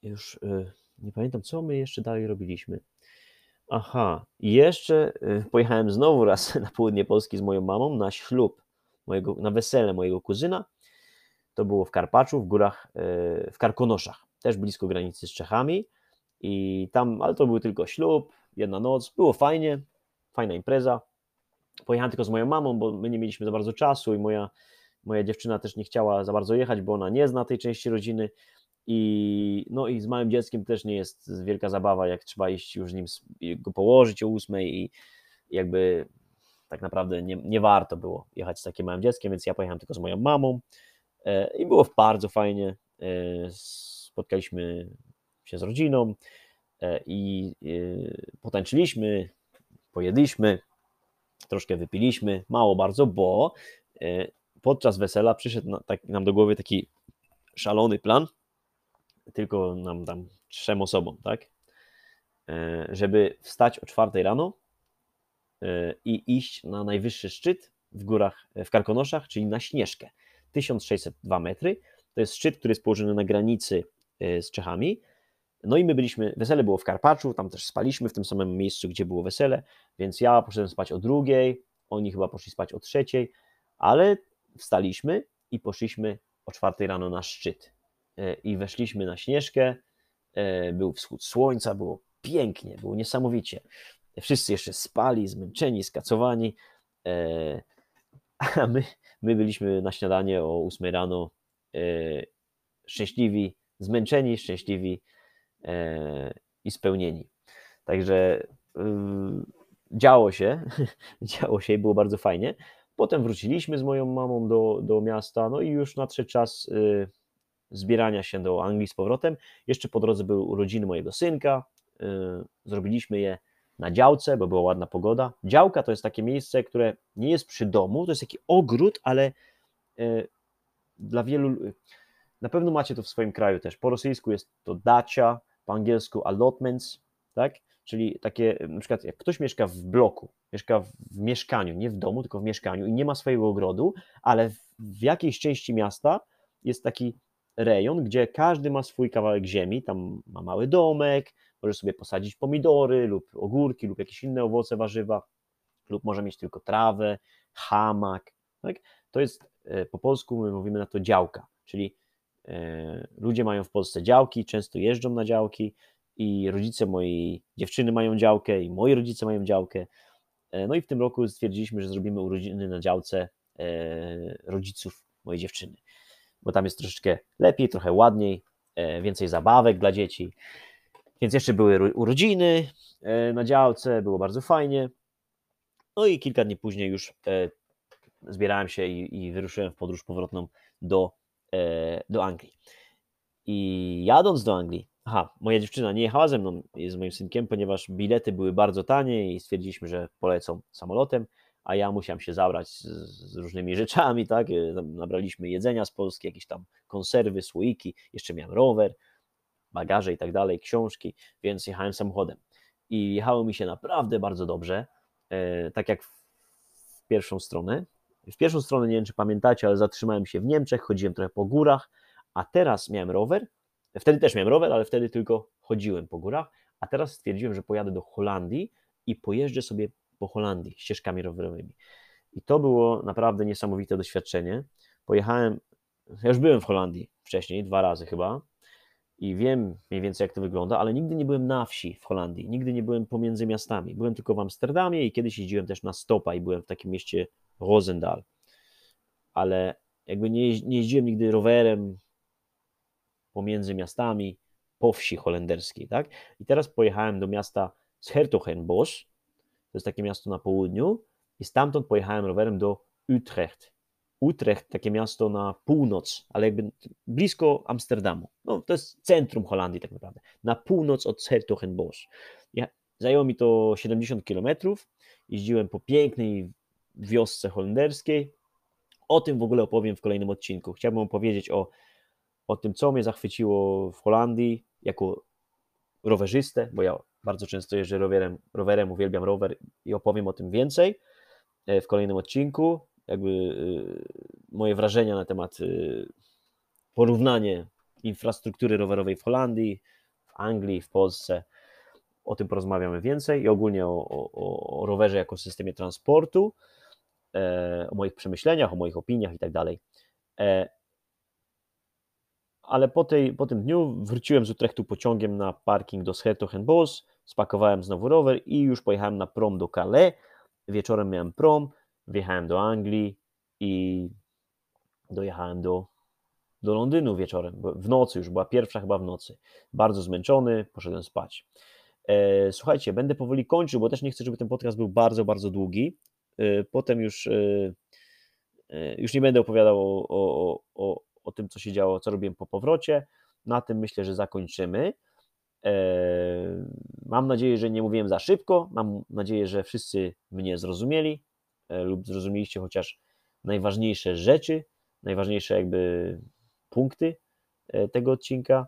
już 0.02 0.38
e, 0.42 0.72
nie 0.98 1.12
pamiętam, 1.12 1.42
co 1.42 1.62
my 1.62 1.76
jeszcze 1.76 2.02
dalej 2.02 2.26
robiliśmy. 2.26 2.80
Aha, 3.70 4.26
i 4.38 4.52
jeszcze 4.52 5.12
e, 5.20 5.44
pojechałem 5.50 5.90
znowu 5.90 6.24
raz 6.24 6.54
na 6.64 6.70
południe 6.70 7.04
Polski 7.04 7.36
z 7.36 7.40
moją 7.40 7.60
mamą 7.60 7.96
na 7.96 8.10
ślub, 8.10 8.62
mojego, 9.06 9.34
na 9.34 9.50
wesele 9.50 9.92
mojego 9.92 10.20
kuzyna. 10.20 10.64
To 11.54 11.64
było 11.64 11.84
w 11.84 11.90
Karpaczu, 11.90 12.40
w 12.40 12.46
górach, 12.46 12.88
w 13.52 13.58
Karkonoszach, 13.58 14.26
też 14.42 14.56
blisko 14.56 14.86
granicy 14.86 15.26
z 15.26 15.30
Czechami. 15.30 15.86
I 16.40 16.88
tam, 16.92 17.22
ale 17.22 17.34
to 17.34 17.46
był 17.46 17.60
tylko 17.60 17.86
ślub, 17.86 18.32
jedna 18.56 18.80
noc, 18.80 19.12
było 19.16 19.32
fajnie, 19.32 19.80
fajna 20.32 20.54
impreza. 20.54 21.00
Pojechałem 21.86 22.10
tylko 22.10 22.24
z 22.24 22.30
moją 22.30 22.46
mamą, 22.46 22.78
bo 22.78 22.92
my 22.92 23.10
nie 23.10 23.18
mieliśmy 23.18 23.46
za 23.46 23.52
bardzo 23.52 23.72
czasu 23.72 24.14
i 24.14 24.18
moja 24.18 24.50
Moja 25.04 25.24
dziewczyna 25.24 25.58
też 25.58 25.76
nie 25.76 25.84
chciała 25.84 26.24
za 26.24 26.32
bardzo 26.32 26.54
jechać, 26.54 26.80
bo 26.80 26.94
ona 26.94 27.08
nie 27.08 27.28
zna 27.28 27.44
tej 27.44 27.58
części 27.58 27.90
rodziny. 27.90 28.30
I, 28.86 29.66
no 29.70 29.88
i 29.88 30.00
z 30.00 30.06
małym 30.06 30.30
dzieckiem 30.30 30.64
też 30.64 30.84
nie 30.84 30.96
jest 30.96 31.44
wielka 31.44 31.68
zabawa, 31.68 32.08
jak 32.08 32.24
trzeba 32.24 32.50
iść 32.50 32.76
już 32.76 32.92
nim 32.92 33.04
go 33.40 33.72
położyć 33.72 34.22
o 34.22 34.28
ósmej 34.28 34.74
i 34.74 34.90
jakby 35.50 36.08
tak 36.68 36.82
naprawdę 36.82 37.22
nie, 37.22 37.36
nie 37.36 37.60
warto 37.60 37.96
było 37.96 38.26
jechać 38.36 38.60
z 38.60 38.62
takim 38.62 38.86
małym 38.86 39.02
dzieckiem, 39.02 39.32
więc 39.32 39.46
ja 39.46 39.54
pojechałem 39.54 39.78
tylko 39.78 39.94
z 39.94 39.98
moją 39.98 40.16
mamą. 40.16 40.60
I 41.58 41.66
było 41.66 41.86
bardzo 41.96 42.28
fajnie. 42.28 42.76
Spotkaliśmy 43.50 44.88
się 45.44 45.58
z 45.58 45.62
rodziną 45.62 46.14
i 47.06 47.52
potańczyliśmy, 48.40 49.28
pojedliśmy, 49.92 50.58
troszkę 51.48 51.76
wypiliśmy, 51.76 52.44
mało 52.48 52.76
bardzo, 52.76 53.06
bo 53.06 53.54
podczas 54.62 54.98
wesela 54.98 55.34
przyszedł 55.34 55.80
tak, 55.86 56.04
nam 56.08 56.24
do 56.24 56.32
głowy 56.32 56.56
taki 56.56 56.88
szalony 57.56 57.98
plan, 57.98 58.26
tylko 59.32 59.74
nam 59.74 60.04
tam 60.04 60.28
trzem 60.48 60.82
osobom, 60.82 61.16
tak? 61.24 61.46
E, 62.48 62.88
żeby 62.90 63.36
wstać 63.40 63.78
o 63.78 63.86
czwartej 63.86 64.22
rano 64.22 64.52
e, 65.62 65.94
i 66.04 66.36
iść 66.36 66.64
na 66.64 66.84
najwyższy 66.84 67.30
szczyt 67.30 67.72
w 67.92 68.04
górach, 68.04 68.48
w 68.64 68.70
Karkonoszach, 68.70 69.28
czyli 69.28 69.46
na 69.46 69.60
Śnieżkę. 69.60 70.10
1602 70.52 71.40
metry. 71.40 71.76
To 72.14 72.20
jest 72.20 72.34
szczyt, 72.34 72.58
który 72.58 72.72
jest 72.72 72.84
położony 72.84 73.14
na 73.14 73.24
granicy 73.24 73.84
e, 74.20 74.42
z 74.42 74.50
Czechami. 74.50 75.00
No 75.64 75.76
i 75.76 75.84
my 75.84 75.94
byliśmy, 75.94 76.34
wesele 76.36 76.64
było 76.64 76.78
w 76.78 76.84
Karpaczu, 76.84 77.34
tam 77.34 77.50
też 77.50 77.66
spaliśmy 77.66 78.08
w 78.08 78.12
tym 78.12 78.24
samym 78.24 78.56
miejscu, 78.56 78.88
gdzie 78.88 79.04
było 79.04 79.22
wesele, 79.22 79.62
więc 79.98 80.20
ja 80.20 80.42
poszedłem 80.42 80.68
spać 80.68 80.92
o 80.92 80.98
drugiej, 80.98 81.62
oni 81.90 82.12
chyba 82.12 82.28
poszli 82.28 82.52
spać 82.52 82.72
o 82.72 82.80
trzeciej, 82.80 83.32
ale 83.78 84.16
wstaliśmy 84.58 85.24
i 85.50 85.60
poszliśmy 85.60 86.18
o 86.46 86.52
czwartej 86.52 86.86
rano 86.86 87.10
na 87.10 87.22
szczyt. 87.22 87.72
I 88.44 88.56
weszliśmy 88.56 89.06
na 89.06 89.16
Śnieżkę, 89.16 89.76
był 90.72 90.92
wschód 90.92 91.24
słońca, 91.24 91.74
było 91.74 92.02
pięknie, 92.22 92.76
było 92.80 92.94
niesamowicie. 92.94 93.60
Wszyscy 94.20 94.52
jeszcze 94.52 94.72
spali, 94.72 95.28
zmęczeni, 95.28 95.84
skacowani, 95.84 96.56
e, 97.06 97.62
a 98.38 98.66
my, 98.66 98.84
my 99.22 99.36
byliśmy 99.36 99.82
na 99.82 99.92
śniadanie 99.92 100.42
o 100.42 100.66
8 100.66 100.92
rano 100.92 101.30
e, 101.74 101.78
szczęśliwi, 102.86 103.54
zmęczeni, 103.78 104.38
szczęśliwi 104.38 105.00
e, 105.64 106.34
i 106.64 106.70
spełnieni. 106.70 107.28
Także 107.84 108.46
działo 109.90 110.32
się, 110.32 110.62
działo 111.22 111.60
się 111.60 111.72
i 111.72 111.78
było 111.78 111.94
bardzo 111.94 112.16
fajnie. 112.16 112.54
Potem 112.96 113.22
wróciliśmy 113.22 113.78
z 113.78 113.82
moją 113.82 114.06
mamą 114.06 114.48
do, 114.48 114.80
do 114.82 115.00
miasta, 115.00 115.48
no 115.48 115.60
i 115.60 115.68
już 115.68 115.96
nadszedł 115.96 116.28
czas 116.28 116.70
zbierania 117.70 118.22
się 118.22 118.42
do 118.42 118.64
Anglii 118.64 118.88
z 118.88 118.94
powrotem. 118.94 119.36
Jeszcze 119.66 119.88
po 119.88 120.00
drodze 120.00 120.24
były 120.24 120.42
urodziny 120.42 120.86
mojego 120.86 121.12
synka, 121.12 121.64
zrobiliśmy 122.64 123.20
je 123.20 123.38
na 123.82 123.90
działce, 123.90 124.36
bo 124.36 124.46
była 124.46 124.62
ładna 124.62 124.86
pogoda. 124.86 125.32
Działka 125.44 125.82
to 125.82 125.90
jest 125.90 126.02
takie 126.02 126.22
miejsce, 126.22 126.64
które 126.64 126.96
nie 127.16 127.30
jest 127.30 127.46
przy 127.46 127.66
domu, 127.66 128.06
to 128.06 128.12
jest 128.12 128.20
taki 128.20 128.38
ogród, 128.48 129.00
ale 129.02 129.32
y, 130.00 130.28
dla 130.98 131.24
wielu, 131.24 131.56
na 132.42 132.48
pewno 132.48 132.70
macie 132.70 132.94
to 132.94 133.02
w 133.02 133.08
swoim 133.08 133.32
kraju 133.32 133.60
też. 133.60 133.76
Po 133.76 133.90
rosyjsku 133.90 134.32
jest 134.32 134.48
to 134.64 134.74
dacia, 134.74 135.40
po 135.64 135.72
angielsku 135.72 136.28
allotments, 136.28 137.00
tak? 137.34 137.54
Czyli 137.84 138.18
takie, 138.18 138.58
na 138.68 138.80
przykład 138.80 139.04
jak 139.04 139.16
ktoś 139.16 139.40
mieszka 139.40 139.66
w 139.66 139.76
bloku, 139.76 140.28
mieszka 140.52 140.80
w 141.10 141.18
mieszkaniu, 141.18 141.74
nie 141.74 141.90
w 141.90 141.94
domu, 141.94 142.22
tylko 142.22 142.40
w 142.40 142.42
mieszkaniu 142.42 142.86
i 142.86 142.92
nie 142.92 143.04
ma 143.04 143.14
swojego 143.14 143.48
ogrodu, 143.48 143.94
ale 144.22 144.50
w 144.78 145.02
jakiejś 145.02 145.38
części 145.38 145.74
miasta 145.74 146.20
jest 146.64 146.82
taki 146.82 147.14
rejon, 147.56 148.04
gdzie 148.04 148.26
każdy 148.26 148.70
ma 148.70 148.82
swój 148.82 149.10
kawałek 149.10 149.44
ziemi, 149.44 149.82
tam 149.82 150.22
ma 150.26 150.42
mały 150.42 150.66
domek, 150.66 151.32
może 151.62 151.74
sobie 151.74 151.94
posadzić 151.94 152.36
pomidory 152.36 153.06
lub 153.06 153.28
ogórki 153.34 153.86
lub 153.86 153.98
jakieś 153.98 154.24
inne 154.24 154.44
owoce, 154.44 154.76
warzywa, 154.76 155.22
lub 155.88 156.04
może 156.04 156.22
mieć 156.22 156.36
tylko 156.36 156.60
trawę, 156.60 157.18
hamak. 157.52 158.32
Tak? 158.60 158.76
To 159.10 159.20
jest 159.20 159.44
e, 159.64 159.86
po 159.86 159.98
polsku, 159.98 160.42
my 160.42 160.52
mówimy 160.52 160.78
na 160.78 160.86
to 160.86 161.00
działka, 161.00 161.46
czyli 161.64 161.96
e, 162.48 163.08
ludzie 163.18 163.44
mają 163.44 163.64
w 163.64 163.70
Polsce 163.70 164.02
działki, 164.02 164.44
często 164.44 164.78
jeżdżą 164.78 165.14
na 165.14 165.24
działki 165.24 165.74
i 166.16 166.50
rodzice 166.50 166.86
mojej 166.86 167.42
dziewczyny 167.56 167.92
mają 167.92 168.16
działkę 168.16 168.62
i 168.62 168.70
moi 168.70 168.94
rodzice 168.94 169.26
mają 169.26 169.44
działkę. 169.44 169.86
E, 170.50 170.66
no 170.66 170.74
i 170.74 170.82
w 170.82 170.86
tym 170.86 171.00
roku 171.00 171.28
stwierdziliśmy, 171.28 171.82
że 171.82 171.88
zrobimy 171.88 172.20
urodziny 172.20 172.68
na 172.68 172.80
działce 172.80 173.28
rodziców 174.44 175.04
mojej 175.24 175.40
dziewczyny, 175.40 175.74
bo 176.42 176.52
tam 176.52 176.64
jest 176.64 176.78
troszeczkę 176.78 177.18
lepiej, 177.38 177.68
trochę 177.68 177.92
ładniej, 177.92 178.42
więcej 179.02 179.28
zabawek 179.28 179.78
dla 179.78 179.92
dzieci. 179.92 180.32
Więc 181.22 181.34
jeszcze 181.34 181.54
były 181.54 181.92
urodziny 181.94 182.68
e, 183.02 183.32
na 183.32 183.44
działce, 183.44 184.02
było 184.02 184.18
bardzo 184.18 184.40
fajnie. 184.40 184.90
No 185.96 186.06
i 186.06 186.18
kilka 186.18 186.44
dni 186.44 186.56
później 186.56 186.90
już 186.90 187.14
e, 187.26 187.50
zbierałem 188.22 188.68
się 188.68 188.86
i, 188.86 189.24
i 189.24 189.32
wyruszyłem 189.32 189.72
w 189.72 189.76
podróż 189.76 190.04
powrotną 190.04 190.48
do, 190.82 191.12
e, 191.54 192.02
do 192.08 192.24
Anglii. 192.24 192.52
I 193.46 194.02
jadąc 194.04 194.44
do 194.44 194.56
Anglii, 194.56 194.88
aha, 195.04 195.34
moja 195.40 195.60
dziewczyna 195.60 195.92
nie 195.92 196.02
jechała 196.02 196.28
ze 196.28 196.38
mną 196.38 196.62
z 196.88 196.96
moim 196.96 197.12
synkiem, 197.12 197.46
ponieważ 197.46 197.90
bilety 197.90 198.32
były 198.32 198.52
bardzo 198.52 198.84
tanie 198.84 199.34
i 199.34 199.40
stwierdziliśmy, 199.40 199.88
że 199.88 200.08
polecą 200.20 200.60
samolotem, 200.70 201.26
a 201.64 201.74
ja 201.74 201.92
musiałem 201.92 202.20
się 202.20 202.34
zabrać 202.34 202.68
z, 202.68 202.82
z 203.32 203.36
różnymi 203.36 203.76
rzeczami, 203.76 204.26
tak? 204.26 204.46
Nabraliśmy 204.84 205.48
jedzenia 205.48 205.84
z 205.84 205.90
Polski, 205.90 206.26
jakieś 206.26 206.46
tam 206.46 206.64
konserwy, 206.86 207.42
słoiki, 207.42 207.94
jeszcze 208.12 208.34
miałem 208.34 208.54
rower 208.54 208.94
bagaże 209.72 210.12
i 210.12 210.18
tak 210.18 210.32
dalej, 210.32 210.60
książki, 210.60 211.14
więc 211.42 211.66
jechałem 211.66 211.92
samochodem. 211.92 212.36
I 212.90 213.14
jechało 213.14 213.44
mi 213.44 213.54
się 213.54 213.66
naprawdę 213.66 214.18
bardzo 214.18 214.46
dobrze, 214.46 214.86
e, 215.28 215.70
tak 215.70 215.88
jak 215.88 216.02
w 216.02 216.22
pierwszą 217.08 217.40
stronę. 217.40 217.84
W 218.32 218.36
pierwszą 218.36 218.60
stronę, 218.60 218.88
nie 218.88 218.94
wiem 218.94 219.04
czy 219.04 219.14
pamiętacie, 219.14 219.66
ale 219.66 219.76
zatrzymałem 219.76 220.26
się 220.26 220.40
w 220.40 220.44
Niemczech, 220.44 220.82
chodziłem 220.82 221.14
trochę 221.14 221.28
po 221.28 221.44
górach, 221.44 221.90
a 222.34 222.44
teraz 222.44 222.90
miałem 222.90 223.10
rower. 223.10 223.46
Wtedy 224.00 224.18
też 224.18 224.34
miałem 224.34 224.48
rower, 224.48 224.72
ale 224.72 224.84
wtedy 224.84 225.10
tylko 225.10 225.48
chodziłem 225.60 226.08
po 226.08 226.18
górach, 226.18 226.50
a 226.80 226.86
teraz 226.86 227.12
stwierdziłem, 227.12 227.54
że 227.54 227.62
pojadę 227.62 227.90
do 227.90 228.00
Holandii 228.02 228.72
i 229.06 229.16
pojeżdżę 229.16 229.62
sobie 229.62 229.88
po 230.18 230.28
Holandii 230.28 230.74
ścieżkami 230.76 231.22
rowerowymi. 231.22 231.74
I 232.32 232.42
to 232.42 232.58
było 232.58 233.02
naprawdę 233.02 233.44
niesamowite 233.44 233.96
doświadczenie. 233.96 234.64
Pojechałem, 235.06 235.60
ja 236.22 236.28
już 236.28 236.38
byłem 236.38 236.60
w 236.60 236.64
Holandii 236.64 237.10
wcześniej, 237.22 237.64
dwa 237.64 237.82
razy 237.82 238.06
chyba, 238.06 238.40
i 239.22 239.36
wiem 239.36 239.76
mniej 239.90 240.00
więcej, 240.00 240.24
jak 240.24 240.32
to 240.32 240.40
wygląda, 240.40 240.78
ale 240.78 240.94
nigdy 240.94 241.14
nie 241.14 241.24
byłem 241.24 241.46
na 241.46 241.64
wsi 241.64 241.94
w 241.94 242.04
Holandii, 242.04 242.48
nigdy 242.48 242.72
nie 242.72 242.82
byłem 242.82 243.06
pomiędzy 243.06 243.46
miastami. 243.46 243.94
Byłem 243.94 244.14
tylko 244.14 244.34
w 244.34 244.40
Amsterdamie 244.40 245.06
i 245.06 245.12
kiedyś 245.12 245.38
jeździłem 245.38 245.66
też 245.66 245.82
na 245.82 245.92
stopa 245.92 246.34
i 246.34 246.40
byłem 246.40 246.62
w 246.62 246.66
takim 246.66 246.90
mieście 246.90 247.26
Rosendal. 247.60 248.24
Ale 249.34 249.74
jakby 250.06 250.30
nie, 250.30 250.60
nie 250.60 250.76
jeździłem 250.76 251.04
nigdy 251.04 251.30
rowerem 251.30 251.98
pomiędzy 253.32 253.74
miastami 253.74 254.38
po 254.78 254.92
wsi 254.92 255.16
holenderskiej, 255.16 255.88
tak? 255.88 256.08
I 256.40 256.46
teraz 256.46 256.68
pojechałem 256.68 257.20
do 257.20 257.26
miasta 257.26 257.72
Schertogenbosch, 258.00 258.92
to 259.72 259.78
jest 259.78 259.84
takie 259.84 260.02
miasto 260.02 260.30
na 260.30 260.38
południu, 260.38 261.04
i 261.40 261.44
stamtąd 261.44 261.86
pojechałem 261.86 262.24
rowerem 262.24 262.58
do 262.58 262.84
Utrecht. 263.08 263.72
Utrecht, 264.22 264.68
takie 264.68 264.90
miasto 264.90 265.28
na 265.28 265.54
północ, 265.64 266.26
ale 266.28 266.46
jakby 266.46 266.70
blisko 267.06 267.64
Amsterdamu. 267.66 268.28
No, 268.44 268.62
to 268.62 268.72
jest 268.72 269.00
centrum 269.02 269.44
Holandii 269.44 269.80
tak 269.80 269.92
naprawdę. 269.92 270.20
Na 270.44 270.54
północ 270.54 271.06
od 271.06 271.22
Sertogenbosch. 271.22 271.98
Ja, 272.54 272.66
zajęło 272.98 273.24
mi 273.24 273.36
to 273.36 273.74
70 273.76 274.24
km. 274.24 274.46
Jeździłem 275.28 275.68
po 275.68 275.80
pięknej 275.80 276.52
wiosce 276.94 277.48
holenderskiej. 277.48 278.32
O 279.08 279.20
tym 279.20 279.38
w 279.38 279.42
ogóle 279.42 279.62
opowiem 279.62 279.96
w 279.96 280.00
kolejnym 280.00 280.30
odcinku. 280.30 280.72
Chciałbym 280.72 281.00
opowiedzieć 281.00 281.50
o, 281.50 281.70
o 282.48 282.56
tym, 282.56 282.74
co 282.74 282.92
mnie 282.92 283.02
zachwyciło 283.02 283.90
w 283.92 284.00
Holandii 284.00 284.64
jako 284.82 285.24
rowerzystę, 286.02 286.68
bo 286.72 286.82
ja 286.82 286.98
bardzo 287.24 287.46
często 287.46 287.76
jeżdżę 287.76 287.98
rowerem, 287.98 288.38
rowerem 288.54 288.92
uwielbiam 288.92 289.24
rower 289.24 289.56
i 289.84 289.94
opowiem 289.94 290.28
o 290.28 290.32
tym 290.32 290.50
więcej 290.50 291.00
e, 291.66 291.80
w 291.80 291.86
kolejnym 291.86 292.16
odcinku 292.16 292.80
jakby 293.06 293.28
y, 293.28 294.04
moje 294.52 294.74
wrażenia 294.74 295.14
na 295.14 295.24
temat 295.24 295.60
y, 295.60 296.12
porównanie 296.94 297.66
infrastruktury 298.02 298.76
rowerowej 298.76 299.16
w 299.16 299.22
Holandii, 299.22 299.80
w 300.26 300.32
Anglii, 300.34 300.80
w 300.80 300.88
Polsce. 300.88 301.44
O 302.24 302.36
tym 302.36 302.48
porozmawiamy 302.48 303.00
więcej 303.00 303.42
i 303.42 303.48
ogólnie 303.48 303.86
o, 303.86 304.08
o, 304.08 304.80
o 304.80 304.86
rowerze 304.86 305.16
jako 305.16 305.36
systemie 305.36 305.72
transportu, 305.72 306.52
e, 307.34 307.88
o 307.90 307.94
moich 307.94 308.14
przemyśleniach, 308.14 308.72
o 308.72 308.76
moich 308.76 308.96
opiniach 308.96 309.34
i 309.34 309.38
tak 309.38 309.50
dalej. 309.50 309.80
E, 310.40 310.68
ale 312.62 312.88
po, 312.88 313.04
tej, 313.04 313.32
po 313.32 313.46
tym 313.46 313.62
dniu 313.62 314.04
wróciłem 314.04 314.46
z 314.46 314.50
Utrechtu 314.50 314.84
pociągiem 314.84 315.36
na 315.36 315.52
parking 315.52 316.04
do 316.04 316.14
Schertogenbos, 316.14 317.06
spakowałem 317.24 317.82
znowu 317.82 318.08
rower 318.08 318.40
i 318.46 318.60
już 318.60 318.82
pojechałem 318.82 319.18
na 319.18 319.26
prom 319.26 319.58
do 319.58 319.68
Calais. 319.68 320.12
Wieczorem 320.68 321.10
miałem 321.10 321.32
prom, 321.32 321.68
wjechałem 322.08 322.48
do 322.48 322.60
Anglii 322.60 323.18
i 323.60 324.08
dojechałem 325.10 325.62
do, 325.62 325.86
do 326.62 326.74
Londynu 326.74 327.16
wieczorem, 327.16 327.62
w 327.76 327.88
nocy 327.88 328.18
już, 328.18 328.30
była 328.30 328.44
pierwsza 328.44 328.80
chyba 328.80 328.98
w 328.98 329.02
nocy. 329.02 329.38
Bardzo 329.72 330.02
zmęczony, 330.02 330.66
poszedłem 330.72 331.02
spać. 331.02 331.46
E, 332.08 332.52
słuchajcie, 332.52 332.92
będę 332.92 333.14
powoli 333.14 333.46
kończył, 333.46 333.80
bo 333.80 333.88
też 333.88 334.02
nie 334.02 334.10
chcę, 334.10 334.24
żeby 334.24 334.36
ten 334.36 334.48
podcast 334.48 334.76
był 334.76 334.88
bardzo, 334.88 335.24
bardzo 335.24 335.50
długi. 335.50 335.96
E, 336.38 336.64
potem 336.64 337.00
już, 337.00 337.26
e, 337.26 337.74
już 338.98 339.14
nie 339.14 339.20
będę 339.20 339.40
opowiadał 339.40 339.80
o, 339.80 340.06
o, 340.08 340.60
o, 340.74 341.00
o 341.24 341.32
tym, 341.32 341.48
co 341.48 341.58
się 341.58 341.72
działo, 341.72 342.00
co 342.00 342.10
robiłem 342.10 342.34
po 342.34 342.46
powrocie. 342.46 343.06
Na 343.46 343.60
tym 343.60 343.78
myślę, 343.78 344.04
że 344.04 344.14
zakończymy. 344.14 344.92
Mam 347.06 347.26
nadzieję, 347.26 347.58
że 347.58 347.70
nie 347.70 347.82
mówiłem 347.82 348.08
za 348.08 348.18
szybko. 348.18 348.68
Mam 348.72 349.02
nadzieję, 349.10 349.46
że 349.46 349.62
wszyscy 349.62 350.14
mnie 350.30 350.58
zrozumieli 350.58 351.22
lub 351.84 352.06
zrozumieliście 352.06 352.60
chociaż 352.60 352.98
najważniejsze 353.44 354.16
rzeczy, 354.16 354.64
najważniejsze 355.02 355.54
jakby 355.54 356.20
punkty 356.70 357.16
e, 357.68 357.88
tego 357.88 358.12
odcinka. 358.12 358.66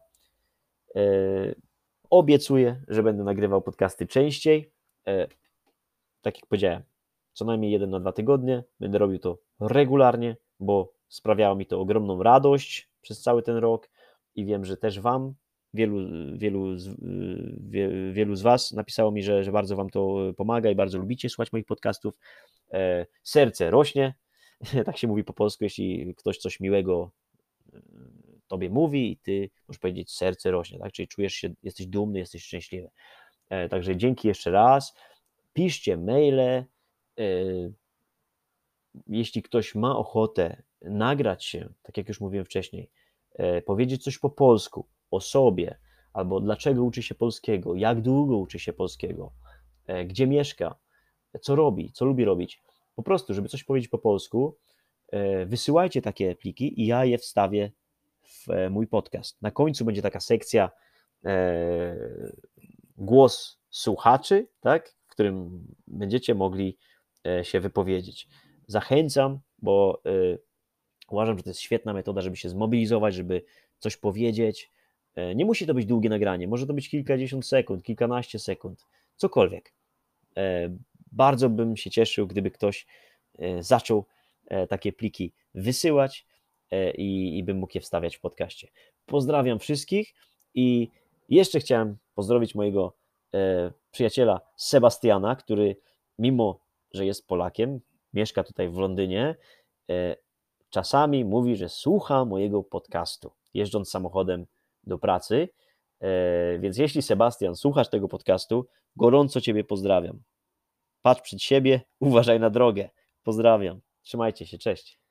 Obiecuję, 2.11 2.83
że 2.89 3.03
będę 3.03 3.25
nagrywał 3.25 3.63
podcasty 3.63 4.07
częściej. 4.07 4.73
Tak 6.23 6.37
jak 6.37 6.47
powiedziałem, 6.49 6.83
co 7.33 7.45
najmniej 7.45 7.73
jeden 7.73 7.91
na 7.91 8.01
dwa 8.01 8.13
tygodnie. 8.13 8.65
Będę 8.81 8.99
robił 8.99 9.19
to 9.19 9.39
regularnie, 9.61 10.37
bo 10.61 10.93
sprawiało 11.09 11.57
mi 11.57 11.67
to 11.67 11.81
ogromną 11.81 12.23
radość 12.23 12.89
przez 13.03 13.23
cały 13.23 13.43
ten 13.43 13.57
rok 13.57 13.91
i 14.35 14.45
wiem, 14.45 14.65
że 14.65 14.77
też 14.77 15.01
Wam, 15.01 15.35
wielu, 15.75 15.99
wielu, 16.39 16.77
wielu 18.13 18.37
z 18.37 18.43
Was 18.43 18.73
napisało 18.73 19.13
mi, 19.13 19.23
że, 19.23 19.45
że 19.45 19.53
bardzo 19.53 19.77
Wam 19.77 19.91
to 19.91 20.17
pomaga 20.37 20.71
i 20.71 20.75
bardzo 20.75 20.99
lubicie 20.99 21.29
słuchać 21.29 21.53
moich 21.53 21.67
podcastów. 21.67 22.15
E, 22.75 23.07
serce 23.23 23.71
rośnie, 23.71 24.15
tak 24.87 24.99
się 24.99 25.09
mówi 25.09 25.25
po 25.25 25.33
polsku, 25.33 25.65
jeśli 25.65 26.15
ktoś 26.15 26.39
coś 26.39 26.61
miłego 26.61 27.11
e, 27.73 27.81
Tobie 28.49 28.71
mówi 28.71 29.13
i 29.13 29.17
Ty 29.17 29.51
możesz 29.69 29.81
powiedzieć 29.81 30.13
serce 30.13 30.51
rośnie, 30.51 30.79
tak? 30.79 30.93
czyli 30.93 31.09
czujesz 31.09 31.35
się, 31.35 31.55
jesteś 31.63 31.87
dumny, 31.87 32.19
jesteś 32.19 32.45
szczęśliwy. 32.45 32.91
E, 33.51 33.69
także 33.69 33.97
dzięki 33.97 34.29
jeszcze 34.29 34.51
raz. 34.51 34.95
Piszcie 35.53 35.97
maile, 35.97 36.65
jeśli 39.07 39.43
ktoś 39.43 39.75
ma 39.75 39.97
ochotę 39.97 40.63
nagrać 40.83 41.45
się, 41.45 41.69
tak 41.83 41.97
jak 41.97 42.09
już 42.09 42.21
mówiłem 42.21 42.45
wcześniej, 42.45 42.91
powiedzieć 43.67 44.03
coś 44.05 44.19
po 44.19 44.31
polsku 44.31 44.87
o 45.11 45.21
sobie, 45.21 45.79
albo 46.13 46.41
dlaczego 46.41 46.85
uczy 46.85 47.03
się 47.03 47.15
polskiego, 47.15 47.75
jak 47.75 48.03
długo 48.03 48.37
uczy 48.37 48.59
się 48.59 48.73
polskiego, 48.73 49.33
gdzie 50.07 50.27
mieszka, 50.27 50.75
co 51.41 51.57
robi, 51.57 51.93
co 51.93 52.05
lubi 52.05 52.25
robić. 52.25 52.63
Po 52.95 53.03
prostu, 53.03 53.35
żeby 53.35 53.49
coś 53.49 53.65
powiedzieć 53.65 53.89
po 53.89 53.99
polsku, 53.99 54.57
e, 55.13 55.47
wysyłajcie 55.47 56.03
takie 56.03 56.37
pliki 56.37 56.81
i 56.81 56.87
ja 56.87 57.05
je 57.05 57.19
wstawię 57.19 57.73
w 58.23 58.47
mój 58.71 58.87
podcast. 58.87 59.43
Na 59.43 59.51
końcu 59.51 59.85
będzie 59.85 60.03
taka 60.03 60.21
sekcja 60.21 60.71
głos 62.97 63.61
słuchaczy, 63.71 64.49
tak, 64.61 64.95
w 65.07 65.11
którym 65.11 65.67
będziecie 65.87 66.35
mogli 66.35 66.79
się 67.43 67.61
wypowiedzieć. 67.61 68.29
Zachęcam, 68.67 69.41
bo 69.59 70.03
Uważam, 71.09 71.39
że 71.39 71.45
to 71.45 71.51
jest 71.51 71.61
świetna 71.61 71.93
metoda, 71.93 72.21
żeby 72.21 72.37
się 72.37 72.49
zmobilizować, 72.49 73.15
żeby 73.15 73.45
coś 73.79 73.97
powiedzieć. 73.97 74.71
E, 75.15 75.35
nie 75.35 75.45
musi 75.45 75.67
to 75.67 75.75
być 75.75 75.87
długie 75.87 76.09
nagranie, 76.09 76.49
może 76.49 76.67
to 76.67 76.75
być 76.75 76.89
kilkadziesiąt 76.89 77.47
sekund, 77.47 77.83
kilkanaście 77.83 78.39
sekund, 78.39 78.87
cokolwiek. 79.17 79.75
E, 81.15 81.17
bardzo 81.17 81.49
bym 81.49 81.77
się 81.77 81.91
cieszył, 81.91 82.27
gdyby 82.27 82.51
ktoś 82.51 82.87
e, 83.39 83.63
zaczął 83.63 84.05
takie 84.69 84.93
pliki 84.93 85.33
wysyłać 85.55 86.27
i, 86.95 87.39
i 87.39 87.45
bym 87.45 87.59
mógł 87.59 87.73
je 87.75 87.81
wstawiać 87.81 88.17
w 88.17 88.21
podcaście. 88.21 88.69
Pozdrawiam 89.07 89.59
wszystkich 89.59 90.15
i 90.55 90.91
jeszcze 91.29 91.61
chciałem 91.61 91.97
pozdrowić 92.15 92.55
mojego 92.55 92.97
przyjaciela 93.91 94.41
Sebastiana, 94.57 95.37
który 95.37 95.77
mimo, 96.19 96.61
że 96.93 97.07
jest 97.07 97.27
Polakiem, 97.27 97.81
mieszka 98.15 98.45
tutaj 98.45 98.69
w 98.69 98.77
Londynie, 98.77 99.37
czasami 100.71 101.25
mówi, 101.25 101.57
że 101.57 101.69
słucha 101.69 102.25
mojego 102.25 102.63
podcastu, 102.63 103.31
jeżdżąc 103.55 103.91
samochodem 103.91 104.47
do 104.87 104.99
pracy. 104.99 105.49
E, 106.01 106.59
więc 106.59 106.79
jeśli 106.79 107.03
Sebastian 107.03 107.57
słuchasz 107.57 107.89
tego 107.89 108.09
podcastu, 108.09 108.67
gorąco 108.97 109.41
Ciebie 109.41 109.65
pozdrawiam. 109.65 110.23
Patrz 111.05 111.23
przed 111.23 111.43
siebie, 111.43 111.81
uważaj 112.01 112.41
na 112.41 112.51
drogę. 112.51 112.91
Pozdrawiam. 113.23 113.81
Trzymajcie 114.03 114.47
się, 114.47 114.59
cześć. 114.59 115.04